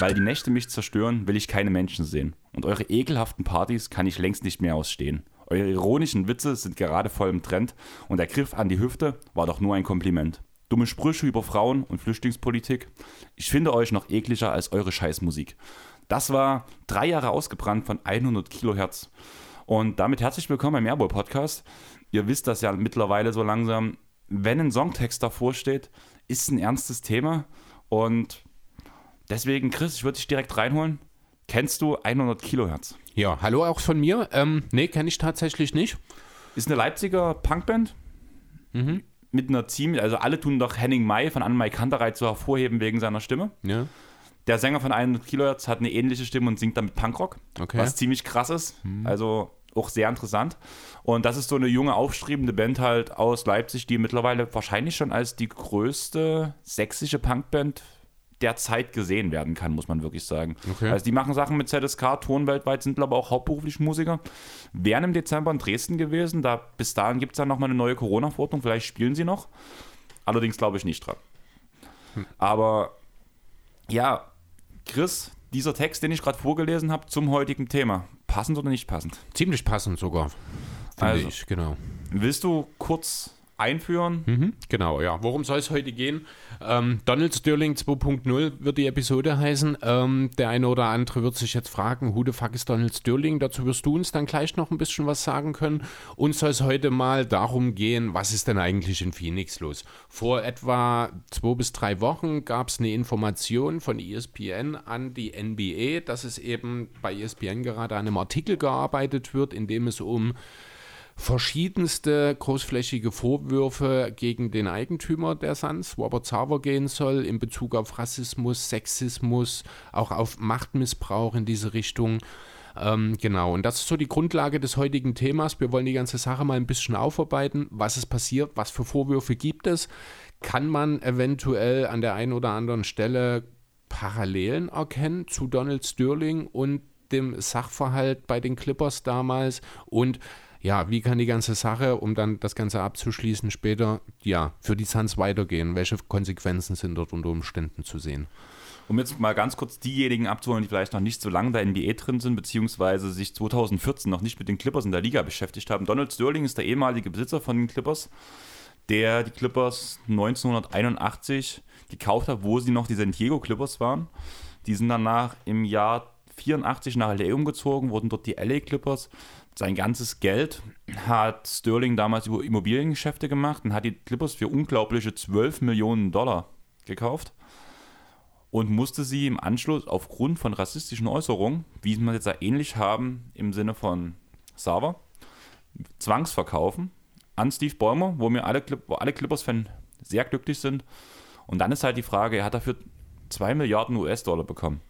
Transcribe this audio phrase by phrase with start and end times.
[0.00, 2.34] Weil die Nächte mich zerstören, will ich keine Menschen sehen.
[2.52, 5.24] Und eure ekelhaften Partys kann ich längst nicht mehr ausstehen.
[5.46, 7.74] Eure ironischen Witze sind gerade voll im Trend
[8.08, 10.42] und der Griff an die Hüfte war doch nur ein Kompliment.
[10.70, 12.88] Dumme Sprüche über Frauen und Flüchtlingspolitik.
[13.34, 15.56] Ich finde euch noch ekliger als eure Scheißmusik.
[16.10, 19.12] Das war drei Jahre ausgebrannt von 100 Kilohertz.
[19.64, 21.62] Und damit herzlich willkommen beim Airboy Podcast.
[22.10, 23.96] Ihr wisst das ja mittlerweile so langsam.
[24.26, 25.88] Wenn ein Songtext davor steht,
[26.26, 27.44] ist ein ernstes Thema.
[27.88, 28.42] Und
[29.30, 30.98] deswegen, Chris, ich würde dich direkt reinholen.
[31.46, 32.96] Kennst du 100 Kilohertz?
[33.14, 34.28] Ja, hallo auch von mir.
[34.32, 35.96] Ähm, nee, kenne ich tatsächlich nicht.
[36.56, 37.94] Ist eine Leipziger Punkband.
[38.72, 39.04] Mhm.
[39.30, 42.98] Mit einer ziemlich, also alle tun doch Henning May von Anne-Mai Kantereit so hervorheben wegen
[42.98, 43.52] seiner Stimme.
[43.62, 43.86] Ja.
[44.50, 47.78] Der Sänger von 100 Kilohertz hat eine ähnliche Stimme und singt damit Punkrock, Okay.
[47.78, 48.74] was ziemlich krass ist.
[49.04, 50.56] Also auch sehr interessant.
[51.04, 55.12] Und das ist so eine junge, aufstrebende Band halt aus Leipzig, die mittlerweile wahrscheinlich schon
[55.12, 57.84] als die größte sächsische Punkband
[58.40, 60.56] der Zeit gesehen werden kann, muss man wirklich sagen.
[60.68, 60.90] Okay.
[60.90, 64.18] Also die machen Sachen mit ZSK, Ton weltweit, sind aber auch hauptberuflich Musiker.
[64.72, 67.94] Wären im Dezember in Dresden gewesen, da bis dahin gibt es dann nochmal eine neue
[67.94, 69.46] Corona-Verordnung, vielleicht spielen sie noch.
[70.24, 71.16] Allerdings glaube ich nicht dran.
[72.38, 72.96] Aber
[73.88, 74.24] ja,
[74.92, 79.18] Chris, dieser Text, den ich gerade vorgelesen habe zum heutigen Thema, passend oder nicht passend?
[79.34, 80.32] Ziemlich passend sogar.
[80.98, 81.28] Also.
[81.28, 81.76] ich, genau.
[82.10, 83.30] Willst du kurz
[83.60, 84.24] einführen?
[84.26, 85.22] Mhm, genau, ja.
[85.22, 86.26] Worum soll es heute gehen?
[86.60, 89.78] Ähm, Donald Sterling 2.0 wird die Episode heißen.
[89.82, 93.38] Ähm, der eine oder andere wird sich jetzt fragen, who the fuck ist Donald Sterling?
[93.38, 95.84] Dazu wirst du uns dann gleich noch ein bisschen was sagen können.
[96.16, 99.84] Uns soll es heute mal darum gehen, was ist denn eigentlich in Phoenix los?
[100.08, 106.00] Vor etwa zwei bis drei Wochen gab es eine Information von ESPN an die NBA,
[106.00, 110.34] dass es eben bei ESPN gerade an einem Artikel gearbeitet wird, in dem es um
[111.20, 117.98] verschiedenste großflächige Vorwürfe gegen den Eigentümer der Suns, Robert Sarver, gehen soll, in Bezug auf
[117.98, 122.18] Rassismus, Sexismus, auch auf Machtmissbrauch in diese Richtung.
[122.74, 125.60] Ähm, genau, und das ist so die Grundlage des heutigen Themas.
[125.60, 127.66] Wir wollen die ganze Sache mal ein bisschen aufarbeiten.
[127.70, 128.52] Was ist passiert?
[128.54, 129.88] Was für Vorwürfe gibt es?
[130.40, 133.44] Kann man eventuell an der einen oder anderen Stelle
[133.90, 136.80] Parallelen erkennen zu Donald Sterling und
[137.12, 139.60] dem Sachverhalt bei den Clippers damals?
[139.84, 140.18] Und
[140.62, 144.84] ja, wie kann die ganze Sache, um dann das Ganze abzuschließen, später ja für die
[144.84, 145.74] Suns weitergehen?
[145.74, 148.26] Welche Konsequenzen sind dort unter Umständen zu sehen?
[148.88, 151.86] Um jetzt mal ganz kurz diejenigen abzuholen, die vielleicht noch nicht so lange in der
[151.86, 155.70] NBA drin sind, beziehungsweise sich 2014 noch nicht mit den Clippers in der Liga beschäftigt
[155.70, 155.86] haben.
[155.86, 158.10] Donald Sterling ist der ehemalige Besitzer von den Clippers,
[158.88, 164.08] der die Clippers 1981 gekauft hat, wo sie noch die San Diego Clippers waren.
[164.66, 169.08] Die sind danach im Jahr 84 nach LA umgezogen, wurden dort die LA Clippers.
[169.58, 170.62] Sein ganzes Geld
[171.06, 176.48] hat Sterling damals über Immobiliengeschäfte gemacht und hat die Clippers für unglaubliche 12 Millionen Dollar
[176.86, 177.32] gekauft
[178.50, 183.30] und musste sie im Anschluss aufgrund von rassistischen Äußerungen, wie wir jetzt ja ähnlich haben
[183.34, 184.14] im Sinne von
[184.56, 184.96] Sava,
[185.98, 186.90] zwangsverkaufen
[187.36, 189.68] an Steve Ballmer, wo wir alle, Clip- alle Clippers-Fans
[190.02, 190.84] sehr glücklich sind.
[191.46, 192.76] Und dann ist halt die Frage, er hat dafür
[193.28, 194.80] 2 Milliarden US-Dollar bekommen.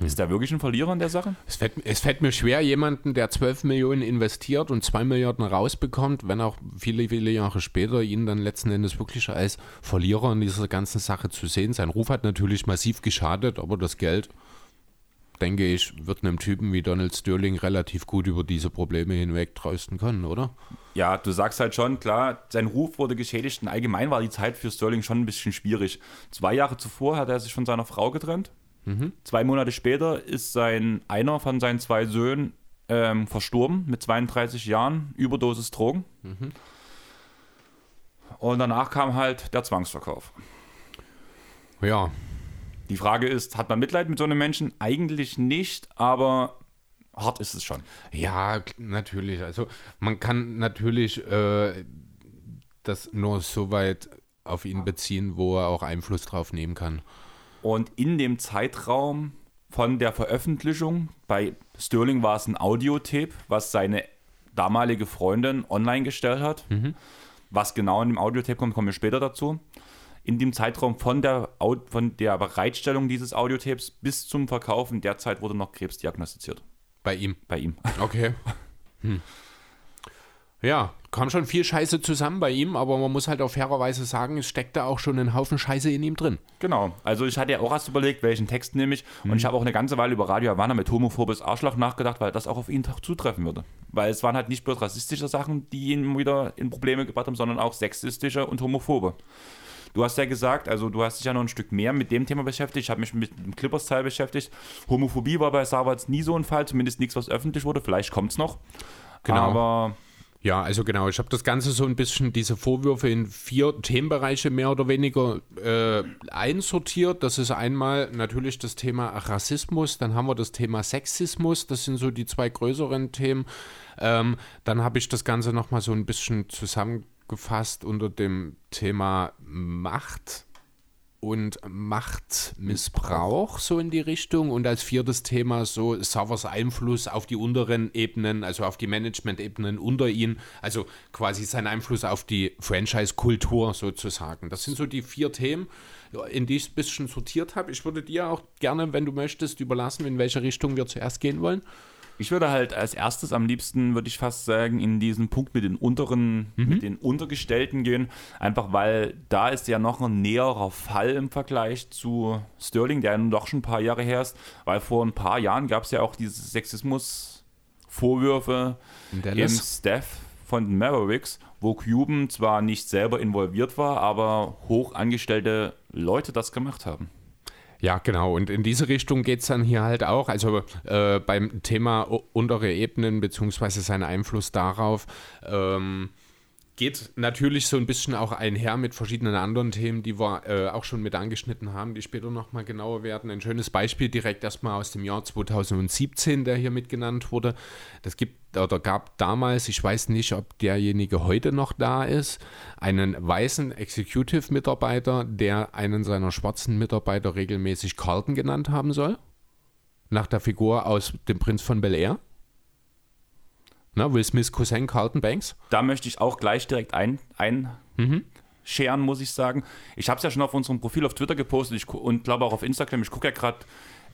[0.00, 1.36] Ist der wirklich ein Verlierer in der Sache?
[1.46, 6.26] Es fällt, es fällt mir schwer, jemanden, der 12 Millionen investiert und 2 Milliarden rausbekommt,
[6.26, 10.66] wenn auch viele, viele Jahre später ihn dann letzten Endes wirklich als Verlierer in dieser
[10.66, 11.72] ganzen Sache zu sehen.
[11.72, 14.28] Sein Ruf hat natürlich massiv geschadet, aber das Geld,
[15.40, 19.98] denke ich, wird einem Typen wie Donald Sterling relativ gut über diese Probleme hinweg trösten
[19.98, 20.54] können, oder?
[20.94, 24.56] Ja, du sagst halt schon, klar, sein Ruf wurde geschädigt und allgemein war die Zeit
[24.56, 26.00] für Sterling schon ein bisschen schwierig.
[26.30, 28.50] Zwei Jahre zuvor hat er sich von seiner Frau getrennt.
[29.24, 32.52] Zwei Monate später ist sein einer von seinen zwei Söhnen
[32.88, 36.04] ähm, verstorben mit 32 Jahren, Überdosis Drogen.
[38.38, 40.32] Und danach kam halt der Zwangsverkauf.
[41.80, 42.10] Ja,
[42.88, 44.74] Die Frage ist, hat man Mitleid mit so einem Menschen?
[44.78, 46.58] Eigentlich nicht, aber
[47.16, 47.82] hart ist es schon.
[48.12, 49.42] Ja, natürlich.
[49.42, 49.66] Also
[50.00, 51.84] man kann natürlich äh,
[52.82, 54.10] das nur so weit
[54.44, 57.00] auf ihn beziehen, wo er auch Einfluss drauf nehmen kann.
[57.62, 59.32] Und in dem Zeitraum
[59.70, 64.04] von der Veröffentlichung, bei Sterling war es ein Audiotape, was seine
[64.54, 66.64] damalige Freundin online gestellt hat.
[67.50, 69.60] Was genau in dem Audiotape kommt, kommen wir später dazu.
[70.24, 71.50] In dem Zeitraum von der,
[71.86, 76.62] von der Bereitstellung dieses Audiotapes bis zum Verkauf, in der Zeit wurde noch Krebs diagnostiziert.
[77.02, 77.36] Bei ihm.
[77.48, 77.76] Bei ihm.
[78.00, 78.34] Okay.
[79.04, 79.20] Hm.
[80.62, 84.38] Ja, kam schon viel Scheiße zusammen bei ihm, aber man muss halt auch fairerweise sagen,
[84.38, 86.38] es steckt da auch schon ein Haufen Scheiße in ihm drin.
[86.58, 86.92] Genau.
[87.04, 89.04] Also ich hatte ja auch erst überlegt, welchen Text nehme ich.
[89.24, 92.32] Und ich habe auch eine ganze Weile über Radio Havana mit homophobes Arschloch nachgedacht, weil
[92.32, 93.64] das auch auf ihn zutreffen würde.
[93.88, 97.36] Weil es waren halt nicht bloß rassistische Sachen, die ihn wieder in Probleme gebracht haben,
[97.36, 99.14] sondern auch sexistische und homophobe.
[99.92, 102.24] Du hast ja gesagt, also du hast dich ja noch ein Stück mehr mit dem
[102.24, 102.84] Thema beschäftigt.
[102.84, 104.50] Ich habe mich mit dem Clippers-Teil beschäftigt.
[104.88, 107.82] Homophobie war bei Sarwatz nie so ein Fall, zumindest nichts, was öffentlich wurde.
[107.82, 108.58] Vielleicht kommt es noch.
[109.24, 109.42] Genau.
[109.42, 109.96] Aber
[110.44, 114.50] Ja, also genau, ich habe das Ganze so ein bisschen, diese Vorwürfe in vier Themenbereiche
[114.50, 116.02] mehr oder weniger äh,
[116.32, 117.22] einsortiert.
[117.22, 121.96] Das ist einmal natürlich das Thema Rassismus, dann haben wir das Thema Sexismus, das sind
[121.96, 123.46] so die zwei größeren Themen.
[123.98, 130.46] Ähm, dann habe ich das Ganze nochmal so ein bisschen zusammengefasst unter dem Thema Macht
[131.22, 137.36] und Machtmissbrauch so in die Richtung und als viertes Thema so Savers Einfluss auf die
[137.36, 143.72] unteren Ebenen, also auf die Management-Ebenen unter ihn, also quasi sein Einfluss auf die Franchise-Kultur
[143.72, 144.50] sozusagen.
[144.50, 145.68] Das sind so die vier Themen,
[146.28, 147.70] in die ich ein bisschen sortiert habe.
[147.70, 151.40] Ich würde dir auch gerne, wenn du möchtest, überlassen, in welche Richtung wir zuerst gehen
[151.40, 151.62] wollen.
[152.22, 155.64] Ich würde halt als erstes am liebsten, würde ich fast sagen, in diesen Punkt mit
[155.64, 158.10] den unteren, mit den Untergestellten gehen.
[158.38, 163.18] Einfach weil da ist ja noch ein näherer Fall im Vergleich zu Sterling, der ja
[163.18, 164.36] nun doch schon ein paar Jahre her ist.
[164.64, 168.76] Weil vor ein paar Jahren gab es ja auch diese Sexismus-Vorwürfe
[169.24, 169.48] im?
[169.48, 176.32] Staff von den Mavericks, wo Cuban zwar nicht selber involviert war, aber hoch angestellte Leute
[176.32, 177.10] das gemacht haben.
[177.82, 178.36] Ja, genau.
[178.36, 180.28] Und in diese Richtung geht es dann hier halt auch.
[180.28, 182.02] Also äh, beim Thema
[182.32, 185.06] untere Ebenen beziehungsweise sein Einfluss darauf
[185.44, 186.10] ähm,
[186.76, 190.84] geht natürlich so ein bisschen auch einher mit verschiedenen anderen Themen, die wir äh, auch
[190.84, 193.30] schon mit angeschnitten haben, die später nochmal genauer werden.
[193.30, 197.54] Ein schönes Beispiel direkt erstmal aus dem Jahr 2017, der hier mit genannt wurde.
[198.02, 202.44] Das gibt oder gab damals, ich weiß nicht, ob derjenige heute noch da ist,
[202.76, 209.18] einen weißen Executive-Mitarbeiter, der einen seiner schwarzen Mitarbeiter regelmäßig Carlton genannt haben soll.
[210.10, 212.18] Nach der Figur aus dem Prinz von Bel Air.
[213.94, 215.54] Na, Will Smiths Cousin Carlton Banks.
[215.68, 219.64] da möchte ich auch gleich direkt ein, einscheren, muss ich sagen.
[219.96, 222.54] Ich habe es ja schon auf unserem Profil auf Twitter gepostet ich, und glaube auch
[222.54, 223.02] auf Instagram.
[223.02, 223.58] Ich gucke ja gerade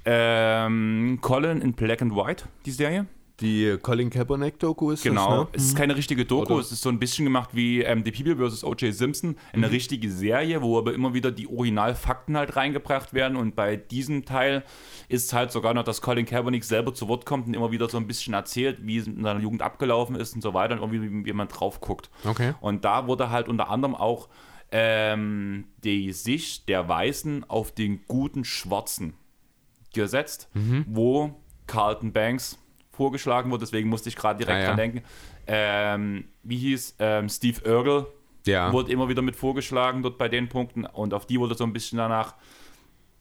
[0.04, 3.06] ähm, Colin in Black and White, die Serie.
[3.40, 6.82] Die Colin Kaepernick Doku ist Genau, das, es ist keine richtige Doku, Oder- es ist
[6.82, 8.64] so ein bisschen gemacht wie ähm, The People vs.
[8.64, 8.92] O.J.
[8.92, 13.76] Simpson, eine richtige Serie, wo aber immer wieder die Originalfakten halt reingebracht werden und bei
[13.76, 14.64] diesem Teil
[15.08, 17.88] ist es halt sogar noch, dass Colin Kaepernick selber zu Wort kommt und immer wieder
[17.88, 20.92] so ein bisschen erzählt, wie es in seiner Jugend abgelaufen ist und so weiter und
[20.92, 22.10] irgendwie wie, man drauf guckt.
[22.24, 22.54] Okay.
[22.60, 24.28] Und da wurde halt unter anderem auch
[24.72, 29.14] ähm, die Sicht der Weißen auf den guten Schwarzen
[29.94, 30.48] gesetzt,
[30.86, 32.58] wo Carlton Banks
[32.98, 33.60] vorgeschlagen wurde.
[33.64, 34.66] Deswegen musste ich gerade direkt Ah, ja.
[34.66, 35.02] dran denken.
[35.46, 38.06] Ähm, wie hieß ähm, Steve Urkel?
[38.46, 38.72] Ja.
[38.72, 41.72] Wurde immer wieder mit vorgeschlagen dort bei den Punkten und auf die wurde so ein
[41.72, 42.34] bisschen danach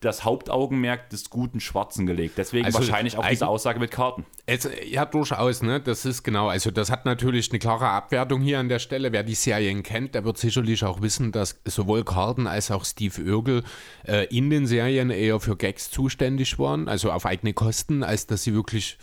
[0.00, 2.38] das Hauptaugenmerk des guten Schwarzen gelegt.
[2.38, 4.24] Deswegen Also wahrscheinlich auch diese Aussage mit Karten.
[4.46, 5.80] Es, ja, durchaus, ne?
[5.80, 6.48] Das ist genau.
[6.48, 9.10] Also, das hat natürlich eine klare Abwertung hier an der Stelle.
[9.10, 13.20] Wer die Serien kennt, der wird sicherlich auch wissen, dass sowohl Carlton als auch Steve
[13.22, 13.64] Urkel
[14.06, 18.44] äh, in den Serien eher für Gags zuständig waren, also auf eigene Kosten, als dass
[18.44, 18.98] sie wirklich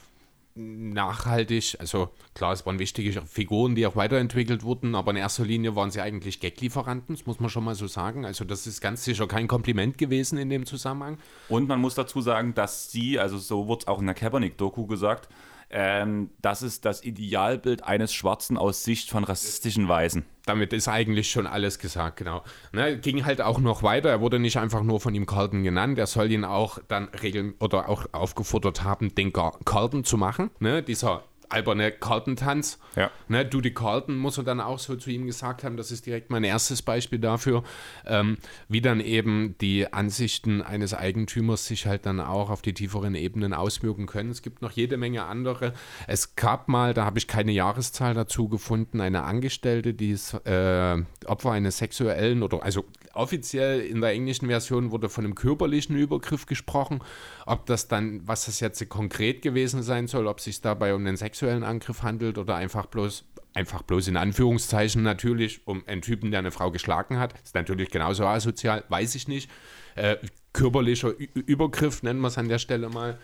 [0.55, 5.75] nachhaltig, also klar, es waren wichtige Figuren, die auch weiterentwickelt wurden, aber in erster Linie
[5.75, 8.25] waren sie eigentlich Gag-Lieferanten, das muss man schon mal so sagen.
[8.25, 11.17] Also das ist ganz sicher kein Kompliment gewesen in dem Zusammenhang.
[11.49, 14.85] Und man muss dazu sagen, dass sie, also so wurde es auch in der Kaepernick-Doku
[14.87, 15.27] gesagt,
[15.69, 20.25] ähm, das ist das Idealbild eines Schwarzen aus Sicht von rassistischen Weißen.
[20.45, 22.43] damit ist eigentlich schon alles gesagt, genau.
[22.71, 24.09] Ne, ging halt auch noch weiter.
[24.09, 25.97] Er wurde nicht einfach nur von ihm Carlton genannt.
[25.97, 30.51] Er soll ihn auch dann regeln oder auch aufgefordert haben, den Carlton zu machen.
[30.59, 32.79] Ne, dieser alberne Carlton-Tanz.
[32.95, 33.11] Ja.
[33.27, 35.77] Ne, die Carlton muss er dann auch so zu ihm gesagt haben.
[35.77, 37.63] Das ist direkt mein erstes Beispiel dafür,
[38.05, 38.37] ähm,
[38.67, 43.53] wie dann eben die Ansichten eines Eigentümers sich halt dann auch auf die tieferen Ebenen
[43.53, 44.31] auswirken können.
[44.31, 45.73] Es gibt noch jede Menge andere.
[46.07, 51.03] Es gab mal, da habe ich keine Jahreszahl dazu gefunden, eine Angestellte, die ist äh,
[51.25, 56.45] Opfer eines sexuellen oder also offiziell in der englischen Version wurde von einem körperlichen Übergriff
[56.45, 56.99] gesprochen.
[57.45, 61.05] Ob das dann, was das jetzt konkret gewesen sein soll, ob es sich dabei um
[61.05, 66.31] einen sexuellen Angriff handelt oder einfach bloß, einfach bloß in Anführungszeichen natürlich um einen Typen,
[66.31, 69.51] der eine Frau geschlagen hat, ist natürlich genauso asozial, weiß ich nicht.
[69.95, 70.17] Äh,
[70.53, 73.19] körperlicher Ü Übergriff nennen wir es an der Stelle mal.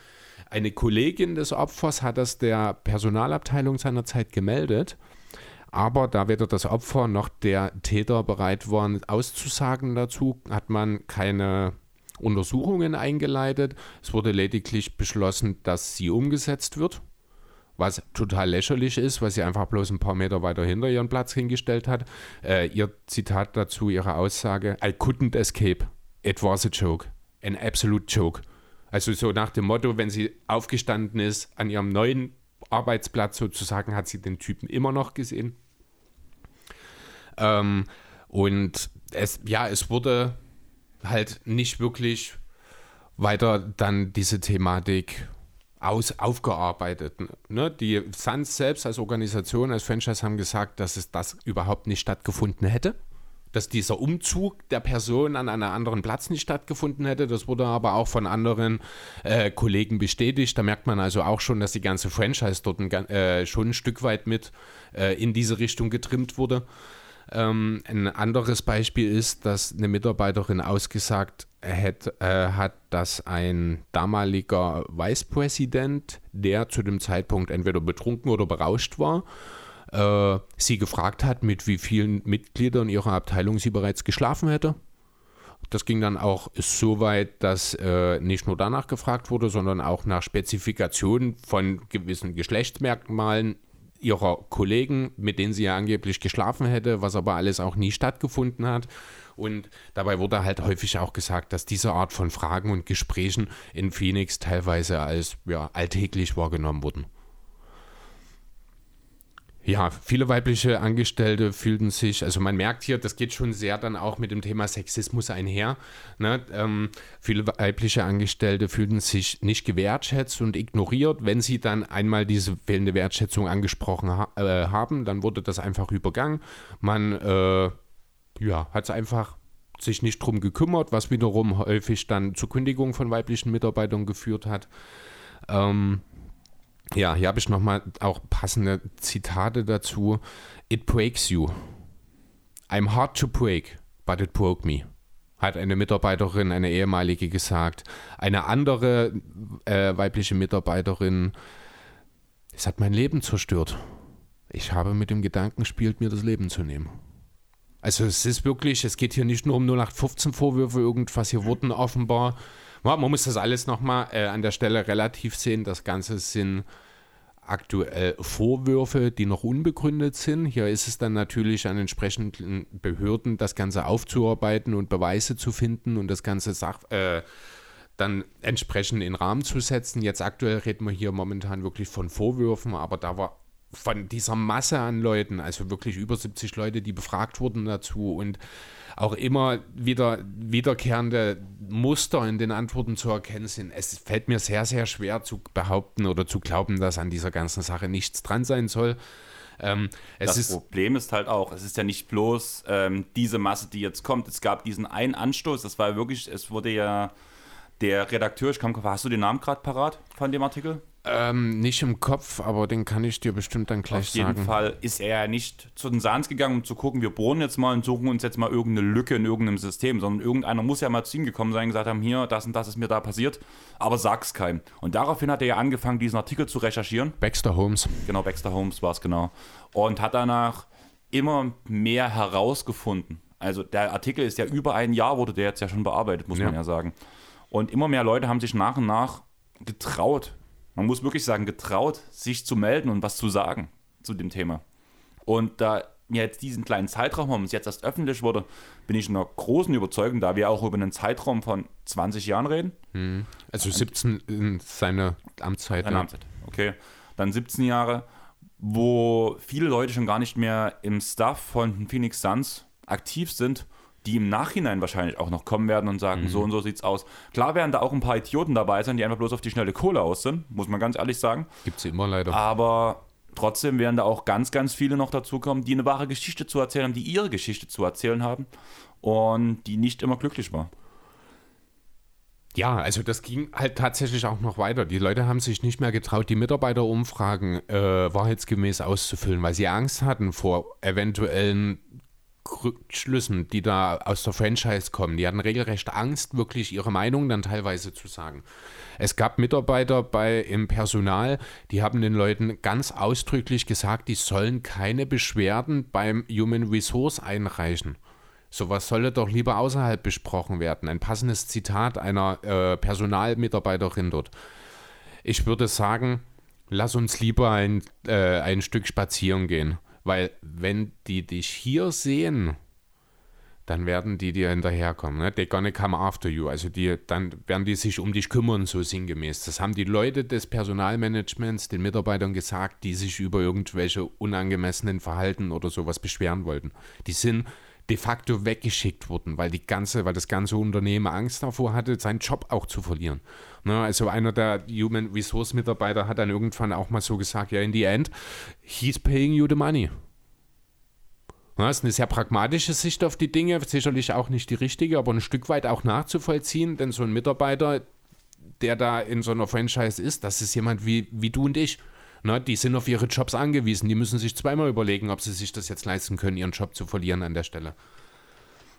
[0.50, 4.98] Eine Kollegin des Opfers hat das der Personalabteilung seinerzeit gemeldet.
[5.72, 11.74] Aber da weder das Opfer noch der Täter bereit waren, auszusagen dazu, hat man keine
[12.22, 13.76] Untersuchungen eingeleitet.
[14.02, 17.02] Es wurde lediglich beschlossen, dass sie umgesetzt wird,
[17.78, 21.34] was total lächerlich ist, weil sie einfach bloß ein paar Meter weiter hinter ihren Platz
[21.34, 22.06] hingestellt hat.
[22.44, 25.88] Äh, ihr Zitat dazu, ihre Aussage: I couldn't escape.
[26.24, 27.08] It was a joke.
[27.44, 28.42] An absolute joke.
[28.92, 32.36] Also so nach dem Motto, wenn sie aufgestanden ist an ihrem neuen
[32.70, 35.56] Arbeitsplatz sozusagen, hat sie den Typen immer noch gesehen.
[37.38, 37.86] Ähm,
[38.28, 40.38] und es, ja, es wurde
[41.04, 42.34] halt nicht wirklich
[43.18, 45.28] weiter dann diese Thematik
[45.82, 47.16] aus, aufgearbeitet.
[47.50, 47.72] Ne?
[47.72, 52.68] Die Suns selbst als Organisation, als Franchise haben gesagt, dass es das überhaupt nicht stattgefunden
[52.68, 52.96] hätte.
[53.52, 57.28] Dass dieser Umzug der Person an einen anderen Platz nicht stattgefunden hätte.
[57.28, 58.80] Das wurde aber auch von anderen
[59.24, 60.58] äh, Kollegen bestätigt.
[60.58, 63.74] Da merkt man also auch schon, dass die ganze Franchise dort ein, äh, schon ein
[63.74, 64.54] Stück weit mit
[64.96, 66.66] äh, in diese Richtung getrimmt wurde.
[67.32, 74.84] Ähm, ein anderes Beispiel ist, dass eine Mitarbeiterin ausgesagt hat, äh, hat, dass ein damaliger
[74.90, 79.24] Vicepräsident, der zu dem Zeitpunkt entweder betrunken oder berauscht war,
[79.92, 84.76] äh, sie gefragt hat, mit wie vielen Mitgliedern ihrer Abteilung sie bereits geschlafen hätte.
[85.70, 90.06] Das ging dann auch so weit, dass äh, nicht nur danach gefragt wurde, sondern auch
[90.06, 93.56] nach Spezifikationen von gewissen Geschlechtsmerkmalen
[94.02, 98.66] ihrer Kollegen, mit denen sie ja angeblich geschlafen hätte, was aber alles auch nie stattgefunden
[98.66, 98.88] hat.
[99.36, 103.92] Und dabei wurde halt häufig auch gesagt, dass diese Art von Fragen und Gesprächen in
[103.92, 107.06] Phoenix teilweise als ja, alltäglich wahrgenommen wurden.
[109.64, 113.96] Ja, viele weibliche Angestellte fühlten sich, also man merkt hier, das geht schon sehr dann
[113.96, 115.78] auch mit dem Thema Sexismus einher.
[116.18, 116.44] Ne?
[116.52, 116.90] Ähm,
[117.20, 121.20] viele weibliche Angestellte fühlten sich nicht gewertschätzt und ignoriert.
[121.24, 125.92] Wenn sie dann einmal diese fehlende Wertschätzung angesprochen ha äh, haben, dann wurde das einfach
[125.92, 126.42] übergangen.
[126.80, 127.70] Man äh,
[128.40, 129.38] ja, hat es einfach
[129.80, 134.68] sich nicht drum gekümmert, was wiederum häufig dann zur Kündigung von weiblichen Mitarbeitern geführt hat.
[135.48, 136.02] Ähm,
[136.96, 140.20] ja, hier habe ich nochmal auch passende Zitate dazu.
[140.70, 141.50] It breaks you.
[142.70, 144.86] I'm hard to break, but it broke me.
[145.38, 147.84] Hat eine Mitarbeiterin, eine ehemalige gesagt.
[148.18, 149.14] Eine andere
[149.66, 151.34] äh, weibliche Mitarbeiterin,
[152.54, 153.78] es hat mein Leben zerstört.
[154.50, 156.90] Ich habe mit dem Gedanken gespielt, mir das Leben zu nehmen.
[157.82, 161.72] Also es ist wirklich, es geht hier nicht nur um 0815 Vorwürfe, irgendwas, hier wurden
[161.72, 162.38] offenbar
[162.84, 165.64] man muss das alles nochmal äh, an der Stelle relativ sehen.
[165.64, 166.64] Das Ganze sind
[167.42, 170.46] aktuell Vorwürfe, die noch unbegründet sind.
[170.46, 175.98] Hier ist es dann natürlich an entsprechenden Behörden, das Ganze aufzuarbeiten und Beweise zu finden
[175.98, 177.24] und das Ganze Sach äh,
[177.98, 180.02] dann entsprechend in Rahmen zu setzen.
[180.02, 183.38] Jetzt aktuell reden wir hier momentan wirklich von Vorwürfen, aber da war
[183.74, 188.38] von dieser Masse an Leuten, also wirklich über 70 Leute, die befragt wurden dazu und
[188.96, 193.72] auch immer wieder wiederkehrende Muster in den Antworten zu erkennen sind.
[193.72, 197.62] Es fällt mir sehr, sehr schwer zu behaupten oder zu glauben, dass an dieser ganzen
[197.62, 198.98] Sache nichts dran sein soll.
[199.60, 203.68] Ähm, das ist Problem ist halt auch, es ist ja nicht bloß ähm, diese Masse,
[203.72, 204.28] die jetzt kommt.
[204.28, 207.12] Es gab diesen einen Anstoß, das war wirklich, es wurde ja
[207.80, 210.82] der Redakteur, ich kann, hast du den Namen gerade parat von dem Artikel?
[211.04, 214.24] Ähm, nicht im Kopf, aber den kann ich dir bestimmt dann gleich sagen.
[214.24, 217.10] Auf jeden Fall ist er ja nicht zu den Sans gegangen, um zu gucken, wir
[217.10, 220.62] bohren jetzt mal und suchen uns jetzt mal irgendeine Lücke in irgendeinem System, sondern irgendeiner
[220.62, 222.78] muss ja mal zu ihm gekommen sein und gesagt haben, hier, das und das ist
[222.78, 223.40] mir da passiert,
[223.80, 224.62] aber sag's keinem.
[224.80, 227.14] Und daraufhin hat er ja angefangen, diesen Artikel zu recherchieren.
[227.20, 227.90] Baxter Holmes.
[228.06, 229.32] Genau, Baxter Holmes war es genau.
[229.74, 230.68] Und hat danach
[231.10, 233.22] immer mehr herausgefunden.
[233.40, 236.38] Also der Artikel ist ja über ein Jahr, wurde der jetzt ja schon bearbeitet, muss
[236.38, 236.46] ja.
[236.46, 236.94] man ja sagen.
[237.50, 239.24] Und immer mehr Leute haben sich nach und nach
[239.66, 240.36] getraut,
[240.76, 243.70] man muss wirklich sagen, getraut, sich zu melden und was zu sagen
[244.04, 244.62] zu dem Thema.
[245.26, 248.46] Und da wir jetzt diesen kleinen Zeitraum haben, es jetzt erst öffentlich wurde,
[248.88, 252.48] bin ich in einer großen Überzeugung, da wir auch über einen Zeitraum von 20 Jahren
[252.48, 252.72] reden.
[252.94, 253.26] Hm.
[253.52, 255.86] Also 17 in seine Amtszeit.
[255.86, 256.74] Seine Amtszeit, okay.
[257.16, 258.04] Dann 17 Jahre,
[258.58, 263.66] wo viele Leute schon gar nicht mehr im Staff von Phoenix Suns aktiv sind
[264.06, 266.28] die im Nachhinein wahrscheinlich auch noch kommen werden und sagen, mhm.
[266.30, 267.06] so und so sieht's aus.
[267.34, 269.74] Klar werden da auch ein paar Idioten dabei sein, die einfach bloß auf die schnelle
[269.74, 271.46] Kohle aus sind, muss man ganz ehrlich sagen.
[271.64, 272.34] Gibt's immer leider.
[272.34, 273.06] Aber
[273.36, 276.86] trotzdem werden da auch ganz, ganz viele noch dazukommen, die eine wahre Geschichte zu erzählen
[276.86, 278.48] haben, die ihre Geschichte zu erzählen haben
[279.02, 280.70] und die nicht immer glücklich war.
[282.56, 284.86] Ja, also das ging halt tatsächlich auch noch weiter.
[284.86, 290.02] Die Leute haben sich nicht mehr getraut, die Mitarbeiterumfragen äh, wahrheitsgemäß auszufüllen, weil sie Angst
[290.02, 291.80] hatten vor eventuellen
[292.64, 295.18] Rückschlüssen, die da aus der Franchise kommen.
[295.18, 298.44] Die hatten regelrecht Angst, wirklich ihre Meinung dann teilweise zu sagen.
[299.00, 301.40] Es gab Mitarbeiter bei im Personal,
[301.72, 307.98] die haben den Leuten ganz ausdrücklich gesagt, die sollen keine Beschwerden beim Human Resource einreichen.
[308.50, 310.90] Sowas solle doch lieber außerhalb besprochen werden.
[310.90, 314.30] Ein passendes Zitat einer äh, Personalmitarbeiterin dort.
[315.24, 316.22] Ich würde sagen,
[316.70, 319.78] lass uns lieber ein, äh, ein Stück spazieren gehen.
[320.04, 322.56] Weil wenn die dich hier sehen,
[323.66, 325.20] dann werden die dir hinterherkommen.
[325.20, 325.30] Ne?
[325.30, 326.50] They're gonna come after you.
[326.50, 329.46] Also die, dann werden die sich um dich kümmern, so sinngemäß.
[329.46, 335.52] Das haben die Leute des Personalmanagements den Mitarbeitern gesagt, die sich über irgendwelche unangemessenen Verhalten
[335.52, 336.72] oder sowas beschweren wollten.
[337.08, 337.46] Die sind
[337.90, 342.20] de facto weggeschickt worden, weil die ganze, weil das ganze Unternehmen Angst davor hatte, seinen
[342.20, 343.22] Job auch zu verlieren.
[343.64, 347.62] Ne, also einer der Human Resource Mitarbeiter hat dann irgendwann auch mal so gesagt, ja,
[347.62, 348.10] in the end,
[348.62, 349.90] he's paying you the money.
[351.58, 355.14] Das ist eine sehr pragmatische Sicht auf die Dinge, sicherlich auch nicht die richtige, aber
[355.14, 357.82] ein Stück weit auch nachzuvollziehen, denn so ein Mitarbeiter,
[358.62, 361.78] der da in so einer Franchise ist, das ist jemand wie, wie du und ich.
[362.24, 363.90] Na, die sind auf ihre Jobs angewiesen.
[363.90, 366.86] Die müssen sich zweimal überlegen, ob sie sich das jetzt leisten können, ihren Job zu
[366.86, 367.76] verlieren an der Stelle.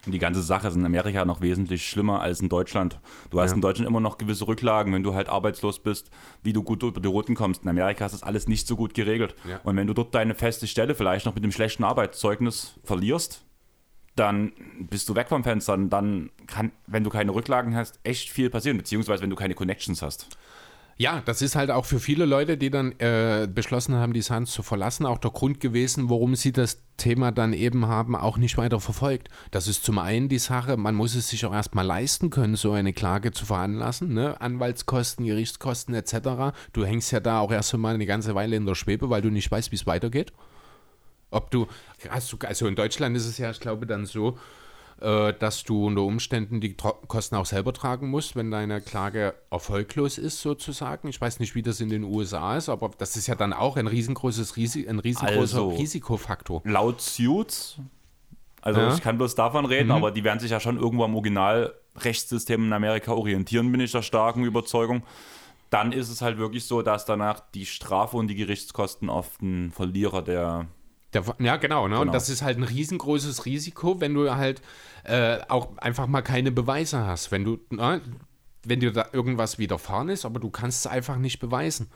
[0.05, 2.99] Und die ganze Sache ist in Amerika noch wesentlich schlimmer als in Deutschland.
[3.31, 3.55] Du hast ja.
[3.55, 6.11] in Deutschland immer noch gewisse Rücklagen, wenn du halt arbeitslos bist,
[6.43, 7.63] wie du gut über die Roten kommst.
[7.63, 9.37] In Amerika ist das alles nicht so gut geregelt.
[9.49, 9.61] Ja.
[9.63, 13.45] Und wenn du dort deine feste Stelle vielleicht noch mit einem schlechten Arbeitszeugnis verlierst,
[14.17, 15.75] dann bist du weg vom Fenster.
[15.75, 19.55] Und dann kann, wenn du keine Rücklagen hast, echt viel passieren, beziehungsweise wenn du keine
[19.55, 20.37] Connections hast.
[20.99, 24.53] Ja, das ist halt auch für viele Leute, die dann äh, beschlossen haben, die Suns
[24.53, 28.59] zu verlassen, auch der Grund gewesen, warum sie das Thema dann eben haben, auch nicht
[28.59, 29.29] weiter verfolgt.
[29.51, 32.73] Das ist zum einen die Sache, man muss es sich auch erstmal leisten können, so
[32.73, 34.41] eine Klage zu veranlassen, ne?
[34.41, 36.55] Anwaltskosten, Gerichtskosten etc.
[36.73, 39.31] Du hängst ja da auch erst einmal eine ganze Weile in der Schwebe, weil du
[39.31, 40.33] nicht weißt, wie es weitergeht.
[41.31, 41.67] Ob du,
[42.11, 44.39] hast du, also in Deutschland ist es ja, ich glaube, dann so,
[45.03, 50.17] äh, dass du unter Umständen die Kosten auch selber tragen musst, wenn deine Klage erfolglos
[50.17, 51.09] ist, sozusagen.
[51.09, 53.77] Ich weiß nicht, wie das in den USA ist, aber das ist ja dann auch
[53.77, 56.63] ein riesengroßes Risi ein riesengroßer also, Risikofaktor.
[56.65, 57.79] Laut Suits,
[58.61, 58.95] also ja.
[58.95, 59.93] ich kann bloß davon reden, mhm.
[59.93, 64.03] aber die werden sich ja schon irgendwo am Originalrechtssystem in Amerika orientieren, bin ich der
[64.03, 65.03] starken Überzeugung
[65.71, 69.71] dann ist es halt wirklich so, dass danach die Strafe und die Gerichtskosten auf den
[69.71, 70.67] Verlierer der
[71.15, 71.95] der, ja, genau, ne?
[71.95, 72.03] genau.
[72.03, 74.63] Und das ist halt ein riesengroßes Risiko, wenn du halt
[75.05, 77.31] äh, auch einfach mal keine Beweise hast.
[77.31, 78.01] Wenn du, ne,
[78.65, 81.91] wenn dir da irgendwas widerfahren ist, aber du kannst es einfach nicht beweisen.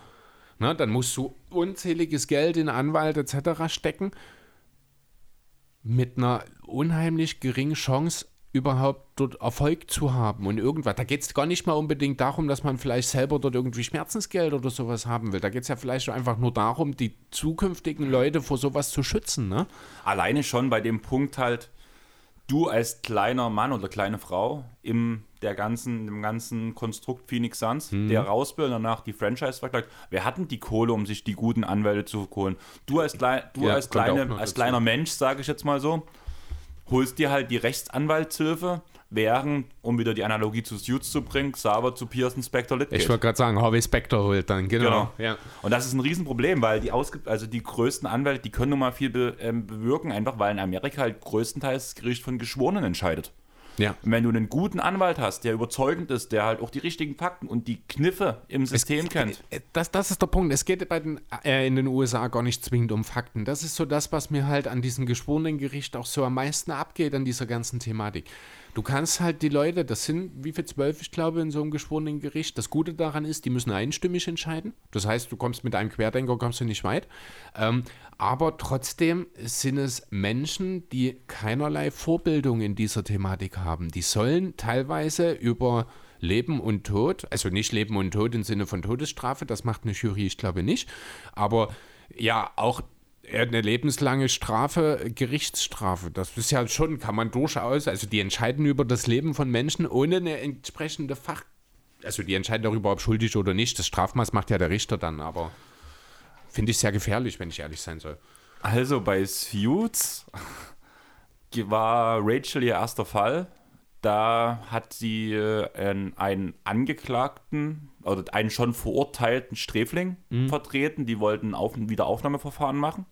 [0.59, 0.75] Ne?
[0.75, 3.73] Dann musst du unzähliges Geld in Anwalt etc.
[3.73, 4.11] stecken
[5.83, 10.95] mit einer unheimlich geringen Chance, überhaupt dort Erfolg zu haben und irgendwas.
[10.95, 14.55] Da geht es gar nicht mal unbedingt darum, dass man vielleicht selber dort irgendwie Schmerzensgeld
[14.55, 15.41] oder sowas haben will.
[15.41, 19.49] Da geht es ja vielleicht einfach nur darum, die zukünftigen Leute vor sowas zu schützen.
[19.49, 19.67] Ne?
[20.05, 21.71] Alleine schon bei dem Punkt halt,
[22.47, 27.93] du als kleiner Mann oder kleine Frau im der ganzen, im ganzen Konstrukt Phoenix Suns,
[27.93, 28.09] hm.
[28.09, 29.89] der raus will und danach die Franchise verklagt.
[30.11, 32.57] Wer hatten die Kohle, um sich die guten Anwälte zu holen?
[32.87, 36.07] Du als, du ja, als, kleine, als kleiner Mensch, sage ich jetzt mal so,
[36.91, 41.95] holst dir halt die Rechtsanwaltshilfe, während, um wieder die Analogie zu Suits zu bringen, Xaver
[41.95, 43.01] zu Pearson Spector Litgate.
[43.01, 44.85] Ich wollte gerade sagen, Harvey Spector holt dann, genau.
[44.85, 45.13] genau.
[45.19, 45.39] Ja.
[45.63, 48.81] Und das ist ein Riesenproblem, weil die ausgibt, also die größten Anwälte, die können nun
[48.81, 52.85] mal viel be, ähm, bewirken, einfach weil in Amerika halt größtenteils das Gericht von Geschworenen
[52.85, 53.33] entscheidet.
[53.79, 53.95] Ja.
[54.03, 57.15] Und wenn du einen guten Anwalt hast, der überzeugend ist, der halt auch die richtigen
[57.15, 59.45] Fakten und die Kniffe im System es, kennt.
[59.51, 60.53] Äh, das, das ist der Punkt.
[60.53, 63.45] Es geht bei den, äh, in den USA gar nicht zwingend um Fakten.
[63.45, 66.71] Das ist so das, was mir halt an diesem geschworenen Gericht auch so am meisten
[66.71, 68.27] abgeht, an dieser ganzen Thematik.
[68.77, 71.71] Du kannst halt die Leute, das sind wie viel zwölf, ich glaube, in so einem
[71.71, 72.59] geschworenen Gericht.
[72.59, 74.75] Das Gute daran ist, die müssen einstimmig entscheiden.
[74.91, 77.09] Das heißt, du kommst mit einem Querdenker, kommst du nicht weit.
[77.55, 77.85] Ähm,
[78.19, 83.89] aber trotzdem sind es Menschen, die keinerlei Vorbildung in dieser Thematik haben.
[83.89, 85.87] Die sollen teilweise über
[86.21, 89.93] Leben und Tod, also nicht Leben und Tod im Sinne von Todesstrafe, das macht eine
[89.93, 90.87] Jury, ich glaube nicht,
[91.33, 91.75] aber
[92.15, 92.83] ja, auch
[93.33, 96.11] eine lebenslange Strafe, Gerichtsstrafe.
[96.11, 99.87] Das ist ja schon, kann man durchaus, also die entscheiden über das Leben von Menschen
[99.87, 101.45] ohne eine entsprechende Fach.
[102.05, 103.79] Also die entscheiden darüber, ob schuldig oder nicht.
[103.79, 105.51] Das Strafmaß macht ja der Richter dann, aber
[106.49, 108.19] finde ich sehr gefährlich, wenn ich ehrlich sein soll.
[108.63, 110.27] Also bei Suits
[111.57, 113.49] war Rachel ihr erster Fall.
[114.03, 115.69] Da hat sie äh,
[116.17, 120.49] einen Angeklagten oder einen schon verurteilten Sträfling mhm.
[120.49, 121.07] vertreten.
[121.07, 123.07] Die wollten ein Wiederaufnahmeverfahren machen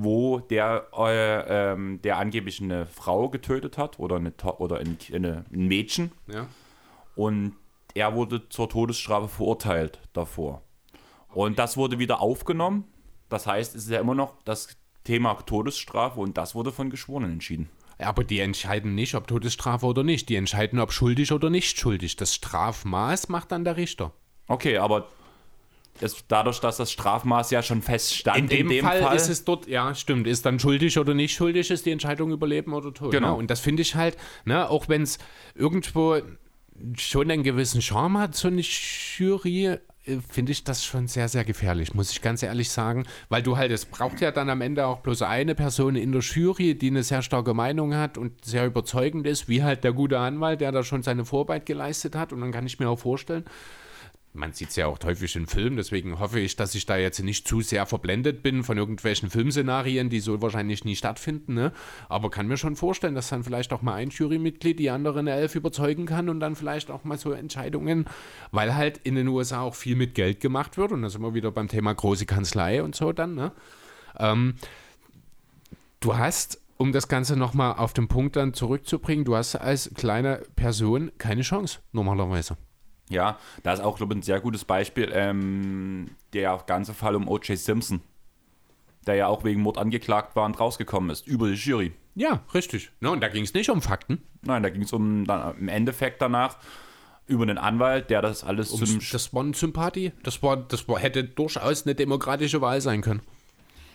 [0.00, 5.44] wo der, äh, ähm, der angeblich eine Frau getötet hat oder, eine, oder ein, eine,
[5.52, 6.12] ein Mädchen.
[6.26, 6.46] Ja.
[7.16, 7.56] Und
[7.94, 10.62] er wurde zur Todesstrafe verurteilt davor.
[11.32, 12.84] Und das wurde wieder aufgenommen.
[13.28, 17.32] Das heißt, es ist ja immer noch das Thema Todesstrafe und das wurde von Geschworenen
[17.32, 17.68] entschieden.
[17.98, 20.28] Aber die entscheiden nicht, ob Todesstrafe oder nicht.
[20.28, 22.14] Die entscheiden, ob schuldig oder nicht schuldig.
[22.14, 24.12] Das Strafmaß macht dann der Richter.
[24.46, 25.08] Okay, aber
[26.02, 28.38] ist dadurch, dass das Strafmaß ja schon feststand.
[28.38, 31.14] In dem, in dem Fall, Fall, ist es dort, ja, stimmt, ist dann schuldig oder
[31.14, 33.10] nicht schuldig, ist die Entscheidung über Leben oder Tod.
[33.10, 33.32] Genau.
[33.32, 33.34] Ne?
[33.34, 35.18] Und das finde ich halt, ne, auch wenn es
[35.54, 36.18] irgendwo
[36.96, 41.44] schon einen gewissen Charme hat, so eine Jury, äh, finde ich das schon sehr, sehr
[41.44, 43.04] gefährlich, muss ich ganz ehrlich sagen.
[43.28, 46.22] Weil du halt, es braucht ja dann am Ende auch bloß eine Person in der
[46.22, 50.18] Jury, die eine sehr starke Meinung hat und sehr überzeugend ist, wie halt der gute
[50.18, 52.32] Anwalt, der da schon seine Vorarbeit geleistet hat.
[52.32, 53.44] Und dann kann ich mir auch vorstellen,
[54.38, 57.20] man sieht es ja auch häufig in Filmen, deswegen hoffe ich, dass ich da jetzt
[57.22, 61.54] nicht zu sehr verblendet bin von irgendwelchen Filmszenarien, die so wahrscheinlich nie stattfinden.
[61.54, 61.72] Ne?
[62.08, 65.54] Aber kann mir schon vorstellen, dass dann vielleicht auch mal ein Jurymitglied die anderen elf
[65.54, 68.06] überzeugen kann und dann vielleicht auch mal so Entscheidungen,
[68.52, 71.34] weil halt in den USA auch viel mit Geld gemacht wird und da sind wir
[71.34, 73.34] wieder beim Thema große Kanzlei und so dann.
[73.34, 73.52] Ne?
[74.18, 74.54] Ähm,
[76.00, 80.42] du hast um das Ganze nochmal auf den Punkt dann zurückzubringen, du hast als kleine
[80.54, 82.56] Person keine Chance, normalerweise.
[83.10, 87.26] Ja, da ist auch, glaube ich, ein sehr gutes Beispiel, ähm, der ganze Fall um
[87.26, 87.58] O.J.
[87.58, 88.00] Simpson,
[89.06, 91.92] der ja auch wegen Mord angeklagt war und rausgekommen ist, über die Jury.
[92.14, 92.90] Ja, richtig.
[93.00, 94.22] No, und da ging es nicht um Fakten.
[94.42, 96.56] Nein, da ging es um dann im Endeffekt danach
[97.28, 98.98] über einen Anwalt, der das alles um, zum.
[99.12, 100.12] Das war eine Sympathie.
[100.22, 103.22] Das, war, das war, hätte durchaus eine demokratische Wahl sein können.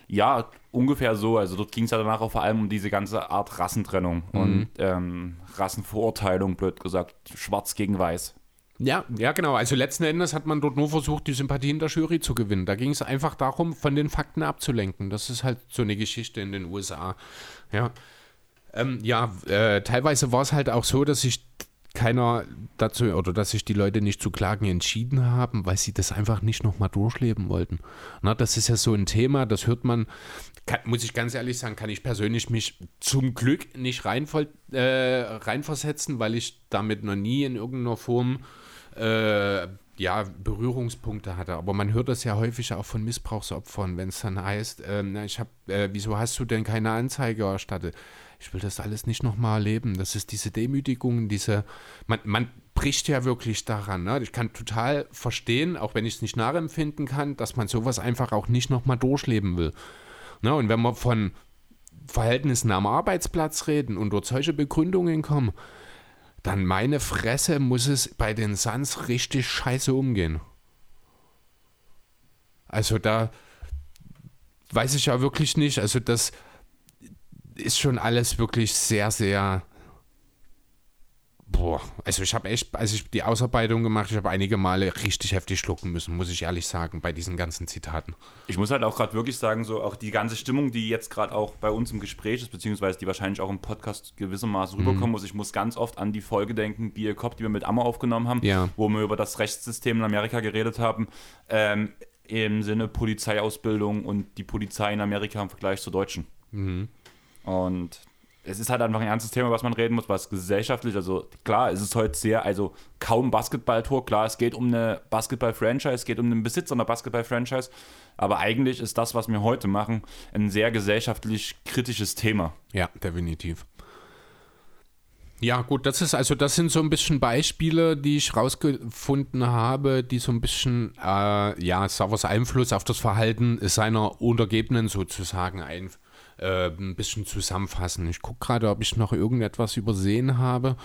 [0.06, 1.38] Ja, ungefähr so.
[1.38, 4.40] Also dort ging es ja danach auch vor allem um diese ganze Art Rassentrennung mhm.
[4.40, 8.34] und ähm, Rassenverurteilung, blöd gesagt, schwarz gegen weiß.
[8.78, 9.54] Ja, ja, genau.
[9.54, 12.66] Also letzten Endes hat man dort nur versucht, die Sympathien der Jury zu gewinnen.
[12.66, 15.10] Da ging es einfach darum, von den Fakten abzulenken.
[15.10, 17.14] Das ist halt so eine Geschichte in den USA.
[17.70, 17.92] Ja,
[18.72, 21.46] ähm, ja äh, teilweise war es halt auch so, dass sich
[21.94, 22.44] keiner
[22.76, 26.42] dazu oder dass sich die Leute nicht zu klagen entschieden haben, weil sie das einfach
[26.42, 27.78] nicht nochmal durchleben wollten.
[28.20, 30.08] Na, das ist ja so ein Thema, das hört man,
[30.66, 35.20] kann, muss ich ganz ehrlich sagen, kann ich persönlich mich zum Glück nicht reinvoll, äh,
[35.20, 38.40] reinversetzen, weil ich damit noch nie in irgendeiner Form
[38.96, 41.54] äh, ja, Berührungspunkte hatte.
[41.54, 45.38] Aber man hört das ja häufig auch von Missbrauchsopfern, wenn es dann heißt, ähm, ich
[45.38, 47.94] habe, äh, wieso hast du denn keine Anzeige erstattet?
[48.40, 49.96] Ich will das alles nicht nochmal erleben.
[49.96, 51.64] Das ist diese Demütigung, diese,
[52.06, 54.04] man, man bricht ja wirklich daran.
[54.04, 54.20] Ne?
[54.22, 58.32] Ich kann total verstehen, auch wenn ich es nicht nachempfinden kann, dass man sowas einfach
[58.32, 59.72] auch nicht nochmal durchleben will.
[60.42, 60.54] Ne?
[60.54, 61.32] Und wenn wir von
[62.06, 65.52] Verhältnissen am Arbeitsplatz reden und dort solche Begründungen kommen,
[66.44, 70.40] dann meine Fresse muss es bei den Suns richtig scheiße umgehen.
[72.68, 73.32] Also da
[74.70, 75.78] weiß ich ja wirklich nicht.
[75.78, 76.32] Also das
[77.54, 79.62] ist schon alles wirklich sehr, sehr
[81.56, 85.32] Boah, also ich habe echt, als ich die Ausarbeitung gemacht, ich habe einige Male richtig
[85.32, 88.16] heftig schlucken müssen, muss ich ehrlich sagen, bei diesen ganzen Zitaten.
[88.48, 91.32] Ich muss halt auch gerade wirklich sagen, so auch die ganze Stimmung, die jetzt gerade
[91.32, 94.86] auch bei uns im Gespräch ist, beziehungsweise die wahrscheinlich auch im Podcast gewissermaßen mhm.
[94.86, 95.22] rüberkommen muss.
[95.22, 97.84] Ich muss ganz oft an die Folge denken, Be a Cop, die wir mit Ammer
[97.84, 98.68] aufgenommen haben, ja.
[98.76, 101.08] wo wir über das Rechtssystem in Amerika geredet haben.
[101.48, 101.92] Ähm,
[102.26, 106.26] Im Sinne Polizeiausbildung und die Polizei in Amerika im Vergleich zur deutschen.
[106.50, 106.88] Mhm.
[107.44, 108.00] Und
[108.44, 111.70] es ist halt einfach ein ernstes Thema, was man reden muss, was gesellschaftlich, also klar,
[111.72, 116.18] es ist heute sehr, also kaum Basketball-Tour, klar, es geht um eine Basketball-Franchise, es geht
[116.18, 117.70] um den Besitzer einer Basketball-Franchise,
[118.16, 120.02] aber eigentlich ist das, was wir heute machen,
[120.32, 122.52] ein sehr gesellschaftlich kritisches Thema.
[122.72, 123.66] Ja, definitiv.
[125.40, 130.02] Ja, gut, das ist also, das sind so ein bisschen Beispiele, die ich rausgefunden habe,
[130.02, 135.90] die so ein bisschen, äh, ja, Savers Einfluss auf das Verhalten seiner Untergebenen sozusagen ein,
[136.38, 138.08] äh, ein bisschen zusammenfassen.
[138.08, 140.76] Ich gucke gerade, ob ich noch irgendetwas übersehen habe,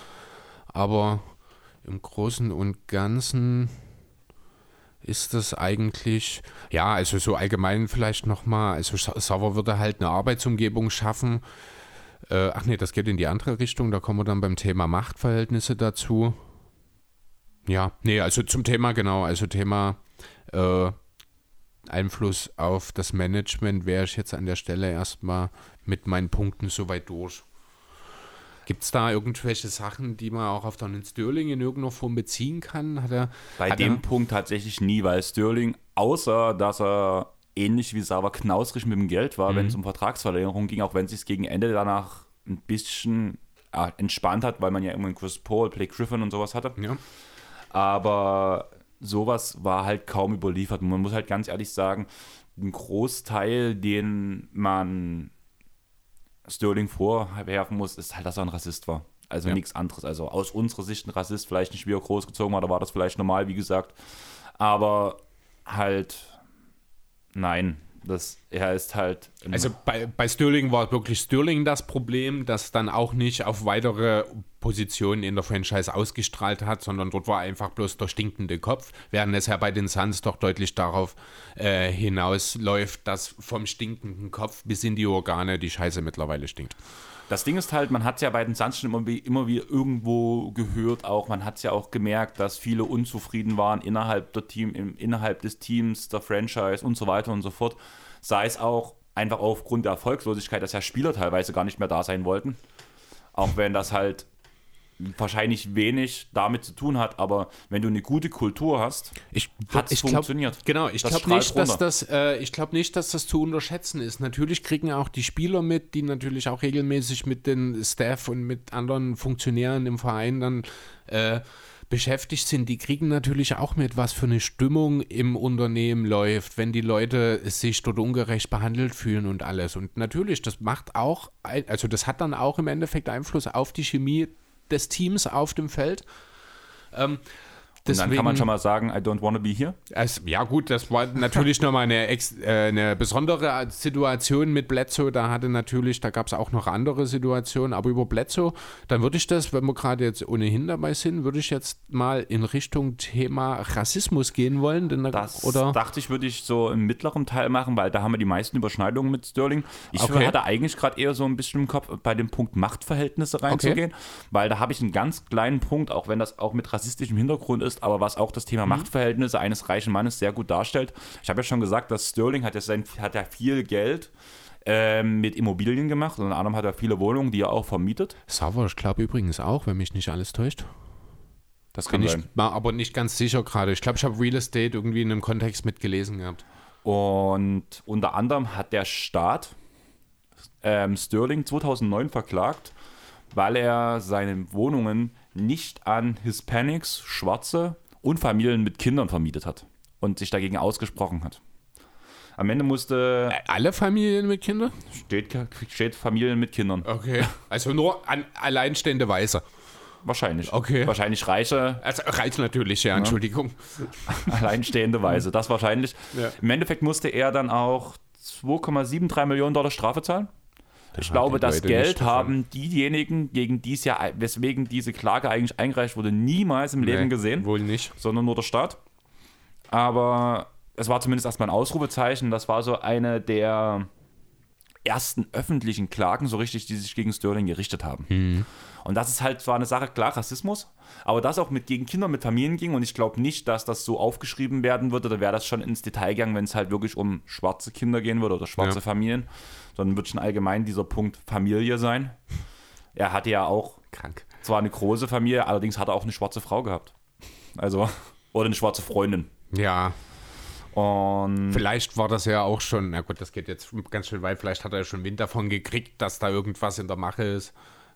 [0.67, 1.21] aber
[1.83, 3.69] im Großen und Ganzen
[5.01, 10.89] ist das eigentlich, ja, also so allgemein vielleicht nochmal, also Sauer würde halt eine Arbeitsumgebung
[10.89, 11.41] schaffen.
[12.29, 14.87] Äh, ach nee, das geht in die andere Richtung, da kommen wir dann beim Thema
[14.87, 16.33] Machtverhältnisse dazu.
[17.67, 19.97] Ja, nee, also zum Thema, genau, also Thema
[20.51, 20.91] äh,
[21.89, 25.49] Einfluss auf das Management wäre ich jetzt an der Stelle erstmal
[25.85, 27.43] mit meinen Punkten soweit durch.
[28.65, 32.61] Gibt es da irgendwelche Sachen, die man auch auf Donald Sterling in irgendeiner Form beziehen
[32.61, 33.01] kann?
[33.01, 37.95] Hat er, Bei hat dem er, Punkt tatsächlich nie, weil Sterling, außer dass er ähnlich
[37.95, 39.55] wie Sava knausrig mit dem Geld war, mhm.
[39.55, 43.39] wenn es um Vertragsverlängerung ging, auch wenn es sich gegen Ende danach ein bisschen
[43.71, 46.71] äh, entspannt hat, weil man ja immer Chris Paul, Blake Griffin und sowas hatte.
[46.79, 46.95] Ja.
[47.69, 50.81] Aber sowas war halt kaum überliefert.
[50.81, 52.07] Man muss halt ganz ehrlich sagen,
[52.57, 55.31] ein Großteil, den man
[56.47, 59.05] Sterling vorwerfen muss, ist halt, dass er ein Rassist war.
[59.29, 59.55] Also ja.
[59.55, 60.03] nichts anderes.
[60.03, 62.91] Also aus unserer Sicht ein Rassist, vielleicht nicht wie er großgezogen war, da war das
[62.91, 63.93] vielleicht normal, wie gesagt.
[64.57, 65.17] Aber
[65.65, 66.17] halt,
[67.33, 69.29] nein, das, er ist halt.
[69.51, 74.25] Also bei, bei Sterling war wirklich Sterling das Problem, dass dann auch nicht auf weitere
[74.59, 79.35] Position in der Franchise ausgestrahlt hat, sondern dort war einfach bloß der stinkende Kopf, während
[79.35, 81.15] es ja bei den Suns doch deutlich darauf
[81.55, 86.75] äh, hinausläuft, dass vom stinkenden Kopf bis in die Organe die Scheiße mittlerweile stinkt.
[87.29, 89.69] Das Ding ist halt, man hat es ja bei den Suns schon immer, immer wieder
[89.69, 94.47] irgendwo gehört, auch man hat es ja auch gemerkt, dass viele unzufrieden waren innerhalb der
[94.47, 97.77] Team, im, innerhalb des Teams, der Franchise und so weiter und so fort.
[98.19, 102.01] Sei es auch einfach aufgrund der Erfolgslosigkeit, dass ja Spieler teilweise gar nicht mehr da
[102.01, 102.57] sein wollten.
[103.33, 104.25] Auch wenn das halt
[105.17, 109.11] wahrscheinlich wenig damit zu tun hat, aber wenn du eine gute Kultur hast,
[109.69, 110.65] hat es funktioniert.
[110.65, 114.19] Genau, ich glaube nicht, dass das, äh, ich glaube nicht, dass das zu unterschätzen ist.
[114.19, 118.73] Natürlich kriegen auch die Spieler mit, die natürlich auch regelmäßig mit den Staff und mit
[118.73, 120.63] anderen Funktionären im Verein dann
[121.07, 121.39] äh,
[121.89, 126.71] beschäftigt sind, die kriegen natürlich auch mit, was für eine Stimmung im Unternehmen läuft, wenn
[126.71, 129.75] die Leute sich dort ungerecht behandelt fühlen und alles.
[129.75, 133.83] Und natürlich, das macht auch, also das hat dann auch im Endeffekt Einfluss auf die
[133.83, 134.27] Chemie
[134.69, 136.03] des Teams auf dem Feld.
[136.93, 137.19] Ähm,
[137.87, 139.73] Deswegen, und dann kann man schon mal sagen, I don't want to be here.
[139.91, 145.11] Es, ja gut, das war natürlich nochmal eine, äh, eine besondere Situation mit Bledsoe.
[145.11, 148.53] Da hatte natürlich, da gab es auch noch andere Situationen, aber über Bledsoe,
[148.87, 152.25] dann würde ich das, wenn wir gerade jetzt ohnehin dabei sind, würde ich jetzt mal
[152.27, 154.89] in Richtung Thema Rassismus gehen wollen.
[154.89, 155.71] Denn, das oder?
[155.71, 158.57] dachte ich, würde ich so im mittleren Teil machen, weil da haben wir die meisten
[158.57, 159.63] Überschneidungen mit Sterling.
[159.91, 160.27] Ich okay.
[160.27, 164.01] hatte eigentlich gerade eher so ein bisschen im Kopf, bei dem Punkt Machtverhältnisse reinzugehen, okay.
[164.31, 167.63] weil da habe ich einen ganz kleinen Punkt, auch wenn das auch mit rassistischem Hintergrund
[167.63, 168.69] ist, aber was auch das Thema mhm.
[168.69, 170.93] Machtverhältnisse eines reichen Mannes sehr gut darstellt.
[171.23, 174.11] Ich habe ja schon gesagt, dass Sterling hat ja, sein, hat ja viel Geld
[174.65, 176.19] ähm, mit Immobilien gemacht.
[176.19, 178.15] Unter anderem hat er viele Wohnungen, die er auch vermietet.
[178.27, 180.65] Savage Club übrigens auch, wenn mich nicht alles täuscht.
[181.73, 182.19] Das kann Bin sein.
[182.21, 183.71] ich mal aber nicht ganz sicher gerade.
[183.71, 186.45] Ich glaube, ich habe Real Estate irgendwie in einem Kontext mitgelesen gehabt.
[186.83, 189.55] Und unter anderem hat der Staat
[190.63, 192.73] ähm, Sterling 2009 verklagt,
[193.33, 199.65] weil er seine Wohnungen nicht an Hispanics, Schwarze und Familien mit Kindern vermietet hat
[199.99, 201.41] und sich dagegen ausgesprochen hat.
[202.37, 203.29] Am Ende musste.
[203.33, 204.71] Äh, alle Familien mit Kindern?
[204.93, 206.83] Steht, steht Familien mit Kindern.
[206.85, 207.23] Okay.
[207.49, 209.43] Also nur an alleinstehende Weiße.
[210.03, 210.53] Wahrscheinlich.
[210.53, 210.87] Okay.
[210.87, 211.81] Wahrscheinlich reiche.
[211.83, 213.51] Also reich natürlich, ja, Entschuldigung.
[214.31, 215.93] Alleinstehende Weise, das wahrscheinlich.
[216.13, 216.31] Ja.
[216.41, 220.29] Im Endeffekt musste er dann auch 2,73 Millionen Dollar Strafe zahlen
[221.01, 225.97] ich glaube, das Geld haben diejenigen, gegen die es ja, weswegen diese Klage eigentlich eingereicht
[225.97, 227.45] wurde, niemals im Leben nee, gesehen.
[227.45, 227.91] Wohl nicht.
[227.97, 228.77] Sondern nur der Staat.
[229.69, 232.31] Aber es war zumindest erstmal ein Ausrufezeichen.
[232.31, 233.87] Das war so eine der
[234.83, 238.05] ersten öffentlichen Klagen, so richtig, die sich gegen Sterling gerichtet haben.
[238.09, 238.45] Mhm.
[238.85, 240.71] Und das ist halt zwar eine Sache, klar, Rassismus,
[241.03, 243.83] aber das auch mit gegen Kinder mit Familien ging und ich glaube nicht, dass das
[243.85, 246.95] so aufgeschrieben werden würde, da wäre das schon ins Detail gegangen, wenn es halt wirklich
[246.97, 248.81] um schwarze Kinder gehen würde oder schwarze ja.
[248.81, 249.27] Familien
[249.79, 252.11] sondern wird schon allgemein dieser Punkt Familie sein.
[252.95, 254.25] Er hatte ja auch Krank.
[254.41, 256.93] zwar eine große Familie, allerdings hat er auch eine schwarze Frau gehabt.
[257.55, 257.89] Also,
[258.33, 259.29] oder eine schwarze Freundin.
[259.53, 259.93] Ja.
[260.73, 264.39] Und vielleicht war das ja auch schon, na gut, das geht jetzt ganz schön weit,
[264.39, 267.53] vielleicht hat er ja schon Wind davon gekriegt, dass da irgendwas in der Mache ist.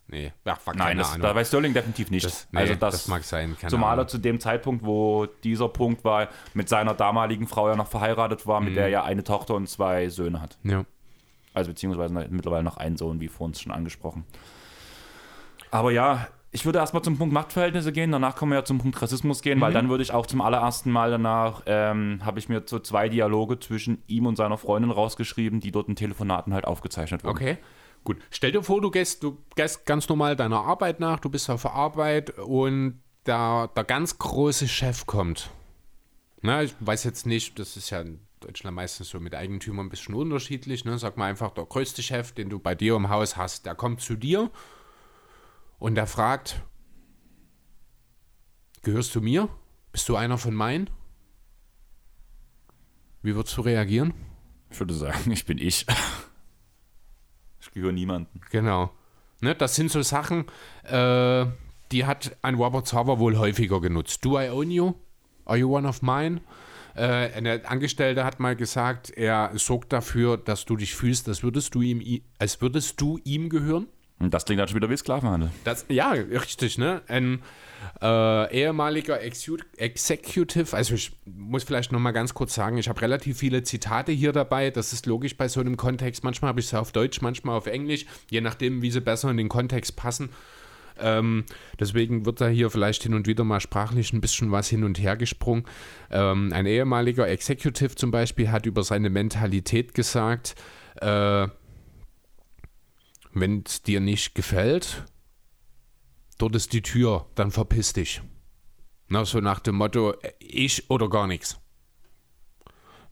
[0.07, 1.21] Nee, ja, war keine Nein, das, Ahnung.
[1.21, 2.25] da bei Sterling definitiv nicht.
[2.25, 3.57] Das, nee, also das, das, mag sein.
[3.67, 7.87] zumal er zu dem Zeitpunkt, wo dieser Punkt war, mit seiner damaligen Frau ja noch
[7.87, 8.67] verheiratet war, mhm.
[8.67, 10.57] mit der er ja eine Tochter und zwei Söhne hat.
[10.63, 10.85] Ja.
[11.53, 14.25] Also beziehungsweise mittlerweile noch einen Sohn, wie vor uns schon angesprochen.
[15.71, 19.01] Aber ja, ich würde erstmal zum Punkt Machtverhältnisse gehen, danach kommen wir ja zum Punkt
[19.01, 19.61] Rassismus gehen, mhm.
[19.61, 23.09] weil dann würde ich auch zum allerersten Mal danach, ähm, habe ich mir so zwei
[23.09, 27.35] Dialoge zwischen ihm und seiner Freundin rausgeschrieben, die dort in Telefonaten halt aufgezeichnet wurden.
[27.35, 27.57] Okay.
[28.03, 31.49] Gut, stell dir vor, du gehst, du gehst ganz normal deiner Arbeit nach, du bist
[31.49, 35.49] auf Arbeit und der, der ganz große Chef kommt.
[36.41, 39.89] Na, ich weiß jetzt nicht, das ist ja ein Deutschland meistens so mit Eigentümern ein
[39.89, 40.85] bisschen unterschiedlich.
[40.85, 40.97] Ne?
[40.97, 44.01] Sag mal einfach, der größte Chef, den du bei dir im Haus hast, der kommt
[44.01, 44.51] zu dir
[45.79, 46.61] und der fragt,
[48.81, 49.49] gehörst du mir?
[49.91, 50.89] Bist du einer von meinen?
[53.21, 54.13] Wie würdest du reagieren?
[54.69, 55.85] Ich würde sagen, ich bin ich.
[57.61, 58.41] Ich gehöre niemandem.
[58.51, 58.91] Genau.
[59.39, 60.45] Ne, das sind so Sachen,
[60.83, 61.45] äh,
[61.93, 64.23] die hat ein Robert Server wohl häufiger genutzt.
[64.25, 64.95] Do I own you?
[65.45, 66.41] Are you one of mine?
[66.95, 71.73] Äh, eine Angestellte hat mal gesagt, er sorgt dafür, dass du dich fühlst, als würdest
[71.75, 73.87] du ihm, als würdest du ihm gehören.
[74.19, 75.51] Und das klingt dann schon wieder wie Sklavenhandel.
[75.63, 77.01] Das, ja, richtig, ne?
[77.07, 77.41] Ein
[78.01, 83.63] äh, ehemaliger Executive, also ich muss vielleicht nochmal ganz kurz sagen, ich habe relativ viele
[83.63, 86.23] Zitate hier dabei, das ist logisch bei so einem Kontext.
[86.23, 89.37] Manchmal habe ich sie auf Deutsch, manchmal auf Englisch, je nachdem, wie sie besser in
[89.37, 90.29] den Kontext passen.
[90.99, 91.45] Ähm,
[91.79, 94.99] deswegen wird da hier vielleicht hin und wieder mal sprachlich ein bisschen was hin und
[94.99, 95.65] her gesprungen.
[96.11, 100.55] Ähm, ein ehemaliger Executive zum Beispiel hat über seine Mentalität gesagt,
[101.01, 101.47] äh,
[103.33, 105.03] wenn es dir nicht gefällt,
[106.37, 108.21] dort ist die Tür, dann verpiss dich.
[109.07, 111.59] Na, so nach dem Motto, ich oder gar nichts.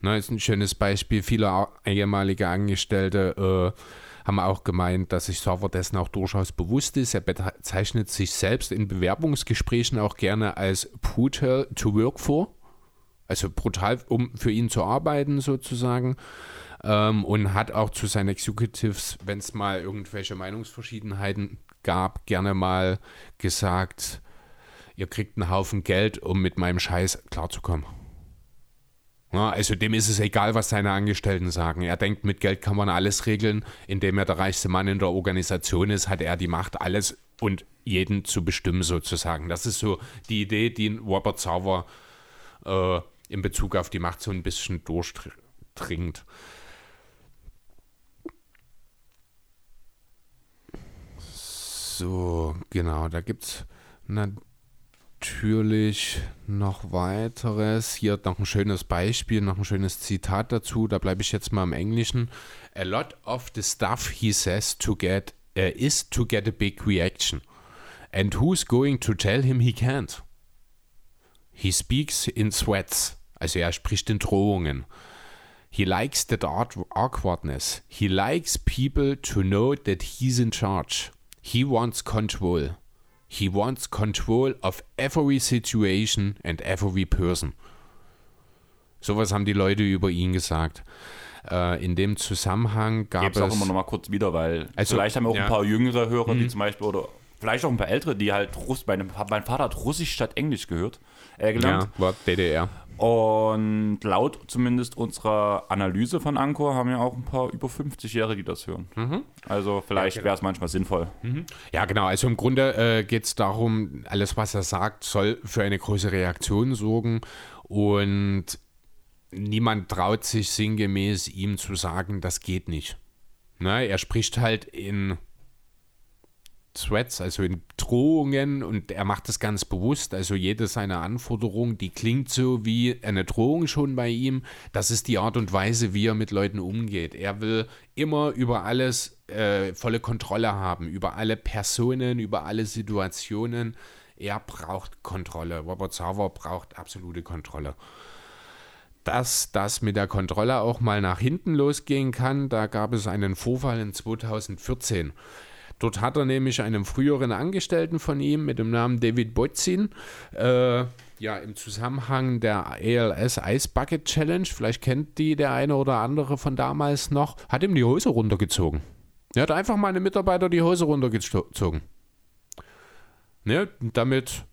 [0.00, 1.22] Na, ist ein schönes Beispiel.
[1.22, 3.80] Viele ehemalige Angestellte äh,
[4.24, 7.14] haben auch gemeint, dass sich Server dessen auch durchaus bewusst ist.
[7.14, 12.54] Er bezeichnet sich selbst in Bewerbungsgesprächen auch gerne als brutal to work for.
[13.28, 16.16] Also brutal, um für ihn zu arbeiten sozusagen.
[16.84, 22.98] Ähm, und hat auch zu seinen Executives, wenn es mal irgendwelche Meinungsverschiedenheiten gab, gerne mal
[23.38, 24.20] gesagt,
[24.96, 27.86] ihr kriegt einen Haufen Geld, um mit meinem Scheiß klarzukommen.
[29.32, 31.82] Also dem ist es egal, was seine Angestellten sagen.
[31.82, 33.64] Er denkt, mit Geld kann man alles regeln.
[33.86, 37.64] Indem er der reichste Mann in der Organisation ist, hat er die Macht, alles und
[37.84, 39.48] jeden zu bestimmen sozusagen.
[39.48, 41.86] Das ist so die Idee, die Robert Sauer
[42.64, 46.24] äh, in Bezug auf die Macht so ein bisschen durchdringt.
[51.18, 53.64] So, genau, da gibt es
[55.22, 57.94] natürlich noch weiteres.
[57.94, 60.88] Hier noch ein schönes Beispiel, noch ein schönes Zitat dazu.
[60.88, 62.28] Da bleibe ich jetzt mal im Englischen.
[62.74, 66.84] A lot of the stuff he says to get uh, is to get a big
[66.84, 67.40] reaction.
[68.10, 70.24] And who's going to tell him he can't?
[71.52, 73.16] He speaks in sweats.
[73.38, 74.86] Also er spricht in Drohungen.
[75.70, 77.80] He likes that awkwardness.
[77.86, 81.12] He likes people to know that he's in charge.
[81.40, 82.70] He wants control.
[83.34, 87.54] He wants control of every situation and every person.
[89.00, 90.84] Sowas haben die Leute über ihn gesagt.
[91.50, 93.42] Äh, in dem Zusammenhang gab Geb's es.
[93.42, 95.44] auch immer noch mal kurz wieder, weil also, vielleicht haben wir auch ja.
[95.44, 96.40] ein paar jüngere Hörer, mhm.
[96.40, 97.08] die zum Beispiel, oder
[97.40, 100.66] vielleicht auch ein paar ältere, die halt Russ, mein, mein Vater hat Russisch statt Englisch
[100.66, 101.00] gehört,
[101.42, 101.88] äh, gelernt.
[101.96, 102.68] Ja, war DDR.
[102.98, 108.44] Und laut zumindest unserer Analyse von Anchor haben ja auch ein paar über 50-Jährige, die
[108.44, 108.86] das hören.
[108.94, 109.22] Mhm.
[109.48, 110.26] Also vielleicht ja, genau.
[110.26, 111.08] wäre es manchmal sinnvoll.
[111.22, 111.46] Mhm.
[111.72, 112.06] Ja, genau.
[112.06, 116.12] Also im Grunde äh, geht es darum, alles, was er sagt, soll für eine große
[116.12, 117.22] Reaktion sorgen.
[117.64, 118.58] Und
[119.32, 122.98] niemand traut sich sinngemäß ihm zu sagen, das geht nicht.
[123.58, 125.18] Na, er spricht halt in
[126.74, 130.14] Threats, also in Drohungen und er macht das ganz bewusst.
[130.14, 134.42] Also jede seiner Anforderungen, die klingt so wie eine Drohung schon bei ihm.
[134.72, 137.14] Das ist die Art und Weise, wie er mit Leuten umgeht.
[137.14, 143.76] Er will immer über alles äh, volle Kontrolle haben, über alle Personen, über alle Situationen.
[144.16, 145.60] Er braucht Kontrolle.
[145.60, 147.74] Robert Sauer braucht absolute Kontrolle
[149.04, 152.48] dass das mit der Kontrolle auch mal nach hinten losgehen kann.
[152.48, 155.12] Da gab es einen Vorfall in 2014.
[155.82, 159.90] Dort hat er nämlich einem früheren Angestellten von ihm mit dem Namen David Botzin,
[160.32, 160.84] äh,
[161.18, 166.38] ja, im Zusammenhang der ALS Ice Bucket Challenge, vielleicht kennt die der eine oder andere
[166.38, 168.80] von damals noch, hat ihm die Hose runtergezogen.
[169.34, 171.80] Er hat einfach mal einem Mitarbeiter die Hose runtergezogen.
[173.44, 174.44] Ne, damit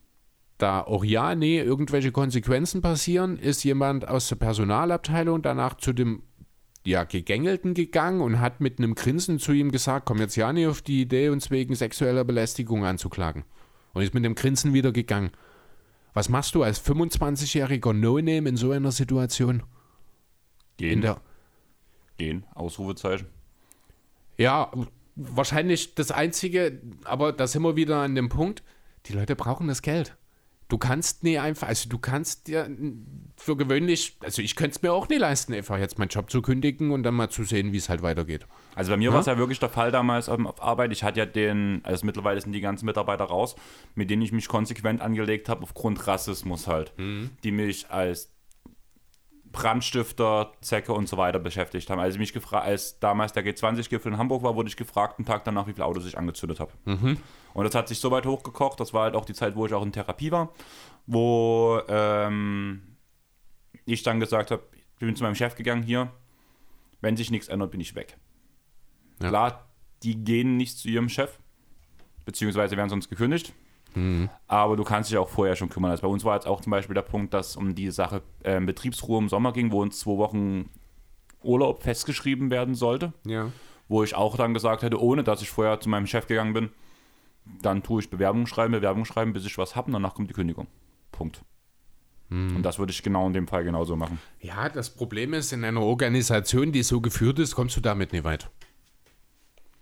[0.58, 6.24] da auch ja, nee, irgendwelche Konsequenzen passieren, ist jemand aus der Personalabteilung danach zu dem
[6.90, 10.68] ja, Gegängelten gegangen und hat mit einem Grinsen zu ihm gesagt, komm jetzt ja nicht
[10.68, 13.44] auf die Idee, uns wegen sexueller Belästigung anzuklagen.
[13.94, 15.32] Und ist mit dem Grinsen wieder gegangen.
[16.14, 19.64] Was machst du als 25-jähriger No-Name in so einer Situation?
[20.78, 20.94] Gehen.
[20.94, 21.22] In der
[22.18, 23.28] Gehen, Ausrufezeichen.
[24.38, 24.72] Ja,
[25.16, 28.64] wahrscheinlich das Einzige, aber da sind wir wieder an dem Punkt,
[29.06, 30.18] die Leute brauchen das Geld.
[30.70, 32.70] Du kannst nie einfach, also du kannst dir
[33.36, 36.44] für gewöhnlich, also ich könnte es mir auch nie leisten, einfach jetzt meinen Job zu
[36.44, 38.46] kündigen und dann mal zu sehen, wie es halt weitergeht.
[38.76, 39.14] Also bei mir ja?
[39.14, 40.92] war es ja wirklich der Fall damals auf Arbeit.
[40.92, 43.56] Ich hatte ja den, also mittlerweile sind die ganzen Mitarbeiter raus,
[43.96, 47.32] mit denen ich mich konsequent angelegt habe, aufgrund Rassismus halt, mhm.
[47.44, 48.30] die mich als
[49.52, 52.00] Brandstifter, Zecke und so weiter beschäftigt haben.
[52.00, 55.44] Also mich gefragt, als damals der G20-Gipfel in Hamburg war, wurde ich gefragt, einen Tag
[55.46, 56.72] danach, wie viele Autos ich angezündet habe.
[56.86, 57.18] Mhm.
[57.54, 59.74] Und das hat sich so weit hochgekocht, das war halt auch die Zeit, wo ich
[59.74, 60.54] auch in Therapie war,
[61.08, 62.82] wo ähm,
[63.86, 66.12] ich dann gesagt habe, ich bin zu meinem Chef gegangen, hier,
[67.02, 68.18] wenn sich nichts ändert, bin ich weg.
[69.22, 69.30] Ja.
[69.30, 69.70] Klar,
[70.04, 71.40] die gehen nicht zu ihrem Chef,
[72.26, 73.54] beziehungsweise werden sonst gekündigt.
[73.96, 74.30] Mhm.
[74.48, 75.92] Aber du kannst dich auch vorher schon kümmern.
[75.92, 78.60] Also bei uns war jetzt auch zum Beispiel der Punkt, dass um die Sache äh,
[78.60, 80.70] Betriebsruhe im Sommer ging, wo uns zwei Wochen
[81.42, 83.14] Urlaub festgeschrieben werden sollte.
[83.26, 83.52] Ja.
[83.88, 86.70] Wo ich auch dann gesagt hätte, ohne dass ich vorher zu meinem Chef gegangen bin,
[87.62, 90.34] dann tue ich Bewerbung schreiben, Bewerbung schreiben, bis ich was habe und danach kommt die
[90.34, 90.68] Kündigung.
[91.12, 91.44] Punkt.
[92.30, 92.58] Mhm.
[92.58, 94.20] Und das würde ich genau in dem Fall genauso machen.
[94.40, 98.24] Ja, das Problem ist, in einer Organisation, die so geführt ist, kommst du damit nicht
[98.24, 98.50] weit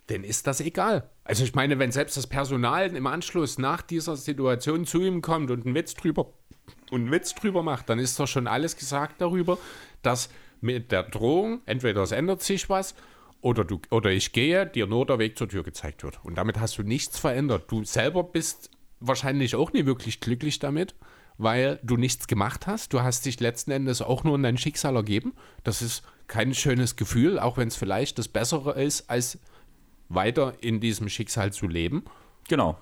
[0.09, 1.09] denn ist das egal.
[1.23, 5.51] Also ich meine, wenn selbst das Personal im Anschluss nach dieser Situation zu ihm kommt
[5.51, 6.33] und einen Witz drüber
[6.91, 9.57] und einen Witz drüber macht, dann ist doch schon alles gesagt darüber,
[10.01, 10.29] dass
[10.61, 12.95] mit der Drohung entweder es ändert sich was
[13.41, 16.23] oder du oder ich gehe, dir nur der Weg zur Tür gezeigt wird.
[16.23, 17.65] Und damit hast du nichts verändert.
[17.71, 20.95] Du selber bist wahrscheinlich auch nie wirklich glücklich damit,
[21.37, 22.93] weil du nichts gemacht hast.
[22.93, 25.33] Du hast dich letzten Endes auch nur in dein Schicksal ergeben.
[25.63, 29.39] Das ist kein schönes Gefühl, auch wenn es vielleicht das Bessere ist, als
[30.09, 32.05] weiter in diesem Schicksal zu leben.
[32.47, 32.77] Genau.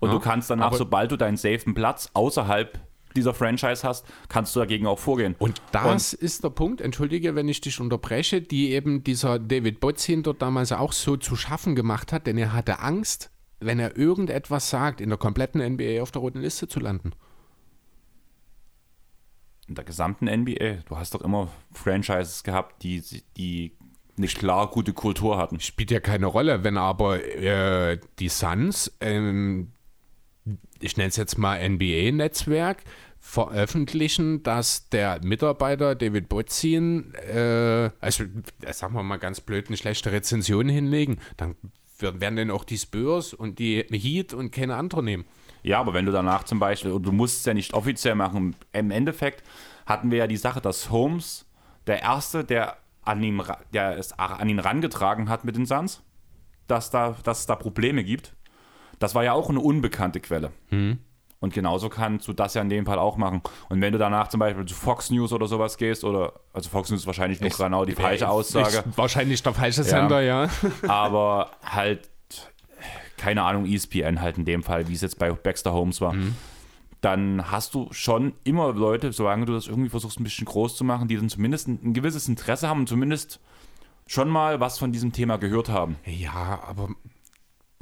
[0.00, 2.78] Und Ja, du kannst danach, sobald du deinen safen Platz außerhalb
[3.16, 5.34] dieser Franchise hast, kannst du dagegen auch vorgehen.
[5.38, 10.22] Und das ist der Punkt, entschuldige, wenn ich dich unterbreche, die eben dieser David Bozin
[10.22, 14.70] dort damals auch so zu schaffen gemacht hat, denn er hatte Angst, wenn er irgendetwas
[14.70, 17.12] sagt, in der kompletten NBA auf der roten Liste zu landen.
[19.66, 23.02] in der gesamten NBA, du hast doch immer Franchises gehabt, die,
[23.36, 23.76] die
[24.16, 25.60] eine klar gute Kultur hatten.
[25.60, 29.72] Spielt ja keine Rolle, wenn aber äh, die Suns, ähm,
[30.80, 32.84] ich nenne es jetzt mal NBA-Netzwerk,
[33.18, 38.24] veröffentlichen, dass der Mitarbeiter David Bozin, äh, also
[38.62, 41.56] äh, sagen wir mal ganz blöd, eine schlechte Rezension hinlegen, dann
[41.98, 45.24] werden denn auch die Spurs und die Heat und keine andere nehmen.
[45.62, 48.54] Ja, aber wenn du danach zum Beispiel, und du musst es ja nicht offiziell machen,
[48.72, 49.42] im Endeffekt
[49.86, 51.46] hatten wir ja die Sache, dass Holmes
[51.86, 56.02] der Erste, der, an ra- der es an ihn rangetragen hat mit den Suns,
[56.66, 58.34] dass, da, dass es da Probleme gibt.
[58.98, 60.52] Das war ja auch eine unbekannte Quelle.
[61.40, 63.42] Und genauso kannst du das ja in dem Fall auch machen.
[63.68, 66.90] Und wenn du danach zum Beispiel zu Fox News oder sowas gehst, oder, also Fox
[66.90, 70.48] News ist wahrscheinlich noch genau die falsche Aussage, Ist wahrscheinlich der falsche Sender, ja.
[70.88, 72.08] aber halt,
[73.18, 76.14] keine Ahnung, ESPN halt in dem Fall, wie es jetzt bei Baxter Holmes war,
[77.02, 80.84] dann hast du schon immer Leute, solange du das irgendwie versuchst, ein bisschen groß zu
[80.84, 83.38] machen, die dann zumindest ein, ein gewisses Interesse haben und zumindest
[84.06, 85.96] schon mal was von diesem Thema gehört haben.
[86.06, 86.88] Ja, aber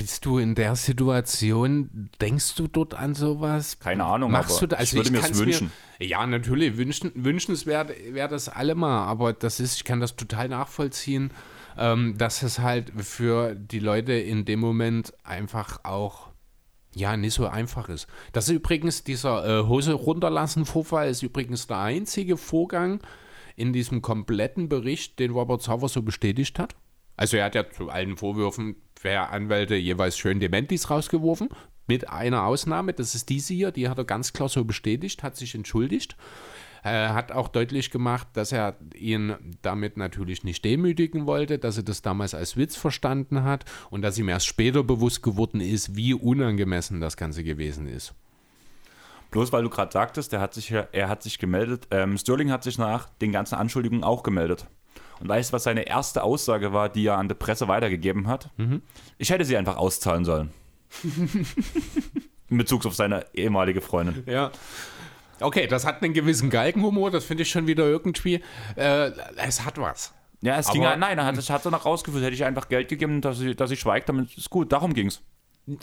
[0.02, 3.78] bist du in der Situation, denkst du dort an sowas?
[3.78, 5.72] Keine Ahnung, Machst aber du da, ich also würde mir kann's es wünschen.
[6.00, 11.30] ja, natürlich, wünschen, wünschenswert wäre das allemal, aber das ist, ich kann das total nachvollziehen,
[11.78, 16.30] ähm, dass es halt für die Leute in dem Moment einfach auch
[16.96, 18.08] ja, nicht so einfach ist.
[18.32, 23.00] Das ist übrigens, dieser äh, Hose runterlassen Vorfall ist übrigens der einzige Vorgang
[23.54, 26.74] in diesem kompletten Bericht, den Robert Sauer so bestätigt hat.
[27.16, 31.48] Also er hat ja zu allen Vorwürfen der Anwälte jeweils schön Dementis rausgeworfen,
[31.86, 35.36] mit einer Ausnahme, das ist diese hier, die hat er ganz klar so bestätigt, hat
[35.36, 36.16] sich entschuldigt.
[36.84, 41.84] Er hat auch deutlich gemacht, dass er ihn damit natürlich nicht demütigen wollte, dass er
[41.84, 46.14] das damals als Witz verstanden hat und dass ihm erst später bewusst geworden ist, wie
[46.14, 48.14] unangemessen das Ganze gewesen ist.
[49.30, 52.64] Bloß weil du gerade sagtest, der hat sich, er hat sich gemeldet, ähm, Sterling hat
[52.64, 54.66] sich nach den ganzen Anschuldigungen auch gemeldet.
[55.22, 58.50] Und weißt du, was seine erste Aussage war, die er an die Presse weitergegeben hat?
[59.18, 60.50] Ich hätte sie einfach auszahlen sollen.
[62.50, 64.24] In Bezug auf seine ehemalige Freundin.
[64.26, 64.50] Ja.
[65.40, 68.42] Okay, das hat einen gewissen Galgenhumor, das finde ich schon wieder irgendwie.
[68.76, 70.12] Äh, es hat was.
[70.42, 72.68] Ja, es ging Aber- halt, nein, er hat, es hat danach rausgeführt, hätte ich einfach
[72.68, 75.22] Geld gegeben, dass ich, dass ich schweige, damit ist gut, darum ging's.